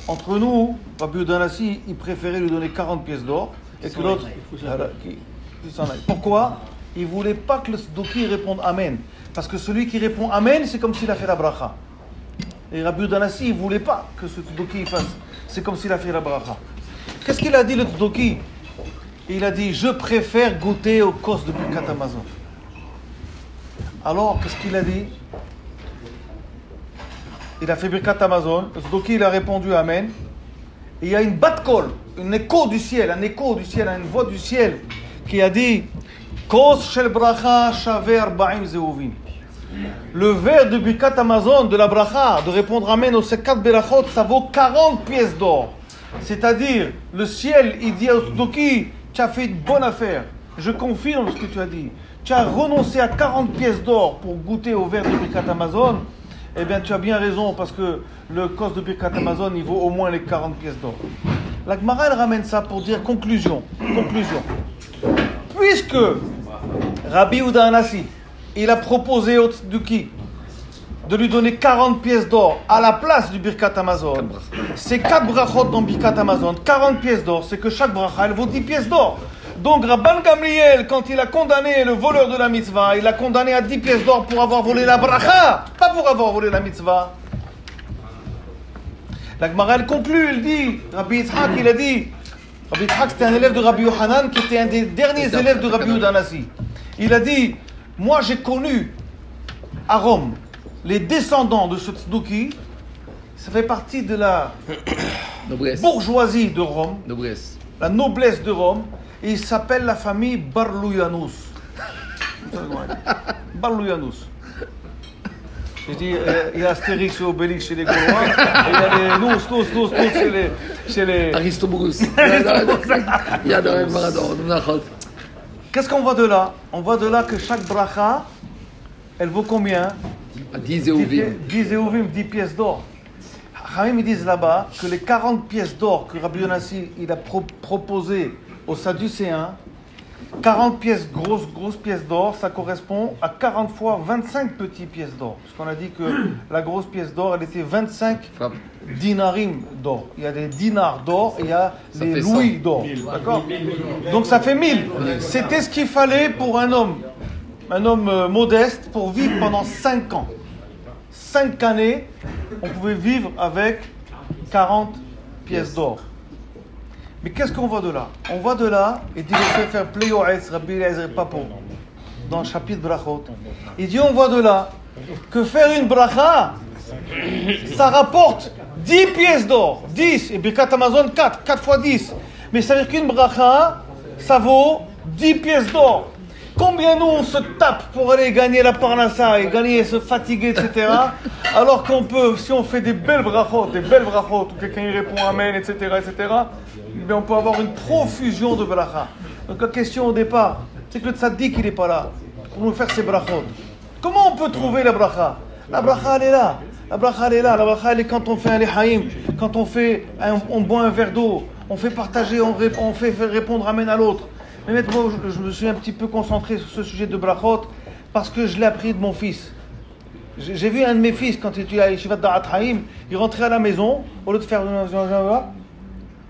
Entre 0.08 0.38
nous, 0.39 0.78
Rabbi 0.99 1.20
Udanassi, 1.20 1.82
il 1.88 1.95
préférait 1.95 2.39
lui 2.39 2.49
donner 2.49 2.70
40 2.70 3.06
pièces 3.06 3.24
d'or 3.24 3.54
et 3.84 3.89
que 3.89 4.02
l'autre, 4.02 4.28
s'en 5.72 5.84
aille. 5.84 6.02
Pourquoi? 6.08 6.60
Il 6.95 7.06
voulait 7.06 7.34
pas 7.34 7.60
que 7.60 7.72
le 7.72 7.78
Sdoki 7.78 8.26
réponde 8.26 8.60
Amen. 8.64 8.97
Parce 9.34 9.47
que 9.47 9.58
celui 9.58 9.88
qui 9.88 9.97
répond 9.97 10.30
Amen, 10.30 10.64
c'est 10.66 10.80
comme 10.80 10.93
s'il 10.93 11.10
a 11.10 11.16
fait 11.16 11.28
la 11.28 11.36
bracha. 11.36 11.76
Et 12.74 12.84
Rabbi 12.84 13.06
Udanassi, 13.06 13.49
il 13.49 13.54
voulait 13.54 13.80
pas 13.80 14.08
que 14.20 14.28
ce 14.28 14.41
Tdoki 14.41 14.86
fasse. 14.86 15.06
C'est 15.47 15.64
comme 15.64 15.76
s'il 15.76 15.91
a 15.91 15.97
fait 15.97 16.12
la 16.12 16.22
bracha. 16.22 16.58
Qu'est-ce 17.26 17.39
qu'il 17.39 17.56
a 17.56 17.64
dit 17.64 17.76
le 17.76 17.86
Tdoki 17.86 18.38
Il 19.30 19.43
a 19.43 19.51
dit 19.51 19.74
Je 19.74 19.88
préfère 19.88 20.59
goûter 20.59 21.01
au 21.01 21.11
cos 21.11 21.39
de 21.45 21.51
Birkat 21.51 21.89
Amazon. 21.89 22.24
Alors, 24.03 24.39
qu'est-ce 24.41 24.55
qu'il 24.57 24.76
a 24.76 24.82
dit? 24.82 25.05
Il 27.61 27.69
a 27.69 27.76
fait 27.76 27.89
Birkat 27.89 28.17
Amazon. 28.22 28.69
Le 28.76 28.82
Tdoki, 28.82 29.15
il 29.15 29.24
a 29.24 29.30
répondu 29.30 29.74
Amen. 29.74 30.09
Il 31.01 31.09
y 31.09 31.15
a 31.15 31.22
une 31.22 31.36
batte-colle, 31.36 31.91
un 32.19 32.32
écho 32.32 32.67
du 32.67 32.80
ciel, 32.80 33.11
un 33.11 33.22
écho 33.22 33.55
du 33.55 33.65
ciel, 33.65 33.89
une 33.97 34.07
voix 34.09 34.26
du 34.26 34.38
ciel 34.38 34.80
qui 35.28 35.41
a 35.41 35.49
dit 35.49 35.84
shel 36.82 37.09
bracha. 37.09 37.72
Le 40.13 40.32
verre 40.32 40.69
de 40.69 40.78
Birkat 40.78 41.13
Amazon, 41.17 41.63
de 41.63 41.78
la 41.78 41.88
bracha, 41.88 42.41
de 42.45 42.49
répondre 42.49 42.89
Amen 42.89 43.15
aux 43.15 43.22
4 43.22 43.61
berachot, 43.61 44.03
ça 44.13 44.24
vaut 44.24 44.49
40 44.51 45.05
pièces 45.05 45.38
d'or. 45.38 45.74
C'est-à-dire, 46.22 46.91
le 47.13 47.26
ciel, 47.26 47.78
il 47.82 47.95
dit 47.95 48.11
au 48.11 48.22
Tzdoki, 48.22 48.89
tu 49.14 49.22
as 49.22 49.28
fait 49.28 49.45
une 49.45 49.57
bonne 49.57 49.84
affaire. 49.84 50.24
Je 50.57 50.72
confirme 50.72 51.32
ce 51.32 51.36
que 51.36 51.45
tu 51.45 51.59
as 51.59 51.66
dit. 51.66 51.89
Tu 52.24 52.34
as 52.34 52.43
renoncé 52.43 52.99
à 52.99 53.07
40 53.07 53.53
pièces 53.53 53.84
d'or 53.84 54.20
pour 54.20 54.36
goûter 54.36 54.74
au 54.74 54.86
verre 54.86 55.03
de 55.03 55.09
Birkat 55.09 55.49
Amazon. 55.49 55.99
Eh 56.55 56.66
bien, 56.66 56.82
tu 56.82 56.93
as 56.93 56.97
bien 56.97 57.18
raison, 57.18 57.53
parce 57.53 57.72
que 57.72 58.01
le 58.30 58.47
cost 58.49 58.76
de 58.76 58.82
Birkat 58.82 59.12
Amazon, 59.16 59.51
il 59.55 59.64
vaut 59.64 59.80
au 59.80 59.89
moins 59.89 60.09
les 60.12 60.22
40 60.22 60.55
pièces 60.55 60.78
d'or. 60.82 60.95
La 61.66 61.80
Gemara, 61.80 62.07
elle 62.07 62.18
ramène 62.18 62.43
ça 62.43 62.62
pour 62.62 62.82
dire 62.82 63.01
conclusion. 63.03 63.64
Conclusion. 63.80 64.41
Puisque 65.57 65.97
Rabbi 67.09 67.41
Ouda 67.41 67.66
Anassi, 67.66 68.03
il 68.55 68.70
a 68.70 68.76
proposé 68.76 69.38
au 69.38 69.49
Tzduki 69.49 70.09
de 71.12 71.18
lui 71.18 71.28
donner 71.28 71.55
40 71.55 72.01
pièces 72.01 72.30
d'or 72.30 72.62
à 72.70 72.80
la 72.80 72.93
place 72.93 73.32
du 73.32 73.38
Birkat 73.38 73.74
Amazon. 73.76 74.30
C'est 74.76 74.99
4 74.99 75.28
brachot 75.28 75.66
dans 75.66 75.82
Birkat 75.82 76.18
Amazon, 76.18 76.55
40 76.64 77.01
pièces 77.01 77.26
d'or, 77.26 77.43
c'est 77.43 77.57
que 77.57 77.70
chaque 77.70 77.93
bracha, 77.93 78.28
elle 78.28 78.32
vaut 78.32 78.45
10 78.45 78.62
pièces 78.62 78.88
d'or. 78.88 79.20
Donc 79.57 79.86
Rabban 79.86 80.22
Gamliel, 80.24 80.88
quand 80.88 81.09
il 81.09 81.20
a 81.20 81.26
condamné 81.26 81.84
le 81.84 81.91
voleur 81.91 82.30
de 82.30 82.38
la 82.38 82.47
mitzvah, 82.47 82.95
il 82.95 83.03
l'a 83.03 83.12
condamné 83.12 83.51
à 83.51 83.59
10 83.59 83.80
pièces 83.80 84.05
d'or 84.05 84.26
pour 84.26 84.41
avoir 84.41 84.64
volé 84.64 84.86
la 84.86 84.97
bracha, 84.97 85.66
pas 85.78 85.89
pour 85.89 86.07
avoir 86.07 86.32
volé 86.32 86.49
la 86.49 86.62
mitzvah. 86.62 87.12
La 89.41 89.49
Gemara, 89.49 89.76
elle 89.76 89.88
conclut, 89.88 90.30
elle 90.30 90.41
dit, 90.41 90.80
Rabbi 90.93 91.18
Yitzhak, 91.18 91.51
il 91.57 91.68
a 91.68 91.74
dit, 91.74 92.07
Rabbi 92.72 92.84
Yitzhak, 92.84 93.09
c'était 93.09 93.26
un 93.26 93.34
élève 93.34 93.51
de 93.51 93.59
Rabbi 93.59 93.84
Yohanan 93.84 94.30
qui 94.30 94.39
était 94.45 94.59
un 94.59 94.68
des 94.68 94.84
derniers 94.84 95.28
élèves 95.28 95.59
de 95.59 95.68
Rabbi 95.68 95.91
Udanasi. 95.91 96.45
Il 96.99 97.14
a 97.14 97.20
dit, 97.20 97.57
moi 97.97 98.22
j'ai 98.22 98.38
connu 98.38 98.93
à 99.89 99.97
Rome 99.97 100.36
les 100.86 101.00
descendants 101.00 101.68
de 101.68 101.78
ce 101.78 101.92
tzduki, 101.92 102.50
ça 103.38 103.52
fait 103.52 103.64
partie 103.64 104.04
de 104.04 104.16
la 104.16 104.52
Noblesse. 105.50 105.82
bourgeoisie 105.82 106.50
de 106.50 106.62
Rome, 106.62 106.98
Noblesse. 107.08 107.58
la 107.80 107.90
noblesse 107.90 108.42
de 108.44 108.52
Rome, 108.52 108.84
et 109.24 109.32
il 109.32 109.40
s'appelle 109.40 109.86
la 109.86 109.96
famille 109.96 110.38
Barlouyanous. 110.38 111.32
Barlouyanous. 113.56 114.28
J'ai 115.88 115.96
dit, 115.96 116.14
euh, 116.14 116.52
il 116.54 116.62
y 116.62 116.66
a 116.66 116.70
Astérix 116.72 117.20
et 117.20 117.24
Obélix 117.24 117.66
chez 117.68 117.74
les 117.76 117.84
Gaulois, 117.84 118.00
et 118.00 118.70
il 118.70 118.74
y 118.74 118.78
a 118.78 118.98
les 118.98 119.18
nous, 119.20 119.36
tous, 119.50 119.66
tous, 119.74 119.90
tous 119.90 120.14
chez 120.14 120.30
les, 120.30 120.52
chez 120.88 121.06
les. 121.06 121.32
Il 123.46 123.52
y 123.52 123.54
a. 123.54 123.62
Qu'est-ce 125.72 125.90
qu'on 125.90 126.02
voit 126.02 126.14
de 126.14 126.26
là? 126.26 126.54
On 126.72 126.82
voit 126.82 126.98
de 126.98 127.08
là 127.08 127.24
que 127.24 127.38
chaque 127.40 127.64
bracha, 127.66 128.26
elle 129.18 129.30
vaut 129.30 129.42
combien? 129.44 129.88
10 130.58 130.84
10 130.84 130.89
Euvim. 130.89 131.24
10 131.47 131.74
Euvim, 131.74 132.04
10 132.14 132.24
pièces 132.26 132.56
d'or. 132.56 132.82
Hamim, 133.78 133.99
ils 133.99 134.06
disent 134.06 134.26
là-bas 134.26 134.68
que 134.82 134.88
les 134.88 134.97
40 134.99 135.47
pièces 135.47 135.78
d'or 135.78 136.08
que 136.08 136.18
Rabbi 136.18 136.39
Yonassi 136.39 136.89
il 136.99 137.12
a 137.12 137.16
pro- 137.16 137.43
proposé 137.62 138.34
aux 138.68 138.76
Sadducéens, 138.76 139.52
40 140.41 140.80
pièces, 140.80 141.10
grosses, 141.12 141.47
grosses 141.54 141.78
pièces 141.78 142.06
d'or, 142.06 142.36
ça 142.36 142.49
correspond 142.49 143.14
à 143.22 143.30
40 143.30 143.72
fois 143.72 143.99
25 144.06 144.54
petites 144.58 144.89
pièces 144.89 145.16
d'or. 145.18 145.38
Parce 145.43 145.56
qu'on 145.56 145.68
a 145.72 145.76
dit 145.76 145.89
que 145.91 146.04
la 146.52 146.62
grosse 146.62 146.86
pièce 146.86 147.14
d'or, 147.14 147.36
elle 147.36 147.43
était 147.43 147.62
25 147.62 148.20
Frappe. 148.36 148.54
dinarim 148.99 149.62
d'or. 149.82 150.08
Il 150.18 150.24
y 150.24 150.28
a 150.28 150.32
des 150.32 150.47
dinars 150.47 151.04
d'or 151.06 151.36
et 151.39 151.43
il 151.43 151.49
y 151.49 151.54
a 151.54 151.74
Ça 151.93 152.06
des 152.06 152.22
louis 152.22 152.58
d'or. 152.58 152.86
D'accord? 153.12 153.45
Donc 154.12 154.26
ça 154.26 154.39
fait 154.41 154.56
1000. 154.56 154.86
C'était 155.20 155.62
ce 155.62 155.70
qu'il 155.70 155.88
fallait 155.88 156.30
pour 156.30 156.60
un 156.60 156.72
homme, 156.72 156.95
un 157.70 157.86
homme 157.86 158.10
euh, 158.10 158.28
modeste, 158.28 158.89
pour 158.91 159.12
vivre 159.12 159.39
pendant 159.39 159.64
5 159.64 160.14
ans. 160.14 160.28
5 161.32 161.64
années, 161.64 162.10
on 162.62 162.68
pouvait 162.68 162.94
vivre 162.94 163.32
avec 163.38 163.80
40 164.52 164.96
pièces 165.46 165.74
d'or. 165.74 166.00
Mais 167.24 167.30
qu'est-ce 167.30 167.54
qu'on 167.54 167.68
voit 167.68 167.80
de 167.80 167.90
là? 167.90 168.10
On 168.30 168.40
voit 168.40 168.56
de 168.56 168.68
là, 168.68 169.02
et 169.16 169.24
dit 169.24 169.32
le 169.32 169.64
Sefer 169.64 169.84
Pleyoetz, 169.94 170.50
Rabbi 170.50 170.82
Papo, 171.16 171.46
dans 172.30 172.40
le 172.40 172.44
chapitre 172.44 172.82
Brachot, 172.82 173.24
il 173.80 173.88
dit 173.88 174.02
on 174.02 174.12
voit 174.12 174.28
de 174.28 174.42
là 174.42 174.72
que 175.30 175.46
faire 175.46 175.72
une 175.80 175.88
bracha, 175.88 176.56
ça 177.78 177.90
rapporte 177.90 178.52
10 178.80 179.08
pièces 179.16 179.48
d'or, 179.48 179.84
10, 179.88 180.32
et 180.32 180.38
Birkat 180.38 180.68
Amazon 180.74 181.08
4, 181.16 181.44
4 181.46 181.64
fois 181.64 181.78
10. 181.78 182.14
Mais 182.52 182.62
ça 182.62 182.76
veut 182.76 182.82
dire 182.82 182.90
qu'une 182.90 183.08
bracha, 183.08 183.84
ça 184.18 184.38
vaut 184.38 184.82
10 185.06 185.36
pièces 185.36 185.72
d'or. 185.72 186.10
Combien 186.58 186.95
nous 186.95 187.06
on 187.06 187.24
se 187.24 187.38
tape 187.58 187.91
pour 187.93 188.12
aller 188.12 188.32
gagner 188.32 188.62
la 188.62 188.74
parnassa 188.74 189.39
et 189.39 189.47
gagner, 189.47 189.84
se 189.84 189.99
fatiguer, 189.99 190.49
etc. 190.49 190.88
Alors 191.56 191.84
qu'on 191.84 192.04
peut, 192.04 192.36
si 192.38 192.52
on 192.52 192.64
fait 192.64 192.82
des 192.82 192.93
belles 192.93 193.24
brachot, 193.24 193.68
des 193.68 193.82
belles 193.82 194.04
brachot, 194.04 194.49
où 194.52 194.60
quelqu'un 194.60 194.82
y 194.82 194.91
répond 194.91 195.16
Amen, 195.28 195.56
etc., 195.56 195.76
etc., 195.97 196.30
on 197.10 197.22
peut 197.22 197.34
avoir 197.34 197.60
une 197.60 197.74
profusion 197.74 198.56
de 198.56 198.64
bracha. 198.64 199.08
Donc 199.47 199.62
la 199.62 199.68
question 199.68 200.08
au 200.08 200.14
départ, 200.14 200.62
c'est 200.89 200.99
que 200.99 201.08
le 201.08 201.14
tzaddik 201.14 201.56
il 201.58 201.64
n'est 201.64 201.72
pas 201.72 201.88
là 201.88 202.12
pour 202.54 202.64
nous 202.64 202.74
faire 202.74 202.89
ses 202.91 203.04
brachot. 203.04 203.43
Comment 204.02 204.34
on 204.34 204.36
peut 204.36 204.49
trouver 204.49 204.84
la 204.84 204.91
bracha? 204.91 205.38
La 205.70 205.82
bracha 205.82 206.18
elle 206.18 206.24
est 206.24 206.32
là. 206.32 206.60
La 206.89 206.97
bracha 206.97 207.28
elle 207.28 207.34
est 207.34 207.41
là. 207.41 207.58
La 207.58 207.66
bracha 207.66 207.91
elle 207.91 208.02
est 208.02 208.06
quand 208.06 208.28
on 208.28 208.36
fait 208.36 208.49
un 208.49 208.58
lehaïm, 208.60 209.10
quand 209.39 209.56
on 209.56 209.66
fait, 209.66 210.06
on 210.49 210.62
boit 210.62 210.82
un 210.84 210.89
verre 210.89 211.12
d'eau, 211.12 211.43
on 211.70 211.78
fait 211.78 211.89
partager, 211.89 212.41
on, 212.41 212.54
fait 212.93 213.14
répondre 213.26 213.68
amen 213.68 213.88
à 213.88 213.95
l'autre. 213.95 214.28
Mais 214.68 214.74
maintenant, 214.74 215.09
je, 215.09 215.39
me 215.39 215.51
suis 215.51 215.68
un 215.68 215.74
petit 215.74 215.91
peu 215.91 216.07
concentré 216.07 216.57
sur 216.57 216.68
ce 216.68 216.84
sujet 216.84 217.07
de 217.07 217.18
brachot 217.18 217.66
parce 218.14 218.30
que 218.30 218.45
je 218.47 218.57
l'ai 218.57 218.66
appris 218.66 218.93
de 218.93 218.99
mon 218.99 219.14
fils. 219.14 219.51
J'ai 220.38 220.70
vu 220.70 220.84
un 220.84 220.95
de 220.95 220.99
mes 220.99 221.12
fils 221.12 221.38
quand 221.38 221.57
il 221.57 221.64
était 221.64 221.80
à 221.80 221.91
Yeshivat 221.91 222.16
Da'at 222.16 222.43
Haïm, 222.51 222.84
il 223.09 223.18
rentrait 223.18 223.43
à 223.43 223.49
la 223.49 223.59
maison, 223.59 224.03
au 224.26 224.32
lieu 224.32 224.39
de 224.39 224.43
faire 224.43 224.64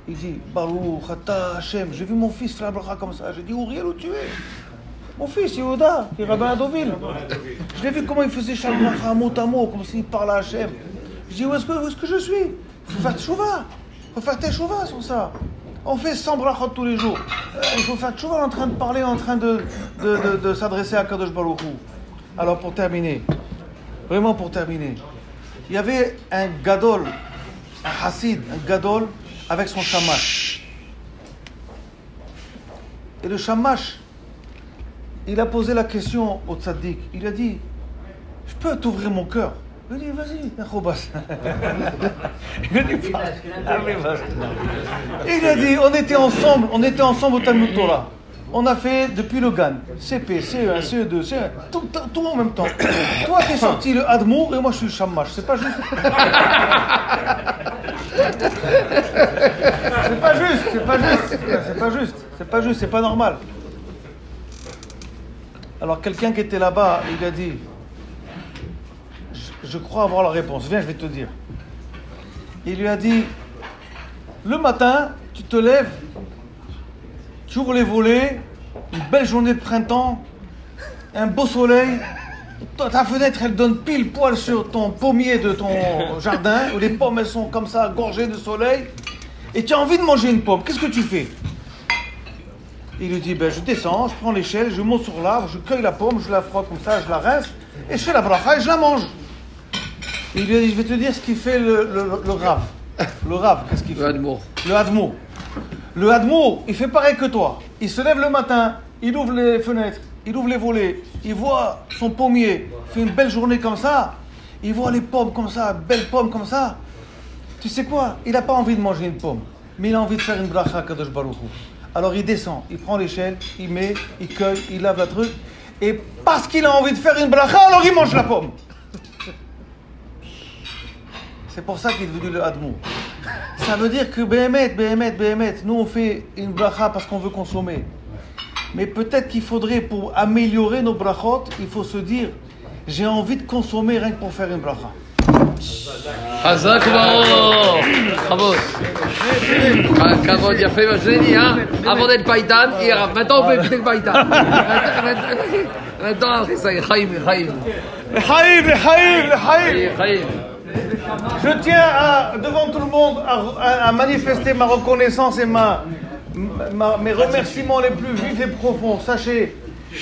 il 0.07 0.15
dit 0.15 0.39
Baruch 0.53 1.09
Ata 1.09 1.57
Hashem. 1.57 1.89
J'ai 1.93 2.05
vu 2.05 2.13
mon 2.13 2.29
fils 2.29 2.53
faire 2.53 2.67
la 2.67 2.71
bracha 2.71 2.95
comme 2.95 3.13
ça. 3.13 3.31
J'ai 3.33 3.43
dit 3.43 3.53
Uriel, 3.53 3.85
où 3.85 3.93
tu 3.93 4.07
es? 4.07 4.29
Mon 5.17 5.27
fils, 5.27 5.55
Yehuda, 5.55 6.09
qui 6.15 6.23
est 6.23 6.25
rabbin 6.25 6.47
à 6.47 6.55
Deauville. 6.55 6.93
Je 7.77 7.83
l'ai 7.83 7.91
vu 7.91 8.03
comment 8.05 8.23
il 8.23 8.29
faisait 8.29 8.55
chaque 8.55 8.77
bracha 8.81 9.13
mot 9.13 9.31
à 9.37 9.45
mot, 9.45 9.67
comme 9.67 9.83
s'il 9.83 10.03
parlait 10.03 10.31
à 10.31 10.35
Hachem. 10.37 10.69
Je 11.29 11.35
dis 11.35 11.45
où 11.45 11.53
est-ce 11.53 11.65
que, 11.65 12.07
je 12.07 12.17
suis? 12.17 12.33
Il 12.89 12.95
faut 12.95 13.01
faire 13.01 13.17
tchouva. 13.17 13.65
Il 14.09 14.21
faut 14.21 14.21
faire 14.21 14.51
tchouva 14.51 14.85
sur 14.85 15.01
ça. 15.03 15.31
On 15.83 15.97
fait 15.97 16.15
100 16.15 16.37
brachot 16.37 16.67
tous 16.67 16.85
les 16.85 16.97
jours. 16.97 17.17
Euh, 17.55 17.61
il 17.75 17.83
faut 17.83 17.95
faire 17.95 18.15
tchouva 18.15 18.45
en 18.45 18.49
train 18.49 18.67
de 18.67 18.75
parler, 18.75 19.01
en 19.01 19.15
train 19.15 19.37
de, 19.37 19.63
s'adresser 20.53 20.95
à 20.95 21.05
Kadosh 21.05 21.31
Baruch. 21.31 21.61
Alors 22.37 22.59
pour 22.59 22.73
terminer, 22.73 23.23
vraiment 24.07 24.35
pour 24.35 24.51
terminer, 24.51 24.95
il 25.69 25.75
y 25.75 25.77
avait 25.77 26.17
un 26.31 26.47
gadol, 26.63 27.05
un 27.83 28.05
hassid, 28.05 28.41
un 28.53 28.67
gadol 28.67 29.07
avec 29.49 29.67
son 29.67 29.81
shamash. 29.81 30.67
Et 33.23 33.27
le 33.27 33.37
shamash, 33.37 33.99
il 35.27 35.39
a 35.39 35.45
posé 35.45 35.73
la 35.73 35.83
question 35.83 36.41
au 36.47 36.55
tzaddik. 36.55 36.99
Il 37.13 37.25
a 37.25 37.31
dit, 37.31 37.57
je 38.47 38.53
peux 38.55 38.77
t'ouvrir 38.77 39.09
mon 39.09 39.25
cœur 39.25 39.53
Il 42.71 42.77
a 42.77 42.83
dit, 42.83 42.93
vas-y, 43.11 43.11
pas. 43.11 43.19
Ah. 43.67 43.77
Il 45.27 45.45
a 45.45 45.55
dit, 45.55 45.75
on 45.83 45.93
était 45.93 46.15
ensemble, 46.15 46.67
on 46.71 46.81
était 46.83 47.01
ensemble 47.01 47.35
au 47.37 47.39
Talmud 47.41 47.73
Torah. 47.73 48.09
On 48.53 48.65
a 48.65 48.75
fait 48.75 49.07
depuis 49.09 49.39
le 49.39 49.49
GAN, 49.51 49.75
CP, 49.97 50.39
CE1, 50.41 50.81
CE2, 50.81 51.23
CE1, 51.23 51.49
tout, 51.71 51.87
tout- 51.91 51.99
tout 52.13 52.25
en 52.25 52.35
même 52.35 52.51
temps. 52.51 52.65
Toi, 53.25 53.39
t'es 53.47 53.55
sorti 53.57 53.93
le 53.93 54.05
Admour 54.09 54.53
et 54.55 54.59
moi, 54.59 54.71
je 54.71 54.77
suis 54.77 54.85
le 54.87 54.91
Shamash. 54.91 55.29
C'est 55.31 55.45
pas 55.47 55.55
juste. 55.55 55.77
C'est 60.03 60.19
pas 60.19 60.33
juste, 60.35 60.63
c'est 60.71 60.85
pas 60.85 60.97
juste, 60.97 61.29
c'est 61.29 61.79
pas 61.79 61.89
juste, 61.89 62.15
c'est 62.37 62.49
pas 62.49 62.61
juste, 62.61 62.79
c'est 62.81 62.87
pas 62.87 63.01
normal. 63.01 63.37
Alors 65.81 66.01
quelqu'un 66.01 66.31
qui 66.31 66.41
était 66.41 66.59
là-bas, 66.59 67.01
il 67.19 67.25
a 67.25 67.31
dit, 67.31 67.53
je, 69.71 69.77
crois 69.77 70.03
avoir 70.03 70.23
la 70.23 70.29
réponse, 70.29 70.65
viens, 70.67 70.81
je 70.81 70.87
vais 70.87 70.93
te 70.93 71.05
dire. 71.05 71.27
Il 72.65 72.75
lui 72.75 72.87
a 72.87 72.97
dit, 72.97 73.23
le 74.45 74.57
matin, 74.57 75.11
tu 75.33 75.43
te 75.43 75.55
lèves, 75.55 75.89
tu 77.47 77.59
ouvres 77.59 77.73
les 77.73 77.83
volets, 77.83 78.41
une 78.93 79.03
belle 79.11 79.25
journée 79.25 79.53
de 79.53 79.59
printemps, 79.59 80.23
un 81.15 81.27
beau 81.27 81.45
soleil, 81.45 81.99
ta 82.77 82.89
ta 82.89 83.05
fenêtre 83.05 83.39
elle 83.43 83.55
donne 83.55 83.77
pile 83.77 84.11
poil 84.11 84.37
sur 84.37 84.69
ton 84.69 84.91
pommier 84.91 85.39
de 85.39 85.53
ton 85.53 86.19
jardin, 86.19 86.73
où 86.75 86.79
les 86.79 86.89
pommes 86.89 87.19
elles 87.19 87.25
sont 87.25 87.45
comme 87.45 87.67
ça, 87.67 87.91
gorgées 87.95 88.27
de 88.27 88.37
soleil, 88.37 88.87
et 89.53 89.63
tu 89.63 89.73
as 89.73 89.79
envie 89.79 89.97
de 89.97 90.03
manger 90.03 90.29
une 90.29 90.41
pomme, 90.41 90.63
qu'est-ce 90.63 90.79
que 90.79 90.87
tu 90.87 91.01
fais? 91.01 91.27
Il 92.99 93.09
lui 93.09 93.19
dit, 93.19 93.33
ben, 93.33 93.49
je 93.49 93.61
descends, 93.61 94.09
je 94.09 94.13
prends 94.21 94.31
l'échelle, 94.31 94.71
je 94.71 94.81
monte 94.81 95.03
sur 95.03 95.19
l'arbre, 95.21 95.47
je 95.51 95.57
cueille 95.57 95.81
la 95.81 95.91
pomme, 95.91 96.21
je 96.23 96.29
la 96.29 96.41
frotte 96.41 96.69
comme 96.69 96.79
ça, 96.83 97.01
je 97.01 97.09
la 97.09 97.17
rince, 97.17 97.49
et 97.89 97.97
je 97.97 98.03
fais 98.03 98.13
la 98.13 98.21
bracha 98.21 98.57
et 98.57 98.61
je 98.61 98.67
la 98.67 98.77
mange. 98.77 99.01
Il 100.35 100.45
lui 100.45 100.55
a 100.57 100.59
dit, 100.61 100.69
je 100.71 100.75
vais 100.75 100.83
te 100.83 100.93
dire 100.93 101.13
ce 101.13 101.19
qu'il 101.19 101.35
fait 101.35 101.59
le, 101.59 101.83
le, 101.93 102.21
le 102.25 102.31
rave. 102.31 102.61
Le 103.27 103.35
rave, 103.35 103.63
qu'est-ce 103.69 103.83
qu'il 103.83 103.95
Le 103.95 104.01
fait 104.03 104.07
Admour. 104.09 104.41
le 104.67 104.75
Hadmour. 104.75 105.13
Le 105.95 106.11
Hadmour, 106.11 106.63
il 106.67 106.75
fait 106.75 106.87
pareil 106.87 107.15
que 107.17 107.25
toi. 107.25 107.59
Il 107.81 107.89
se 107.89 108.01
lève 108.01 108.19
le 108.19 108.29
matin, 108.29 108.75
il 109.01 109.15
ouvre 109.17 109.33
les 109.33 109.59
fenêtres, 109.59 109.99
il 110.25 110.35
ouvre 110.37 110.47
les 110.47 110.57
volets, 110.57 111.01
il 111.25 111.33
voit 111.33 111.85
son 111.99 112.09
pommier, 112.11 112.69
il 112.87 112.93
fait 112.93 113.01
une 113.01 113.09
belle 113.09 113.29
journée 113.29 113.59
comme 113.59 113.75
ça, 113.75 114.13
il 114.63 114.73
voit 114.73 114.91
les 114.91 115.01
pommes 115.01 115.33
comme 115.33 115.49
ça, 115.49 115.73
belles 115.73 116.07
pommes 116.09 116.29
comme 116.29 116.45
ça. 116.45 116.77
Tu 117.59 117.67
sais 117.67 117.83
quoi? 117.83 118.17
Il 118.25 118.31
n'a 118.31 118.41
pas 118.41 118.53
envie 118.53 118.75
de 118.75 118.81
manger 118.81 119.05
une 119.05 119.17
pomme, 119.17 119.39
mais 119.79 119.89
il 119.89 119.95
a 119.95 120.01
envie 120.01 120.15
de 120.15 120.21
faire 120.21 120.39
une 120.39 120.47
bracha 120.47 120.77
à 120.77 120.81
Kadosh 120.83 121.09
Baruch 121.09 121.33
Hu. 121.33 121.47
Alors 121.93 122.15
il 122.15 122.23
descend, 122.23 122.61
il 122.71 122.77
prend 122.77 122.95
l'échelle, 122.97 123.37
il 123.59 123.69
met, 123.69 123.93
il 124.21 124.27
cueille, 124.29 124.61
il 124.71 124.81
lave 124.81 124.97
la 124.97 125.07
truc, 125.07 125.29
et 125.81 125.99
parce 126.23 126.47
qu'il 126.47 126.65
a 126.65 126.73
envie 126.73 126.91
de 126.91 126.97
faire 126.97 127.17
une 127.21 127.29
bracha, 127.29 127.57
alors 127.67 127.81
il 127.83 127.93
mange 127.93 128.13
la 128.13 128.23
pomme. 128.23 128.51
C'est 131.50 131.64
pour 131.64 131.78
ça 131.78 131.92
qu'il 131.92 132.04
est 132.04 132.06
devenu 132.06 132.30
le 132.30 132.44
Hadmour. 132.44 132.74
Ça 133.58 133.76
veut 133.76 133.88
dire 133.88 134.10
que 134.10 134.20
Béhémet, 134.20 134.68
Béhémet, 134.70 135.12
Béhémet, 135.12 135.56
nous 135.64 135.74
on 135.74 135.86
fait 135.86 136.24
une 136.36 136.52
bracha 136.52 136.90
parce 136.90 137.06
qu'on 137.06 137.18
veut 137.18 137.30
consommer. 137.30 137.84
Mais 138.74 138.86
peut-être 138.86 139.28
qu'il 139.28 139.42
faudrait, 139.42 139.80
pour 139.80 140.12
améliorer 140.14 140.82
nos 140.82 140.94
brachot, 140.94 141.44
il 141.58 141.66
faut 141.66 141.84
se 141.84 141.98
dire 141.98 142.28
j'ai 142.86 143.06
envie 143.06 143.36
de 143.36 143.42
consommer 143.42 143.98
rien 143.98 144.10
que 144.10 144.20
pour 144.20 144.32
faire 144.32 144.50
une 144.50 144.60
bracha. 144.60 144.90
חזק 146.42 146.86
וברוך. 146.86 147.26
בכבוד. 148.12 148.56
כבוד 150.26 150.56
יפה 150.58 150.80
מה 150.90 150.98
שאני 150.98 151.18
dit, 151.18 151.36
hein. 151.36 151.56
Avant 151.86 152.06
d'être 152.06 152.24
païtan, 152.24 152.68
hier, 152.80 153.08
maintenant 153.14 153.42
on 153.42 153.46
peut 153.46 153.54
écouter 153.54 153.76
le 153.76 153.82
je 161.43 161.49
tiens 161.61 162.39
devant 162.41 162.69
tout 162.71 162.79
le 162.79 162.85
monde 162.85 163.23
à, 163.27 163.91
manifester 163.91 164.53
ma 164.53 164.65
reconnaissance 164.65 165.39
et 165.39 165.45
mes 165.45 167.13
remerciements 167.13 167.79
les 167.79 167.91
plus 167.91 168.13
vifs 168.13 168.41
et 168.41 168.47
profonds. 168.47 168.99
Sachez 168.99 169.55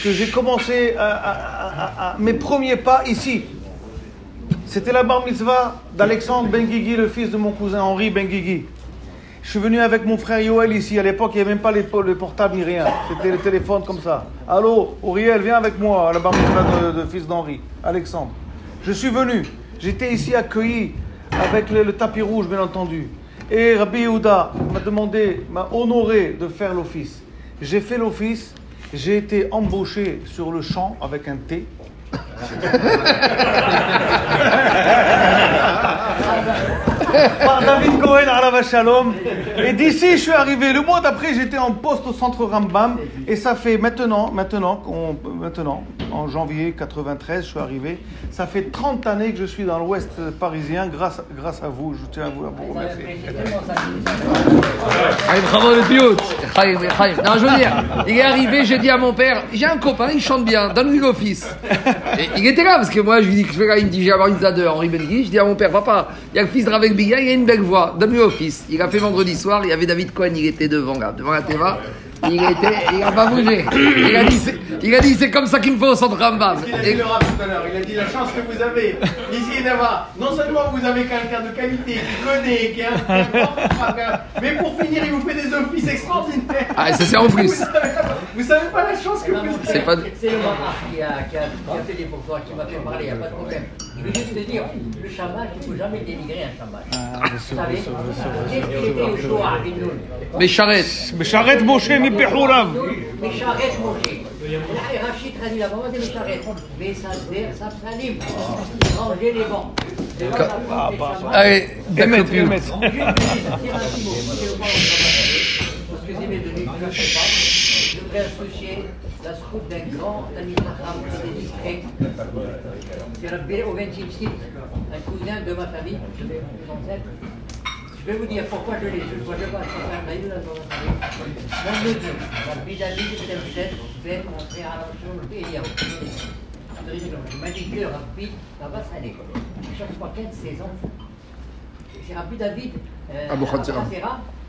que 0.04 0.12
j'ai 0.12 0.30
commencé 0.30 0.96
mes 2.20 2.34
premiers 2.34 2.76
pas 2.78 3.04
ici. 3.08 3.46
C'était 4.66 4.92
la 4.92 5.04
bar 5.04 5.26
mitzvah 5.26 5.76
d'Alexandre 5.98 6.50
Benguigui, 6.50 6.96
le 6.96 7.08
fils 7.08 7.32
de 7.32 7.38
mon 7.38 7.52
cousin 7.52 7.82
Henri 7.82 8.12
Benguigui. 8.12 8.66
Je 9.42 9.50
suis 9.50 9.60
venu 9.60 9.80
avec 9.80 10.06
mon 10.06 10.18
frère 10.18 10.40
Yoel 10.42 10.74
ici. 10.74 11.00
À 11.00 11.04
l'époque, 11.04 11.32
il 11.34 11.38
n'y 11.38 11.42
avait 11.42 11.52
même 11.52 11.60
pas 11.60 11.72
les, 11.72 11.82
po- 11.82 12.04
les 12.04 12.14
portables 12.14 12.56
ni 12.56 12.64
rien. 12.64 12.86
C'était 13.10 13.32
le 13.32 13.40
téléphone 13.40 13.84
comme 13.84 14.00
ça. 14.00 14.28
Allô, 14.48 14.96
Auriel, 15.02 15.42
viens 15.42 15.56
avec 15.56 15.80
moi 15.80 16.10
à 16.10 16.14
la 16.14 16.20
bar 16.20 16.34
mitzvah 16.34 16.92
de 16.92 17.04
fils 17.06 17.26
d'Henri, 17.26 17.60
Alexandre. 17.84 18.30
Je 18.84 18.92
suis 18.92 19.10
venu. 19.10 19.44
J'étais 19.80 20.14
ici 20.14 20.36
accueilli 20.36 20.94
avec 21.40 21.70
le, 21.70 21.84
le 21.84 21.94
tapis 21.94 22.22
rouge, 22.22 22.48
bien 22.48 22.62
entendu. 22.62 23.08
Et 23.52 23.76
Rabbi 23.76 24.02
Yehuda 24.02 24.52
m'a 24.72 24.80
demandé, 24.80 25.46
m'a 25.50 25.68
honoré 25.72 26.38
de 26.40 26.48
faire 26.48 26.74
l'office. 26.74 27.22
J'ai 27.62 27.82
fait 27.82 27.98
l'office, 27.98 28.54
j'ai 28.94 29.18
été 29.18 29.48
embauché 29.52 30.22
sur 30.26 30.52
le 30.52 30.62
champ 30.62 30.98
avec 31.02 31.28
un 31.28 31.38
T. 31.38 31.66
par 37.46 37.62
David 37.62 38.00
Cohen 38.00 38.28
à 38.28 38.64
Shalom. 38.64 39.14
Et 39.58 39.74
d'ici, 39.74 40.12
je 40.14 40.18
suis 40.18 40.32
arrivé. 40.32 40.74
Le 40.74 40.82
mois 40.82 41.02
d'après, 41.02 41.34
j'étais 41.34 41.58
en 41.58 41.72
poste 41.72 42.06
au 42.08 42.14
centre 42.14 42.46
Rambam. 42.46 42.98
Et 43.28 43.36
ça 43.36 43.56
fait 43.56 43.78
maintenant, 43.78 44.32
maintenant, 44.32 44.82
maintenant, 45.40 45.84
en 46.12 46.28
janvier 46.28 46.74
93, 46.78 47.44
je 47.44 47.50
suis 47.50 47.60
arrivé. 47.60 48.00
Ça 48.32 48.48
fait 48.48 48.72
30 48.72 49.06
années 49.08 49.32
que 49.32 49.40
je 49.40 49.46
suis 49.46 49.64
dans 49.64 49.80
l'ouest 49.80 50.12
parisien 50.40 50.88
grâce, 50.88 51.22
grâce 51.38 51.62
à 51.64 51.68
vous. 51.68 51.94
Je 51.94 52.06
tiens 52.12 52.28
à 52.28 52.30
vous, 52.30 52.46
à 52.46 52.50
vous 52.50 52.74
remercier. 52.74 53.20
Bravo 55.52 55.70
le. 55.76 55.90
Non, 57.24 57.34
je 57.36 57.46
veux 57.46 57.58
dire, 57.58 57.84
il 58.08 58.18
est 58.18 58.22
arrivé, 58.22 58.66
j'ai 58.66 58.78
dit 58.78 58.90
à 58.90 58.98
mon 58.98 59.14
père, 59.14 59.44
j'ai 59.54 59.66
un 59.66 59.78
copain, 59.78 60.10
il 60.14 60.22
chante 60.22 60.46
bien, 60.46 60.70
donne-lui 60.70 61.00
l'office. 61.00 61.48
Et 62.18 62.30
il 62.38 62.48
était 62.48 62.64
là, 62.64 62.76
parce 62.76 62.90
que 62.90 63.00
moi, 63.00 63.22
je 63.22 63.28
lui 63.28 63.36
dis 63.36 63.44
que 63.44 63.54
je 63.54 63.58
fais 63.58 63.68
là, 63.68 63.78
il 63.78 63.86
me 63.86 63.90
dit, 63.90 64.10
avoir 64.12 64.28
une 64.28 64.38
de 64.38 64.68
Henri 64.68 64.90
Benguy. 64.90 65.26
Je 65.26 65.32
dis 65.32 65.40
à 65.40 65.46
mon 65.46 65.56
père, 65.56 65.72
papa, 65.72 66.10
il 66.34 66.38
y 66.38 66.40
a 66.40 66.44
le 66.44 66.48
fils 66.48 66.66
de 66.66 66.70
Ravek 66.70 66.96
Il 67.02 67.14
a 67.14 67.20
une 67.20 67.46
belle 67.46 67.62
voix, 67.62 67.96
donne-lui 67.98 68.18
l'office. 68.18 68.66
Il 68.70 68.82
a 68.82 68.90
fait 68.90 68.98
vendredi 69.00 69.36
soir, 69.36 69.62
il 69.64 69.70
y 69.70 69.74
avait 69.74 69.86
David 69.86 70.12
Cohen, 70.14 70.32
il 70.36 70.46
était 70.48 70.68
devant, 70.68 71.00
là, 71.00 71.12
devant 71.14 71.32
la 71.32 71.42
Teva. 71.42 71.80
Il 72.30 72.34
était, 72.36 72.76
il 72.94 73.02
a 73.02 73.14
pas 73.14 73.28
bougé. 73.28 73.64
Il 73.74 74.16
a 74.18 74.26
dit, 74.26 74.38
c'est, 74.38 74.58
il 74.84 74.94
a 74.94 75.00
dit, 75.00 75.14
c'est 75.14 75.32
comme 75.32 75.46
ça 75.46 75.58
qu'il 75.62 75.72
me 75.72 75.78
faut 75.78 75.86
au 75.86 75.96
centre 75.96 76.18
Rambam. 76.18 76.58
Il 76.68 76.74
a 76.74 76.78
dit 76.80 76.90
Et- 76.90 76.96
le 76.96 77.06
rap 77.06 77.20
tout 77.24 77.42
à 77.42 77.48
l'heure, 77.48 77.64
il 77.74 77.78
a 77.78 77.86
dit 77.86 77.94
la 77.94 78.10
chance 78.10 78.28
que 78.34 78.42
vous 78.54 78.62
avez 78.62 78.98
ici 79.32 79.64
d'avoir, 79.64 80.10
non 80.20 80.36
seulement 80.36 80.70
vous 80.74 80.86
avez 80.86 81.04
quelqu'un 81.04 81.42
de 81.50 81.56
qualité, 81.56 81.94
qui 81.94 82.26
connaît, 82.28 82.72
qui 82.72 82.82
est 82.82 82.88
un 82.88 84.22
mais 84.42 84.58
pour 84.58 84.78
finir, 84.82 85.04
il 85.06 85.12
vous 85.12 85.22
fait 85.28 85.36
des 85.36 85.54
offices 85.54 85.88
extraordinaires. 85.88 86.68
Ah, 86.76 86.90
et 86.90 86.94
ça, 86.94 87.06
c'est 87.06 87.18
en 87.18 87.28
plus. 87.30 87.48
Vous 87.48 87.54
savez, 87.56 87.90
vous 88.36 88.44
savez 88.44 88.66
pas 88.74 88.84
la 88.92 89.00
chance 89.02 89.24
que 89.24 89.32
vous 89.32 89.38
avez. 89.38 89.50
C'est 89.64 89.86
pas, 89.86 89.96
C'est 90.20 90.30
le 90.32 90.38
Marat 90.40 90.76
qui 90.94 91.02
a, 91.02 91.08
qui, 91.30 91.38
a, 91.38 91.42
qui 91.44 91.80
a 91.80 91.84
fait 91.88 91.94
des 91.94 92.04
pourquoi, 92.04 92.42
qui 92.42 92.54
m'a 92.54 92.66
fait 92.66 92.76
parler, 92.84 93.06
il 93.06 93.06
n'y 93.06 93.12
a 93.12 93.16
pas 93.16 93.28
de 93.30 93.34
problème. 93.34 93.64
Je 94.00 94.08
veux 94.08 94.14
juste 94.14 94.34
te 94.34 94.52
dire, 94.52 94.64
le 95.04 95.10
chamal, 95.10 95.50
il 95.56 95.60
ne 95.60 95.74
faut 95.74 95.78
jamais 95.78 96.00
dénigrer 96.00 96.44
un 96.44 96.58
chamal. 96.58 96.84
Vous 97.32 97.56
savez, 97.56 97.76
qu'est-ce 97.76 98.68
qu'il 98.68 98.90
était 98.90 99.02
au 99.02 99.18
Shoah 99.18 99.56
à 99.56 99.60
Binoun 99.60 100.00
mais 100.38 100.48
charrette. 100.48 101.64
Moshe 101.66 101.90
mi 101.90 102.12
Pehourav. 102.12 102.70
Mais 103.22 103.32
charrette, 103.32 103.80
mon 103.82 103.96
chéri. 104.04 104.26
Là, 104.52 105.08
Rachid 105.08 105.34
a 105.44 105.50
dit 105.50 105.60
la 105.60 105.70
maman 105.70 105.90
des 105.90 106.02
charrettes. 106.02 106.46
Mais 106.80 106.94
ça 106.94 107.12
se 107.14 107.58
ça 107.58 107.70
salim. 107.84 108.16
Ranger 108.98 109.34
les 109.34 109.44
bancs. 109.44 109.74
Prend 110.32 110.90
les 110.92 110.98
chamals. 110.98 111.34
Allez, 111.34 111.68
parce 115.90 116.02
que 116.02 116.14
c'est 116.20 116.28
mes 116.28 116.38
ne 116.38 116.92
sais 116.92 117.14
pas. 117.14 117.26
Je 117.92 118.00
voudrais 118.00 118.20
associer 118.20 118.86
la 119.24 119.34
scoop 119.36 119.68
d'un 119.70 119.86
grand 119.98 120.26
ami 120.38 120.56
Raham, 120.56 121.04
qui 121.10 121.16
était 121.18 121.40
discret. 121.40 121.84
C'est 123.22 123.28
Rabbi 123.28 123.64
au 123.64 123.76
20e 123.76 124.10
siècle, 124.12 124.34
un 124.94 125.00
cousin 125.12 125.42
de 125.46 125.54
ma 125.54 125.68
famille, 125.68 126.00
je 126.20 126.26
vais 126.26 126.42
vous 126.42 126.72
en. 126.72 126.78
Je 128.00 128.12
vais 128.12 128.18
vous 128.18 128.28
dire 128.28 128.46
pourquoi 128.48 128.76
je 128.82 128.88
l'ai. 128.88 129.02
Je 129.02 129.16
ne 129.16 129.24
vois 129.24 129.36
pas 129.36 129.42
faire 129.44 129.86
dans 129.90 130.08
famille. 130.08 130.32
Mon 131.66 131.76
neveu, 131.90 132.14
Temchet, 133.28 133.72
fait 134.04 134.64
à 134.64 134.76
la 134.78 134.88
chambre 135.02 135.24
et 135.32 135.58
a 135.58 135.62
ça 138.60 138.68
va 138.68 138.84
s'aller. 138.84 139.16
Chaque 139.78 139.94
fois 139.98 140.14
qu'un 140.16 140.24
de 140.24 140.34
ses 140.34 140.62
enfants 140.62 140.90
c'est 142.10 142.16
Rabbi 142.16 142.38
David 142.38 142.72
euh. 143.14 143.46
Khatsira 143.46 143.86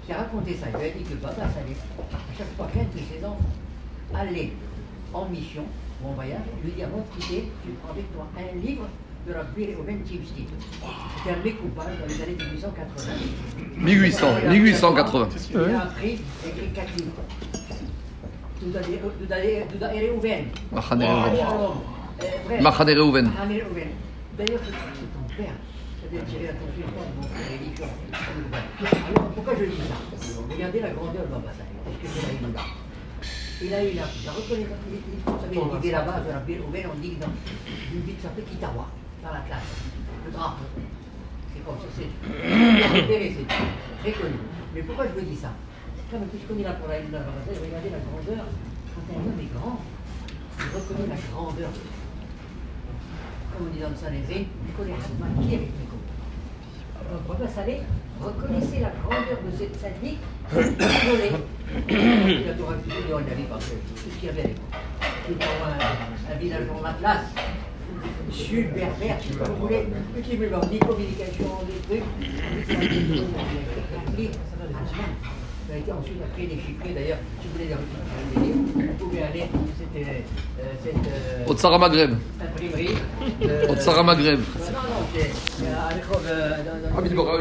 qui 0.07 0.12
a 0.12 0.16
raconté 0.16 0.55
ça. 0.55 0.66
Il 0.71 0.77
avait 0.77 0.91
dit 0.93 1.05
que 1.05 1.14
Baba 1.14 1.35
Saleh, 1.37 1.77
à 1.99 2.39
chaque 2.39 2.57
fois 2.57 2.68
qu'un 2.73 2.85
de 2.85 2.99
ses 2.99 3.25
enfants 3.25 3.39
allait 4.15 4.53
en 5.13 5.27
mission 5.27 5.65
ou 6.03 6.09
en 6.09 6.13
voyage, 6.13 6.43
lui 6.65 6.73
dit 6.73 6.83
avant 6.83 6.99
de 6.99 7.21
quitter, 7.21 7.51
tu 7.65 7.71
prends 7.83 7.93
avec 7.93 8.11
toi 8.13 8.27
un 8.39 8.59
livre 8.59 8.87
de 9.27 9.35
Rabbi 9.35 9.69
au 9.79 9.83
20e 9.85 10.07
siècle. 10.07 10.55
C'était 11.19 11.39
un 11.39 11.43
mécoupage 11.45 11.99
dans 12.01 12.07
les 12.07 12.23
années 12.23 12.37
1880. 12.39 13.13
1800, 13.77 14.27
1880. 14.51 15.29
Il 15.51 15.59
a 15.75 15.83
appris 15.83 16.13
écrit 16.47 16.71
quatre 16.75 16.97
livres. 16.97 17.13
Machane 22.63 22.99
Reuven. 22.99 23.31
Machane 23.31 23.53
Reuven. 23.53 23.89
D'ailleurs, 24.39 24.61
c'est 24.65 24.73
ton 24.73 25.43
père. 25.43 25.55
mon. 27.17 27.27
Alors, 28.87 29.31
pourquoi 29.35 29.55
je 29.59 29.65
dis 29.65 29.77
ça? 29.77 29.97
Regardez 30.51 30.81
la 30.81 30.91
grandeur 30.91 31.23
de 31.23 31.29
Baba 31.29 31.53
Saleh. 31.53 31.99
Qu'est-ce 32.03 32.15
que 32.15 32.21
c'est 32.21 32.43
la 32.43 32.61
Il 33.63 33.75
a 33.75 33.85
eu 33.85 33.93
la, 33.93 34.03
la 34.25 34.33
reconnaissance. 34.33 34.79
Vous 35.27 35.71
savez, 35.71 35.91
là-bas, 35.91 36.21
de 36.21 36.29
la 36.31 36.39
Reuven, 36.39 36.87
on 36.93 36.99
dit 36.99 37.15
que 37.15 37.21
dans 37.21 37.33
une 37.93 38.01
ville 38.01 38.17
qui 38.17 38.23
s'appelle 38.23 38.45
Kitawa, 38.45 38.87
dans 39.23 39.33
la 39.33 39.41
classe. 39.41 39.85
Le 40.25 40.31
drapeau. 40.33 40.65
C'est 41.53 41.65
comme 41.65 41.77
ça, 41.77 41.89
c'est 41.93 42.09
très 44.01 44.13
connu. 44.13 44.39
Mais 44.75 44.83
pourquoi 44.83 45.07
je 45.09 45.13
vous 45.21 45.27
dis 45.27 45.37
ça? 45.37 45.53
Comme 46.11 46.25
je 46.33 46.47
connais 46.49 46.65
la 46.65 46.73
pour 46.73 46.89
la 46.89 46.97
Saleh, 47.45 47.59
regardez 47.61 47.91
la 47.91 48.01
grandeur. 48.01 48.47
Quand 48.97 49.05
un 49.13 49.21
homme 49.21 49.41
est 49.41 49.53
grand, 49.53 49.79
il 50.59 50.71
reconnaît 50.75 51.09
la 51.09 51.21
grandeur. 51.31 51.71
Comme 53.53 53.67
on 53.69 53.71
dit 53.75 53.81
dans 53.81 53.91
le 53.91 53.97
connaît 54.77 54.95
Hatman 54.95 55.33
qui 55.43 55.55
est 55.55 55.59
Nico. 55.59 55.99
Donc 57.13 57.23
Baba 57.29 57.49
Saleh 57.51 57.83
reconnaissez 58.21 58.81
la 58.81 58.91
grandeur 58.91 59.39
de 59.45 59.57
cette 59.57 59.77
syndic, 59.81 60.19
isolée. 60.53 61.33
Il 61.89 62.49
a 62.51 62.55
tout 62.55 62.67
raconté 62.67 63.15
en 63.15 63.21
Italie 63.21 63.47
parce 63.49 63.65
que 63.67 63.71
tout 63.73 64.11
ce 64.11 64.17
qu'il 64.19 64.27
y 64.27 64.31
avait 64.31 64.41
à 64.43 64.47
l'époque. 64.49 64.65
C'était 65.29 65.45
un, 65.45 66.35
un 66.35 66.39
village 66.39 66.67
en 66.81 66.85
Atlas, 66.85 67.25
sud, 68.33 68.73
berbère, 68.75 69.17
si 69.21 69.33
vous 69.33 69.57
voulez, 69.61 69.87
qui 70.29 70.37
me 70.37 70.49
leur 70.49 70.67
ni 70.69 70.79
communication, 70.79 71.51
des 71.67 71.81
trucs. 71.87 72.05
Ça 75.69 75.77
a 75.77 75.79
été 75.79 75.93
ensuite 75.93 76.21
après 76.21 76.47
déchiffré 76.47 76.95
d'ailleurs, 76.95 77.19
si 77.41 77.47
vous 77.47 77.53
voulez 77.55 77.69
les 78.35 78.41
livres, 78.43 78.59
vous 78.99 79.05
pouvez 79.05 79.23
aller, 79.23 79.45
c'était 79.79 80.25
euh, 80.59 80.65
cette 80.83 80.95
euh, 80.97 81.79
Maghreb. 81.79 82.11
imprimerie. 82.43 82.95
euh, 83.45 83.69
Au 83.69 83.77
Tsara 83.77 84.03
Maghreb. 84.03 84.41
non, 84.41 84.73
non, 84.73 85.07
c'est 85.15 85.31
euh, 86.27 86.91